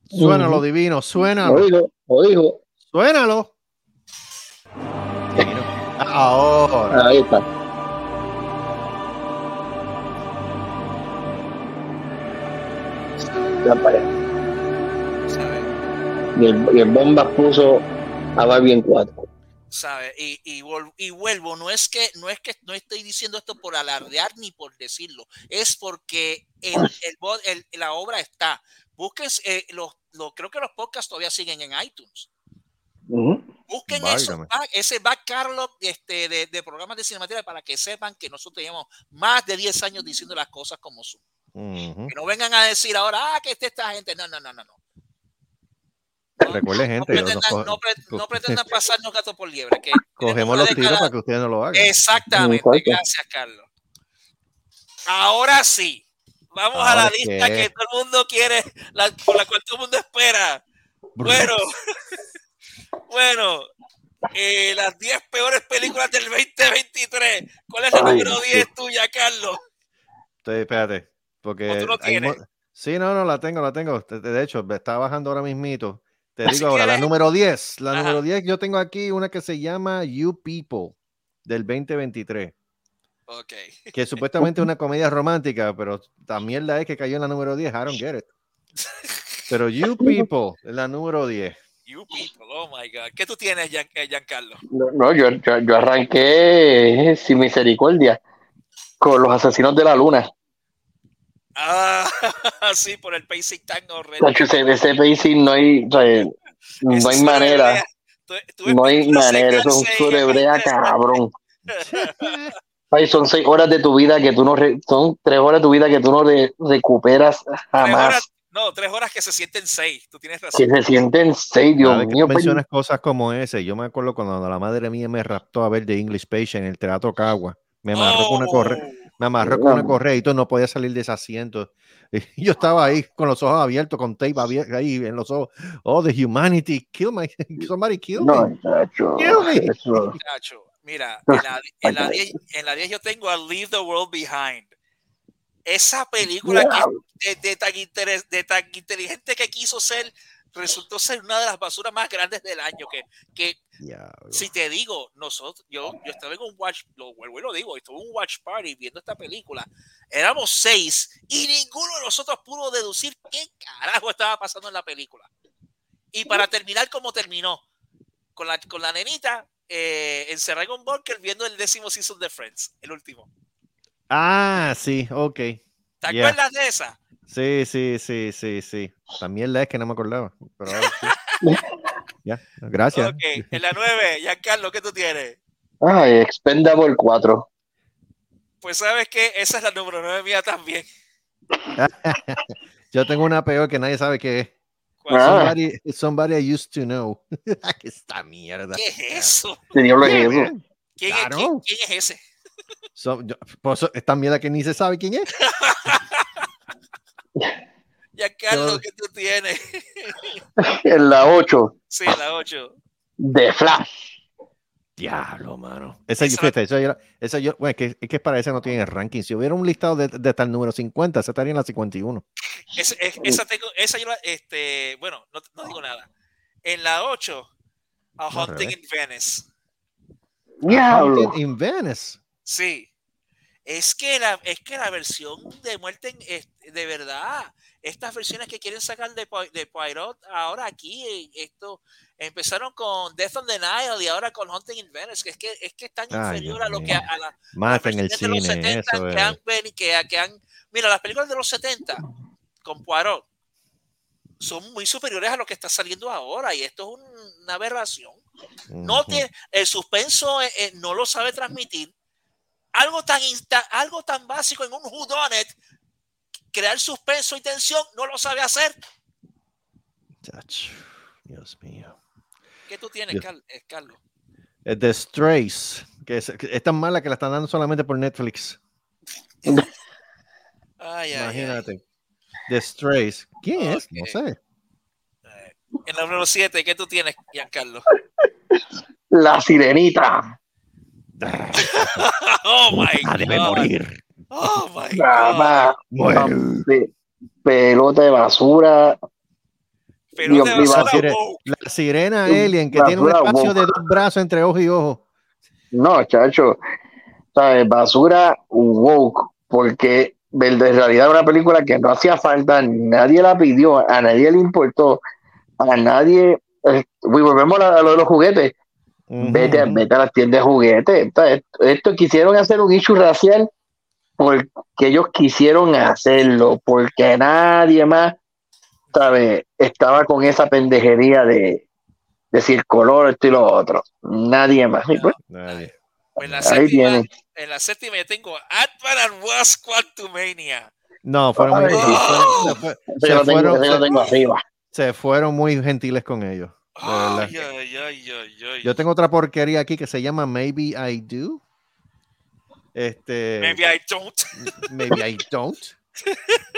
[0.09, 0.65] Suénalo, Ujú.
[0.65, 2.61] divino, Lo suénalo, dijo, lo dijo.
[2.91, 3.55] suénalo.
[5.37, 5.63] Divino.
[5.99, 7.07] Ahora.
[7.07, 7.39] Ahí está.
[13.65, 14.22] Ya para allá.
[14.22, 14.22] ¿Sabes?
[16.39, 17.80] Y el, y el Bombas puso
[18.38, 19.27] a Barbie en cuatro.
[19.69, 20.14] ¿Sabe?
[20.18, 20.64] Y, y,
[20.97, 24.51] y vuelvo, no es que no es que no estoy diciendo esto por alardear ni
[24.51, 28.61] por decirlo, es porque el, el el- la obra está.
[28.95, 32.30] Busquen, eh, los, los- creo que los podcasts todavía siguen en iTunes.
[33.68, 34.39] Busquen esos
[34.72, 38.85] ese back catalog este, de, de programas de cinemateria para que sepan que nosotros llevamos
[39.10, 41.19] más de 10 años diciendo las cosas como son.
[41.53, 42.07] Ujú.
[42.07, 44.15] Que no vengan a decir ahora, ah, que está esta gente.
[44.15, 44.64] No, no, no, no.
[44.64, 44.82] no.
[46.53, 49.79] Recuerde, No gente, nos pretendan, no pre- no pretendan pasarnos gato por liebre.
[49.81, 51.81] Que cogemos los tiros para que ustedes no lo hagan.
[51.83, 53.65] Exactamente, gracias, Carlos.
[55.07, 56.05] Ahora sí,
[56.55, 57.55] vamos a la lista qué.
[57.55, 58.63] que todo el mundo quiere,
[58.93, 60.63] la, por la cual todo el mundo espera.
[61.15, 61.55] Bueno,
[63.09, 63.61] bueno,
[64.33, 67.43] eh, las 10 peores películas del 2023.
[67.69, 68.51] ¿Cuál es la Ay, número sí.
[68.53, 69.57] 10 tuya, Carlos?
[70.37, 71.09] Estoy- espérate,
[71.41, 72.19] porque ¿O tú no hay?
[72.71, 73.99] Sí, no, no, la tengo, la tengo.
[73.99, 76.01] De- hecho, me está bajando ahora mismito.
[76.35, 77.80] Te digo ahora, la número 10.
[77.81, 77.99] La Ajá.
[78.01, 80.95] número 10, yo tengo aquí una que se llama You People
[81.43, 82.53] del 2023,
[83.26, 83.53] Ok.
[83.93, 87.55] que supuestamente es una comedia romántica, pero también la es que cayó en la número
[87.55, 87.72] 10.
[87.72, 88.26] I don't get it.
[89.49, 91.55] Pero You People, es la número 10.
[91.85, 93.10] You people, oh my God.
[93.14, 94.55] ¿Qué tú tienes, Gian- eh, Giancarlo?
[94.72, 98.22] No, no, yo, yo, yo arranqué sin misericordia
[98.97, 100.30] con los asesinos de la luna.
[101.55, 102.07] Ah,
[102.73, 104.27] sí, por el pacing tan horrendo.
[104.27, 106.25] Ese, pacing no hay, o sea,
[106.81, 107.84] no hay manera.
[108.25, 111.31] Tú- tú No hay manera, eso es un gente- cabrón.
[112.91, 115.63] Ay, son seis horas de tu vida que tú no, re- son tres horas de
[115.63, 118.07] tu vida que tú no re- recuperas Tres jamás.
[118.07, 120.07] horas, no, tres horas que se sienten seis.
[120.11, 120.69] Tú tienes Que razón.
[120.69, 122.27] se sienten seis, Dios que mío.
[122.27, 125.69] pues, mencionas cosas como ese, yo me acuerdo cuando la madre mía me raptó a
[125.69, 127.57] ver The English Patient en el Teatro Cagua.
[127.81, 130.68] Me amarró con una correa, Oh, me amarró con una correa y todo, no podía
[130.68, 131.72] salir de ese asiento.
[132.38, 135.49] Y yo estaba ahí con los ojos abiertos, con tape abierto ahí en los ojos.
[135.84, 137.27] Oh, the humanity, kill my,
[137.68, 138.26] somebody kill me.
[138.34, 139.65] No, chacho, Kill me.
[139.65, 143.68] eso- muchacho, Mira, en la, en, la 10, en la 10 yo tengo a Leave
[143.69, 144.68] the World Behind.
[145.65, 150.14] Esa película que de, de tan interes- de tan inteligente que quiso ser,
[150.53, 152.85] resultó ser una de las basuras más grandes del año.
[152.91, 153.01] Que,
[153.34, 153.57] que
[154.31, 157.75] si te digo, nosotros, yo, yo estaba en un watch, lo vuelvo y lo digo,
[157.77, 159.65] estuve en un watch party viendo esta película.
[160.09, 165.30] Éramos seis y ninguno de nosotros pudo deducir qué carajo estaba pasando en la película.
[166.11, 167.59] Y para terminar como terminó,
[168.34, 172.30] con la, con la nenita eh, encerrada en un bunker viendo el décimo season de
[172.30, 173.27] Friends, el último.
[174.09, 175.35] Ah, sí, ok.
[175.35, 176.27] ¿Te Yeah.
[176.27, 176.99] acuerdas de esa?
[177.34, 178.93] Sí, sí, sí, sí, sí.
[179.19, 180.34] También la es que no me acordaba.
[180.57, 181.07] Pero ahora sí.
[182.23, 183.10] ya, gracias.
[183.10, 185.38] Ok, en la 9, Giancarlo, ¿qué tú tienes?
[185.81, 187.49] Ay, Expendable 4.
[188.61, 190.85] Pues sabes que esa es la número 9 mía también.
[192.91, 194.49] Yo tengo una peor que nadie sabe qué es.
[195.01, 195.26] ¿Cuál- Ah.
[195.39, 197.22] Somebody, somebody I used to know.
[197.81, 198.76] ¿Qué esta mierda?
[198.76, 199.57] ¿Qué es eso?
[199.73, 200.31] ¿Qué diablo es Yeah, eso?
[200.53, 200.65] man.
[200.95, 201.38] ¿Quién, es, Claro.
[201.38, 202.19] quién- quién es ese?
[202.93, 205.23] So- yo- pues, esta mierda que ni se sabe quién es.
[208.14, 209.60] Giancarlo, Yo- ¿qué tú tienes?
[210.84, 212.76] En la 8, Sí, la 8.
[213.18, 213.89] The Flash.
[214.95, 215.99] Diablo, mano.
[216.07, 218.61] Esa, Esa- fíjate, esa yo, esa yo- bueno, es que, es que para esa no
[218.61, 219.23] tiene ranking.
[219.23, 222.23] Si hubiera un listado de, de tal número 50, esa estaría en la 51.
[222.77, 226.10] Esa, es- esa, tengo, esa yo la, este, bueno, no, no digo nada.
[226.61, 227.47] En la 8,
[228.18, 229.43] A Hunting in Venice.
[230.61, 231.22] Diablo.
[231.30, 232.19] Hunting in Venice.
[232.43, 232.92] Sí.
[233.65, 238.60] Es que la, es que la versión de muerte es- de verdad, estas versiones que
[238.60, 241.81] quieren sacar de, de Poirot ahora aquí, esto
[242.18, 245.57] empezaron con Death on the Nile y ahora con Hunting in Venice, que es que
[245.61, 247.99] es que es tan Ay, inferior Dios a lo que a, a la, Más en
[247.99, 248.53] el de los cine.
[248.53, 249.22] 70 Eso que es.
[249.22, 249.38] han,
[249.76, 250.41] que, que han-
[250.72, 251.98] mira, las películas de los 70
[252.64, 253.26] con Poirot
[254.40, 258.11] son muy superiores a lo que está saliendo ahora y esto es un- una aberración.
[258.69, 259.11] No Ujú.
[259.11, 261.94] tiene, el suspenso eh, eh, no lo sabe transmitir.
[262.73, 265.47] Algo tan, insta- algo tan básico en un whodunit,
[266.51, 268.75] crear suspenso y tensión, no lo sabe hacer.
[271.23, 271.97] Dios mío.
[272.67, 273.23] ¿Qué tú tienes, Dios.
[273.23, 273.97] Car- eh, Carlos?
[274.65, 277.97] Eh, The Strays, que es, que es tan mala que la están dando solamente por
[277.97, 278.59] Netflix.
[279.45, 279.53] Ay,
[280.79, 281.23] ay, ay.
[281.23, 281.85] Imagínate.
[282.49, 283.27] The Strays.
[283.41, 283.87] ¿Quién es?
[283.91, 284.39] No sé.
[285.85, 287.83] En la número 7, ¿qué tú tienes, Giancarlo?
[289.09, 290.39] La Sirenita.
[292.45, 293.47] Oh my Ah, debe God.
[293.47, 294.03] morir.
[294.29, 295.75] Oh my God.
[295.91, 296.89] Muere.
[297.43, 298.97] pelota de basura.
[300.15, 301.01] Pero Dios te mío, vas a así
[301.45, 305.07] la sirena alien que basura tiene un espacio de dos brazos entre ojo y ojo.
[305.71, 306.57] No, chacho.
[307.33, 307.67] ¿Sabes?
[307.67, 309.31] Basura woke.
[309.47, 314.31] Porque en realidad era una película que no hacía falta, nadie la pidió, a nadie
[314.31, 314.99] le importó,
[315.59, 316.39] a nadie.
[316.63, 318.53] eh, volvemos a, a lo de los juguetes.
[319.31, 319.73] Vete, a- ujú.
[319.73, 321.11] vete a las tiendas de juguetes.
[321.15, 321.41] ¿sabes?
[321.60, 323.49] Esto quisieron hacer un issue racial
[324.15, 324.48] porque
[324.80, 328.14] ellos quisieron hacerlo, porque nadie más,
[328.94, 329.44] ¿sabes?
[329.57, 331.68] Estaba con esa pendejería de
[332.31, 333.84] decir color, esto y lo otro.
[334.02, 334.85] Nadie más.
[334.85, 335.73] Pues, Nadie.
[336.15, 337.02] En la, ahí séptima,
[337.35, 340.72] en la séptima yo tengo Ant-Man and Wasp Quantumania.
[341.02, 341.99] No, fueron muy, arriba.
[344.72, 346.49] se fueron muy gentiles con ellos.
[346.75, 348.63] Ay, ay, ay.
[348.63, 351.41] Yo tengo otra porquería aquí que se llama Maybe I Do.
[352.73, 354.15] Este, Maybe I don't.
[354.71, 355.57] maybe I don't.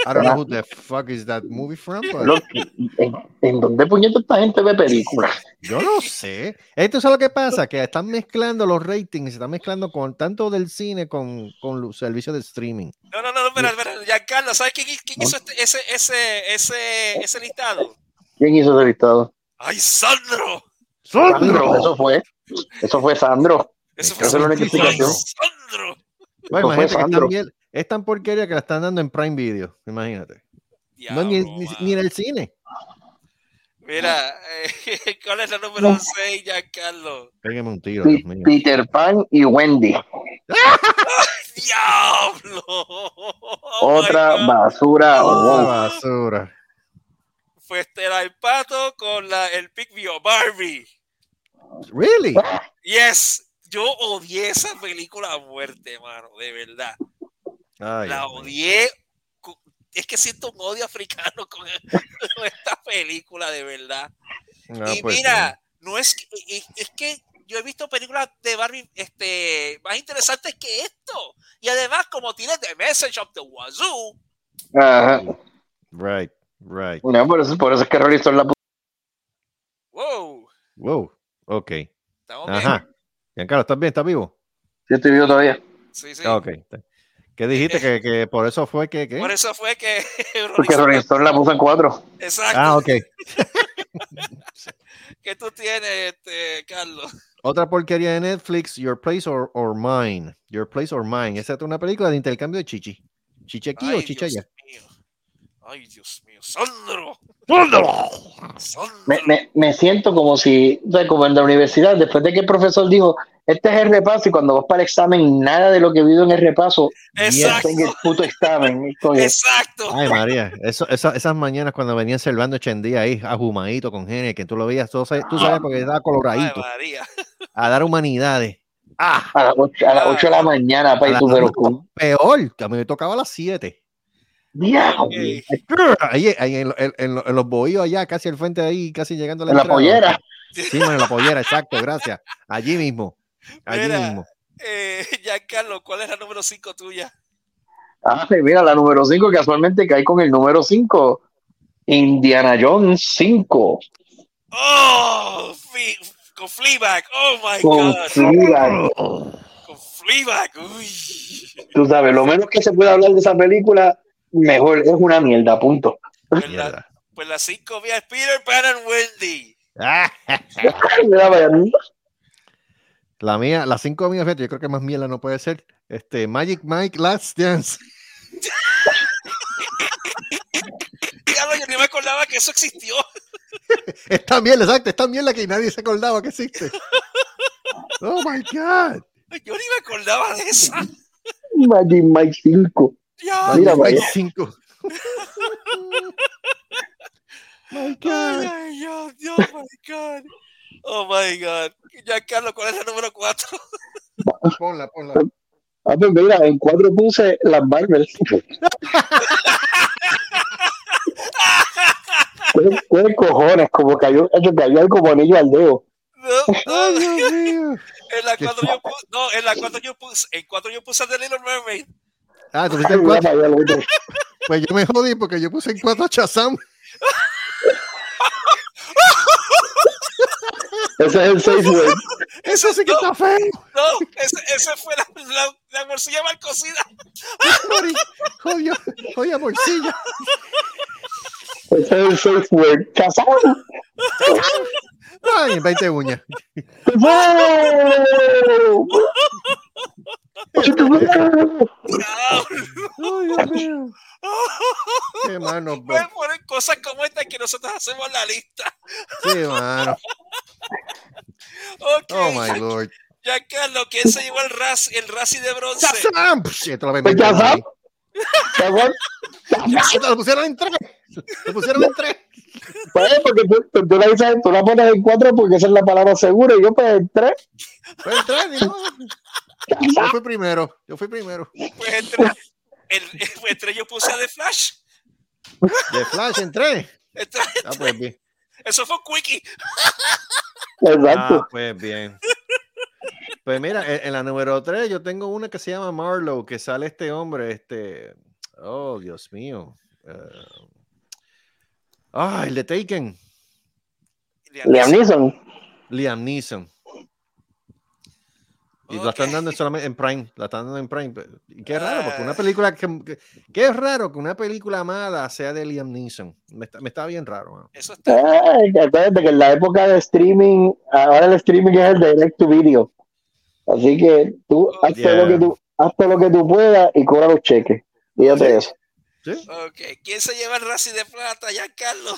[0.07, 2.63] I don't know who the fuck is that movie from, but Lo que-
[2.97, 5.43] ¿En, en dónde puñeta esta gente ve películas?
[5.61, 6.55] yo no sé.
[6.73, 10.49] Esto es lo que pasa, que están mezclando los ratings, se están mezclando con tanto
[10.49, 12.91] del cine con, con los servicios de streaming.
[13.11, 13.91] No, no, no, espera, espera.
[14.05, 17.93] Giancarlo, ¿sabes quién, quién hizo este- ese, ese, ese, ese listado?
[18.37, 19.33] ¿Quién hizo ese listado?
[19.57, 20.63] ¡Ay, Sandro!
[21.03, 22.21] Sandro, eso fue.
[22.81, 23.71] Eso fue Sandro.
[23.95, 25.09] Eso fue Esa es la única ¡Ay, explicación.
[25.13, 25.95] Sandro!
[26.51, 27.27] Bueno, Eso fue imagínate que es tan, Sandro.
[27.27, 30.43] bien- es tan porquería que la están dando en Prime Video, imagínate.
[31.11, 32.53] No, ni, en el cine.
[33.79, 37.31] Mira, eh, ¿cuál es la número 6, Giancarlo?
[37.41, 38.41] Pégame un tiro, Pi- Dios mío.
[38.45, 39.95] Peter Pan y Wendy.
[41.55, 42.63] ¡Diablo!
[43.81, 45.21] Oh Otra basura.
[45.23, 45.65] Woke.
[45.65, 46.55] basura.
[47.65, 50.87] Fue este era el pato con la, el Pigvio Barbie.
[51.91, 52.35] Really?
[52.83, 56.95] Yes, yo odié esa película a muerte, mano, de verdad.
[57.79, 58.89] Ay, la odié.
[59.93, 61.65] Es que siento un odio africano con,
[62.35, 64.11] con esta película, de verdad.
[64.69, 68.55] Ah, y pues, mira, no es que, es, es que yo he visto películas de
[68.55, 71.35] Barbie este, más interesantes que esto.
[71.61, 74.19] Y además, como tiene The Message of the Wazoo,
[74.75, 75.21] Ajá.
[75.21, 75.27] sí.
[75.91, 77.03] Right, right.
[77.03, 78.53] No, por, eso, por eso es que Rolling Stone la
[79.91, 81.11] wow, Wow.
[81.45, 81.71] Ok.
[82.21, 82.57] estamos bien.
[82.57, 82.87] Ajá.
[83.35, 83.87] Giancarlo, ¿estás bien?
[83.89, 84.37] ¿Estás vivo?
[84.89, 85.61] Yo estoy vivo todavía.
[85.91, 86.23] Sí, sí.
[86.25, 86.49] Ah, Ok.
[87.35, 87.81] ¿Qué dijiste?
[87.81, 89.09] Que, que por eso fue que.
[89.09, 89.17] ¿qué?
[89.17, 90.01] Por eso fue que
[90.55, 92.01] Porque Rolling Stone la puso en cuatro.
[92.17, 92.57] Exacto.
[92.57, 92.85] Ah, ok.
[95.21, 97.11] que tú tienes, este, Carlos?
[97.43, 100.33] Otra porquería de Netflix, Your Place or, or Mine.
[100.47, 101.37] Your Place or Mine.
[101.37, 103.03] Esa es una película de intercambio de chichi.
[103.45, 104.49] ¿Chichi aquí o Ay, chicha Dios allá?
[104.65, 104.81] mío.
[105.67, 106.23] Ay, Dios
[106.57, 106.65] mío.
[106.65, 107.17] Sandro.
[107.47, 107.87] Sandro.
[109.05, 112.89] Me, me, me siento como si, como en la universidad, después de que el profesor
[112.89, 113.15] dijo,
[113.45, 116.23] este es el repaso, y cuando vas para el examen, nada de lo que vivo
[116.23, 117.69] en el repaso Exacto.
[117.69, 118.91] en el puto examen.
[119.15, 119.89] Exacto.
[119.93, 120.51] Ay, María.
[120.63, 124.65] Eso, esa- esas mañanas cuando venían Servando Chendía ahí, ajumadito con genes, que tú lo
[124.65, 127.03] veías, tú sabes, tú sabes porque estaba Ay, coloradito, María.
[127.53, 128.57] a dar humanidades.
[128.97, 131.27] Ah, a las 8, a las ocho de la mañana, a pa, y la- tú,
[131.27, 133.83] pero con peor, que a mí me tocaba a las 7.
[134.55, 135.13] Diablo, Ok.
[135.99, 138.91] Ahí, ahí en, en- en lo- en los bohíos allá, casi al frente de ahí,
[138.91, 140.19] casi llegando a la en la pollera.
[140.53, 142.19] Sí, man, en la pollera, exacto, gracias.
[142.47, 143.17] Allí mismo.
[143.65, 143.99] Allí Mira.
[143.99, 144.25] mismo.
[144.65, 147.11] Eh, Giancarlo, ¿cuál es la número 5 tuya?
[148.03, 151.21] Ah, sí, mira, la número 5 casualmente cae con el número 5.
[151.87, 153.79] Indiana Jones 5.
[154.51, 155.51] Oh,
[156.35, 157.03] con Fleabag.
[157.13, 157.95] Oh my Con God.
[158.09, 158.91] Fleabag.
[158.95, 160.51] Con Fleabag.
[160.77, 160.87] Uy.
[161.73, 163.99] Tú sabes, lo menos que se puede hablar de esa película,
[164.35, 165.99] mejor, es una mierda, punto.
[166.29, 169.55] Pues la, pues la 5 mía es Peter Pan and Wendy.
[173.19, 175.65] La mía, las cinco mías, fíjate, yo creo que más mierda no puede ser.
[175.87, 177.77] Este, Magic Mike Last Dance.
[181.25, 182.95] Diablo, yo ni me acordaba que eso existió.
[184.09, 186.69] Esta mierda, exacto, esta mierda que nadie se acordaba que existe.
[188.01, 189.01] Oh my God.
[189.43, 190.85] Yo ni me acordaba de esa.
[191.55, 192.93] Magic Mike 5.
[193.21, 193.55] Diablo.
[193.59, 194.07] Mira, Mike vaya.
[194.11, 194.49] 5.
[197.71, 198.45] My God.
[198.45, 200.23] ay, Dios, Dios, my God.
[200.83, 201.71] Oh my God.
[202.05, 203.47] Giancarlo, ¿cuál es la número 4?
[204.59, 205.13] Ponla, ponla.
[205.85, 208.07] Ah, pues mira, en cuatro puse las Marvel.
[212.53, 213.69] ¿Qué, qué cojones?
[213.71, 215.85] Como cayó, eso cayó el como anillo al dedo.
[216.15, 217.75] No, no, Ay, Dios mío.
[218.19, 220.83] en la ¿Qué 4 yo puse, no, en la 4 yo puse, en 4 yo
[220.83, 221.85] puse The Little Mermaid.
[222.57, 223.31] Ah, tú pusiste en cuatro.
[224.47, 226.55] Pues yo me jodí porque yo puse en cuatro a Shazam.
[230.99, 231.93] Ese es el safe word.
[232.43, 232.97] Eso sí que No.
[232.99, 233.37] está feo.
[233.75, 236.79] No, ese, ese fue la, la, la morcilla mal cocida.
[237.69, 237.93] Mari.
[238.41, 238.73] Jodió,
[239.15, 239.93] jodió bolsilla.
[241.71, 242.87] Ese es el safe word.
[242.95, 243.37] ¡Casado!
[245.37, 246.21] Ay, 20 uñas.
[246.95, 248.87] ¡Wow!
[250.53, 251.69] Diablo.
[252.97, 253.85] Ay, Dios mío.
[255.27, 255.83] Qué mano.
[255.83, 258.77] Pueden poner cosas como estas que nosotros hacemos en la lista.
[259.23, 259.97] Sí, mano.
[261.79, 262.11] Ok.
[262.11, 262.89] Oh my lord.
[263.23, 265.87] Giancarlo, ¿quién se llevó el ras, el Razzie de bronce?
[265.87, 266.43] Shazam.
[266.43, 267.61] Psh, esto lo Pues Shazam.
[270.01, 270.71] Lo pusieron en tres.
[271.45, 272.17] Lo pusieron en tres.
[272.93, 275.73] Pues, porque tú, tú, tú la dices, tú la pones en cuatro porque esa es
[275.73, 277.33] la palabra segura y yo pues en tres.
[278.03, 278.75] Pues en tres, modo.
[279.67, 280.77] Yo fui primero.
[280.87, 281.49] Yo fui primero.
[281.77, 282.25] Pues entre,
[282.89, 283.03] el,
[283.49, 284.71] entre yo puse a The Flash.
[285.91, 286.87] De Flash en tres.
[287.13, 288.19] Entre- Ah, pues bien.
[288.63, 289.41] eso fue un quickie.
[290.81, 291.35] Exacto.
[291.35, 292.19] Ah, pues bien.
[293.43, 296.57] Pues mira, en, en la número 3 yo tengo una que se llama Marlowe, que
[296.59, 298.13] sale este hombre, este.
[298.57, 299.75] Oh, Dios mío.
[300.07, 300.13] Eh,
[302.17, 303.17] Ah, el de Taken.
[304.63, 305.41] Liam Neeson.
[305.89, 306.71] Liam Neeson.
[308.89, 310.31] Y la están dando solamente en Prime.
[310.35, 311.13] La están dando en Prime.
[311.49, 313.17] Y qué raro, porque una película que, que-
[313.51, 316.35] qué raro que una película mala sea de Liam Neeson.
[316.51, 317.51] Me está, me está bien raro.
[317.53, 317.69] mano.
[317.73, 318.15] Eso está.
[318.15, 322.47] Ay, acuérdate que en la época de streaming, ahora el streaming es el direct to
[322.47, 322.91] video.
[323.67, 325.15] Así que tú haz, todo Yeah.
[325.15, 327.81] lo que tú haz todo lo que tú puedas y cobra los cheques.
[328.15, 328.71] Fíjate de eso.
[329.23, 329.31] ¿Sí?
[329.31, 329.81] Ok.
[330.03, 331.47] ¿Quién se lleva el Razzie de plata?
[331.49, 332.11] Giancarlo.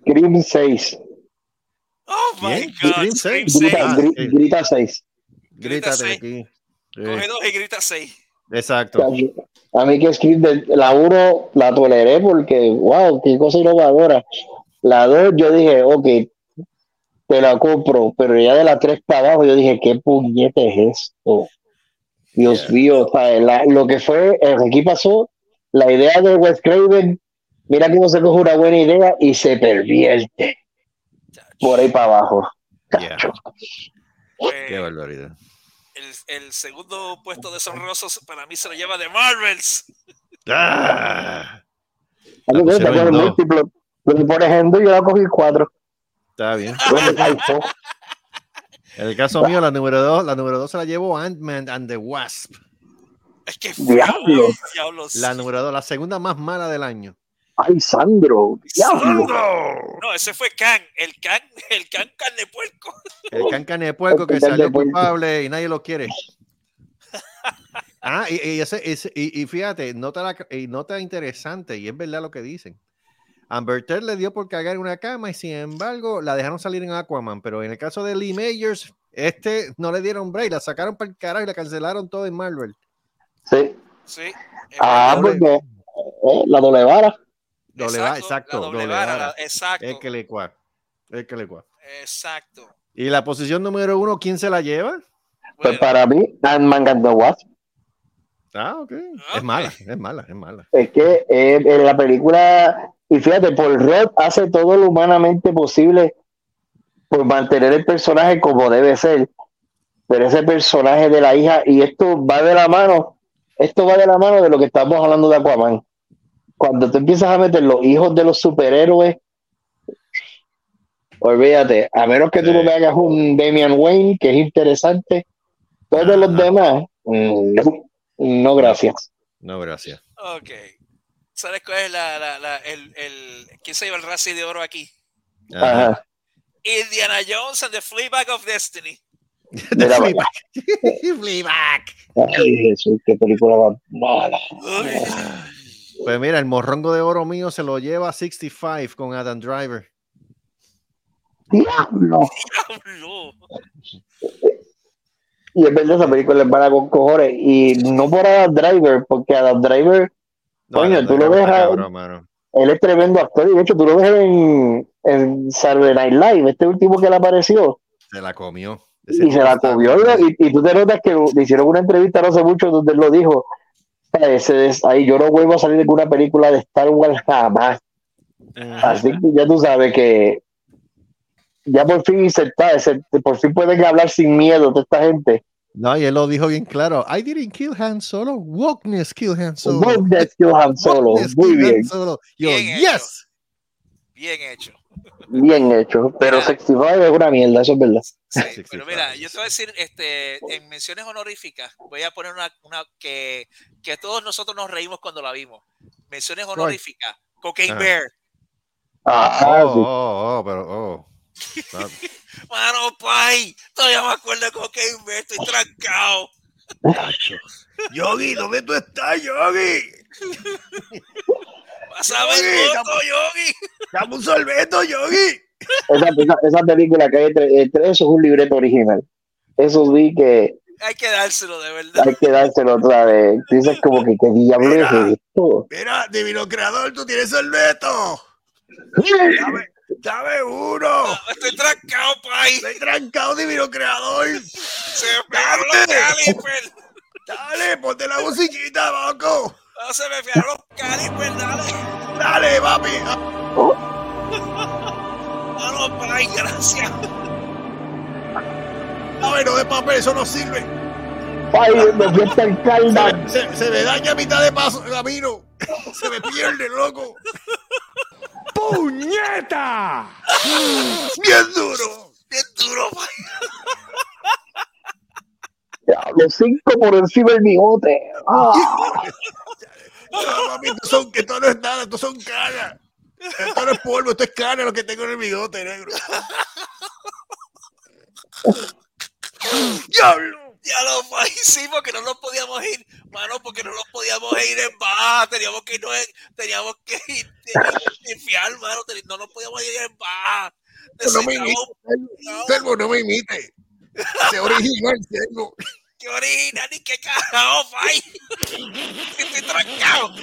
[0.00, 0.98] Scream 6.
[2.06, 2.74] Oh my ¿Quién?
[2.82, 3.14] God.
[3.14, 3.52] Scream Scream seis.
[3.52, 3.60] seis.
[3.60, 4.26] Grita, Ah, gri- sí.
[4.28, 5.04] grita 6.
[5.58, 6.46] Grita Grítate aquí.
[6.94, 8.16] Sí, Coge dos y grita seis.
[8.50, 9.02] Exacto.
[9.72, 14.24] A mí que de la 1 la toleré porque, wow, qué cosa innovadora.
[14.82, 16.06] La 2 yo dije, ok,
[17.26, 20.92] te la compro, pero ya de la 3 para abajo yo dije, ¿qué puñete es
[21.24, 21.48] esto?
[22.34, 22.70] Dios Yeah.
[22.72, 25.28] mío, o sea, la- lo que fue, aquí pasó,
[25.72, 27.20] la idea de Wes Craven,
[27.68, 30.56] mira cómo se coge una buena idea y se pervierte
[31.58, 32.48] por ahí para abajo.
[32.98, 33.16] Yeah.
[34.52, 35.30] Eh, Qué barbaridad.
[36.06, 39.84] El, el segundo puesto deshonroso para mí se lo lleva de Marvels.
[40.48, 41.60] Ah,
[42.46, 43.22] pusieron por dos.
[43.24, 43.70] múltiplo.
[44.04, 45.70] Pero, Por ejemplo, yo la cogí cuatro.
[46.30, 46.76] está bien.
[48.96, 51.88] En el caso mío, la número 2 la número dos se la llevó Ant-Man and
[51.88, 52.54] the Wasp.
[53.44, 54.46] Es que Diablo.
[54.72, 55.14] diablos.
[55.16, 57.16] La número 2 la segunda más mala del año.
[57.56, 58.58] Ay, Sandro.
[58.74, 59.26] Diablo.
[60.02, 62.94] No, ese fue Khan, el Khan, el Khan carne puerco.
[63.30, 66.08] El cancan de puerco que can salió culpable y nadie lo quiere.
[68.08, 71.96] Ah, y, y ese, ese- y, y fíjate, nota, la, y nota interesante, y es
[71.96, 72.78] verdad lo que dicen.
[73.48, 76.84] Amber Heard le dio por cagar en una cama y sin embargo la dejaron salir
[76.84, 80.60] en Aquaman, pero en el caso de Lee Majors, este no le dieron break, la
[80.60, 82.74] sacaron para el carajo y la cancelaron todo en Marvel.
[83.44, 83.74] Sí.
[84.04, 84.32] Sí.
[84.78, 87.16] Ah, porque eh, la doble vara.
[87.84, 89.26] Doble va- exacto, la doble doble vara, vara.
[89.28, 89.86] la- exacto.
[89.86, 90.52] Es que le cua.
[91.10, 91.64] Es que le cua.
[92.00, 92.68] Exacto.
[92.94, 94.98] Y la posición número uno, ¿quién se la lleva?
[95.58, 97.46] Pues para mí, Ant-Man and the Wasp.
[98.54, 98.92] Ah, ok.
[98.92, 99.36] Ok.
[99.36, 100.68] Es mala, es mala, es mala.
[100.72, 106.14] Es que eh, en la película, y fíjate, Paul Rudd hace todo lo humanamente posible
[107.08, 109.28] por mantener el personaje como debe ser.
[110.08, 113.18] Pero ese personaje de la hija, y esto va de la mano,
[113.58, 115.82] esto va de la mano de lo que estamos hablando de Aquaman.
[116.56, 119.16] Cuando tú empiezas a meter los hijos de los superhéroes,
[121.20, 125.26] olvídate, a menos que tú no me hagas un Damian Wayne, que es interesante,
[125.88, 126.42] todos los Ajá.
[126.42, 127.62] demás, mm, no,
[128.18, 129.12] no gracias.
[129.40, 130.00] No, gracias.
[130.36, 130.50] ok.
[131.32, 134.62] ¿Sabes cuál es la, la, la- el, el, quién se lleva el Razzie de oro
[134.62, 134.88] aquí?
[135.54, 136.02] Ajá.
[136.64, 138.98] Indiana Jones and the Fleabag of Destiny.
[139.76, 140.26] Mira, Fleabag.
[141.20, 141.82] Fleabag.
[142.38, 144.38] Ay, Jesús, qué película más mala.
[146.04, 149.88] Pues mira, el morrongo de oro mío se lo lleva 65 con Adam Driver.
[151.50, 152.20] Diablo.
[152.68, 153.30] Diablo.
[155.54, 157.32] Y es verdad, esa película es mala con cojones.
[157.34, 160.12] Y no por Adam Driver, porque Adam Driver,
[160.70, 161.68] Coño, Adam tú lo Driver ves a-
[162.52, 163.48] él es tremendo actor.
[163.50, 167.16] Y de hecho, tú lo ves en, en Saturday Night Live, este último que le
[167.16, 167.80] apareció.
[168.10, 168.80] Se la comió.
[169.06, 169.96] y se la comió.
[170.18, 172.98] Y, y tú te notas que le hicieron una entrevista no hace mucho donde él
[172.98, 173.46] lo dijo.
[174.20, 177.78] Ese es- ahí yo no vuelvo a salir de una película de Star Wars jamás.
[178.82, 180.42] Así que ya tú sabes que
[181.64, 185.44] ya por fin se está, se- por fin pueden hablar sin miedo de esta gente.
[185.74, 187.04] No, y él lo dijo bien claro.
[187.08, 188.34] I didn't kill Han Solo.
[188.36, 189.80] Wokeness kill Han Solo.
[189.80, 191.14] Wokeness kill Han Solo.
[191.36, 192.18] Muy bien, Solo.
[192.38, 192.92] Yo, Bien hecho.
[192.92, 193.28] yes.
[194.14, 194.72] Bien hecho.
[195.28, 196.12] Bien hecho.
[196.18, 196.46] Pero Mira.
[196.46, 198.02] 65 es una mierda, eso es verdad.
[198.28, 199.18] Sí, Sí, pero mira, claro.
[199.18, 203.48] yo te voy a decir, este, en menciones honoríficas, voy a poner una, una que,
[203.82, 205.62] que todos nosotros nos reímos cuando la vimos.
[206.08, 207.16] Menciones honoríficas.
[207.40, 207.80] Cocaine Ajá.
[207.80, 208.02] Bear.
[209.04, 209.80] Ah, Oh, sí.
[209.84, 211.12] oh, oh, pero oh.
[211.74, 211.88] Ah,
[212.50, 216.28] Mano, pay, todavía me acuerdo de Cocaine Bear, estoy trancado.
[217.92, 219.82] Yogi, ¿dónde tú estás, Yogi?
[221.96, 223.54] Vas a ver Yogi, foto, Yogi.
[223.92, 225.40] Dame un sorbeto, Yogi.
[225.88, 229.02] Esa, esa, esa película que hay entre, entre eso es un libreto original.
[229.56, 232.06] Eso sí que Hay que dárselo, de verdad.
[232.06, 233.40] hay que dárselo otra vez.
[233.50, 235.66] Dices como que qué diablo es esto.
[235.70, 238.20] Mira, divino creador, tú tienes sorbeto.
[239.40, 239.66] Dame,
[240.00, 241.04] dame uno.
[241.30, 242.56] Estoy trancado, pay.
[242.56, 244.26] Estoy trancado, divino creador.
[244.44, 246.36] Se me.
[247.26, 249.54] Dale, ponte la musiquita, Baco.
[249.80, 251.72] No, se me pegaron los calipers, dale.
[252.18, 252.90] Dale, papi.
[255.56, 256.90] Mano, pay, gracias.
[259.20, 260.64] Dame, no de papel, eso no sirve.
[261.58, 263.28] Ay, me fiesta el calda.
[263.28, 265.40] Se, se me daña a mitad de paso, camino.
[265.94, 267.14] Se me pierde, loco.
[268.54, 270.06] ¡Puñeta!
[271.22, 272.12] Bien duro.
[272.30, 272.88] Bien duro.
[276.16, 278.12] Los cinco por encima del bigote.
[278.28, 278.52] Ah,
[280.24, 282.76] No, papi, esto, son, esto no es nada, esto son canas.
[283.18, 285.92] Esto no es polvo, esto es cana lo que tengo en el bigote, negro.
[289.88, 290.46] ¡Diablo!
[290.62, 291.02] Ya lo
[291.44, 295.62] sí, porque no nos podíamos ir, mano, porque no nos podíamos ir en baja, teníamos
[295.62, 297.32] que irnos en- teníamos que ir
[298.58, 300.52] mano, no nos podíamos ir en baja.
[301.14, 301.34] No me
[302.76, 303.54] no me imite.
[304.30, 305.54] Sé original, Servo.
[305.98, 308.02] Qué original ni qué carajo, pay.
[309.18, 310.14] Estoy trancado.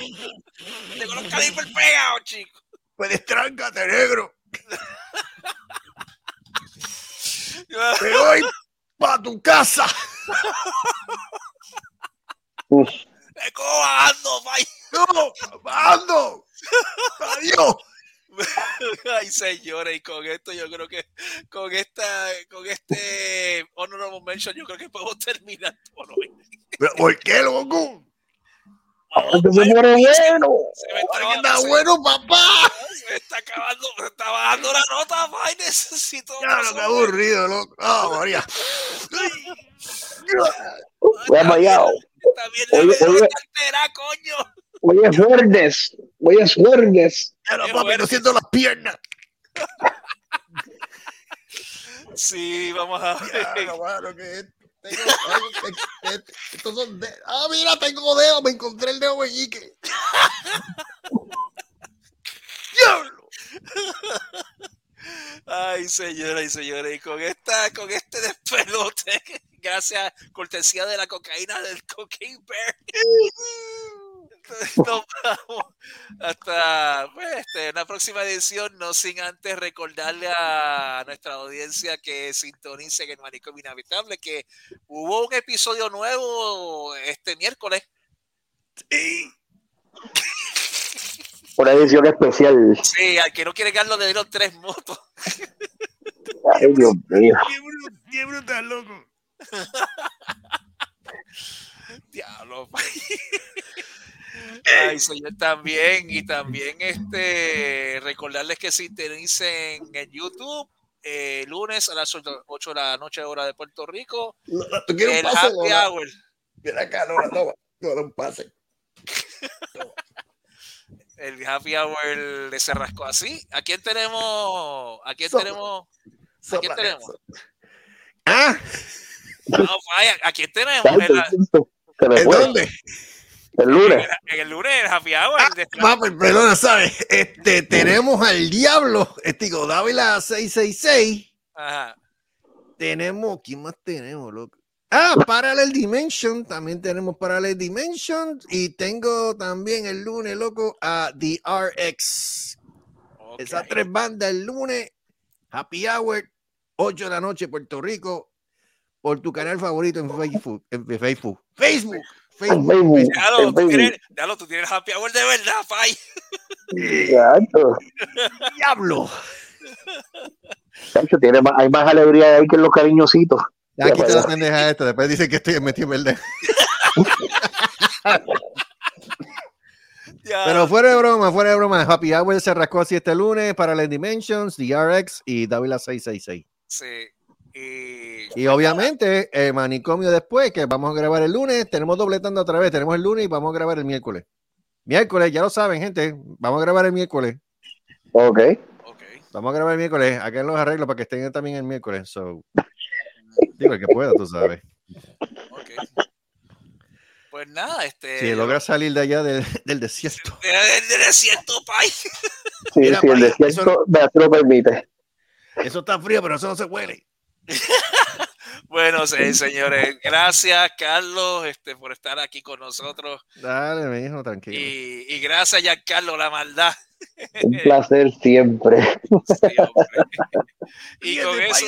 [0.97, 2.59] Tengo los calipers pegados, chico.
[2.95, 4.33] Pues destráncate, negro.
[8.01, 8.41] Me voy
[8.97, 9.85] para tu casa.
[12.69, 12.89] Uf,
[13.35, 14.67] ¡Eco bajando, Pai!
[14.91, 15.33] No,
[15.65, 16.45] ando.
[17.19, 17.75] Adiós.
[19.19, 21.05] Ay, señores, y con esto yo creo que
[21.49, 26.31] con esta, con este honorable mention, yo creo que podemos terminar por hoy.
[26.77, 28.03] ¿Pero por qué, loco?
[29.15, 30.03] Vamos, que se muere bueno.
[30.73, 32.71] se me está, Ay, acabando- Está se- bueno, papá.
[32.97, 35.29] se me está acabando, se está bajando la nota,
[35.59, 36.81] necesito Ya, otro lo que sobre.
[36.83, 37.75] aburrido, loco.
[37.77, 38.43] Ah, María.
[41.27, 41.91] Voy amayado.
[42.35, 43.27] También Oye, la oye.
[43.29, 44.53] cartera, coño.
[44.85, 45.95] Hoy es viernes.
[46.19, 46.57] Hoy es
[47.57, 48.97] no, Qué papi, no siento las piernas.
[52.15, 53.31] Sí, vamos a ver.
[54.15, 54.45] que es-
[54.83, 56.23] tengo- ay, es- es-
[56.53, 58.41] estos son de- Ah, mira, tengo dedo.
[58.41, 59.77] Me encontré el dedo meñique.
[62.77, 63.29] ¡Diablo!
[65.45, 69.11] Ay, señoras y señores, y con esta, con este despelote,
[69.61, 72.77] gracias, cortesía de la cocaína del Cocaine Bear.
[74.77, 75.63] Nos vamos
[76.19, 83.09] hasta pues, este, una próxima edición, no sin antes recordarle a nuestra audiencia que sintonicen
[83.09, 84.45] el manicomio inhabitable, que
[84.87, 87.83] hubo un episodio nuevo este miércoles.
[91.55, 92.55] Una edición especial.
[92.81, 94.99] Sí, al que no quiere Carlos le dieron tres motos.
[96.55, 97.35] Ay, Dios mío.
[97.47, 99.05] ¡Qué, bru- qué brutal, loco!
[102.11, 102.67] Diablo.
[104.87, 110.69] Ay, señor, también, y también este recordarles que sintonicen en YouTube
[111.01, 114.93] eh, lunes a las 8 de la noche, hora de Puerto Rico, No, no, ¿Tú
[114.97, 115.47] el un pase?
[115.47, 116.07] happy hour.
[116.55, 117.51] Ven acá, Lola, toma.
[117.79, 118.53] Toma un pase.
[121.17, 123.45] El happy hour de se rascó así.
[123.51, 124.99] ¿A quién tenemos?
[125.05, 125.45] ¿A quién Sopla.
[125.45, 125.81] tenemos?
[125.81, 125.89] ¿A
[126.59, 127.03] quién Sopla, tenemos?
[127.05, 127.41] sopla.
[128.25, 128.57] Ah,
[129.47, 129.67] No,
[129.97, 130.85] vaya, ¿a quién tenemos?
[130.85, 132.69] En, la- ¿en dónde?
[133.57, 134.07] El lunes.
[134.25, 135.39] en el lunes, el happy hour.
[135.39, 135.49] Ah,
[135.79, 137.05] Papi, perdona, ¿sabes?
[137.09, 141.33] Este, tenemos al diablo, este, digo, Dávila 666.
[141.53, 141.95] Ajá.
[142.77, 144.57] Tenemos, ¿quién más tenemos, loco?
[144.89, 148.39] Ah, Parallel Dimension, también tenemos Parallel Dimension.
[148.49, 152.57] Y tengo también el lunes, loco, a The RX.
[153.17, 153.39] ok.
[153.39, 154.91] Esas tres bandas el lunes,
[155.49, 156.29] Happy Hour,
[156.75, 158.31] 8 de la noche, Puerto Rico,
[159.01, 160.65] por tu canal favorito en Facebook.
[160.69, 161.39] En Facebook.
[161.55, 162.03] Facebook.
[162.37, 162.71] Facebook.
[162.71, 163.69] Facebook, tú Facebook.
[163.69, 165.97] tienes, diablo, tú tienes happy hour de verdad, Pai.
[167.09, 167.77] Chacho,
[168.55, 169.09] Diablo.
[170.91, 173.41] chacho, tiene más, hay más alegría ahí que en los cariñositos.
[173.75, 176.19] Ya quita la pendeja esta, después dicen que estoy metido en verde.
[180.23, 183.89] Pero fuera de broma, fuera de broma, Happy Hour se rascó así este lunes, Parallel
[183.89, 186.45] Dimensions, The RX y Dávila 666.
[186.67, 186.85] Sí.
[187.53, 192.57] Y, Y obviamente, el manicomio después, que vamos a grabar el lunes, tenemos dobletando otra
[192.59, 194.23] vez, tenemos el lunes y vamos a grabar el miércoles.
[194.85, 197.37] Miércoles, ya lo saben, gente, vamos a grabar el miércoles.
[198.11, 198.39] Ok.
[198.85, 199.01] ok.
[199.31, 202.09] Vamos a grabar el miércoles, hagan los arreglos para que estén también el miércoles.
[202.09, 202.43] So,
[203.55, 204.61] digo, el que pueda, tú sabes.
[205.51, 205.69] ok.
[207.31, 208.19] Pues nada, este.
[208.19, 210.37] Si logra salir de allá del, del desierto.
[210.41, 211.87] de- de- de desierto, Pai.
[211.89, 214.87] Sí, Mira, sí, el desierto me así lo permite.
[215.57, 217.05] Eso está frío, pero eso no se huele.
[218.67, 223.21] Bueno, sí, señores, gracias, Carlos, este, por estar aquí con nosotros.
[223.35, 224.57] Dale, mi hijo, tranquilo.
[224.57, 226.73] Y, y gracias, ya, Carlos, la maldad.
[227.43, 228.99] Un placer siempre.
[229.41, 229.47] Sí,
[231.01, 231.65] y, con eso,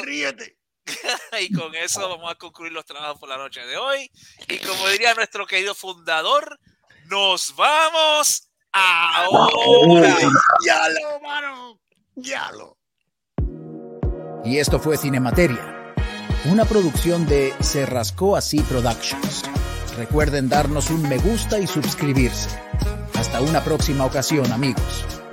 [1.39, 4.09] y con eso vamos a concluir los trabajos por la noche de hoy.
[4.47, 6.59] Y como diría nuestro querido fundador,
[7.05, 10.17] nos vamos ahora.
[10.65, 11.79] Ya lo, mano.
[12.15, 12.77] Ya lo.
[14.45, 15.93] Y esto fue Cinemateria,
[16.51, 19.43] una producción de Se Rascó Así Productions.
[19.97, 22.49] Recuerden darnos un me gusta y suscribirse.
[23.15, 25.24] Hasta una próxima ocasión, amigos.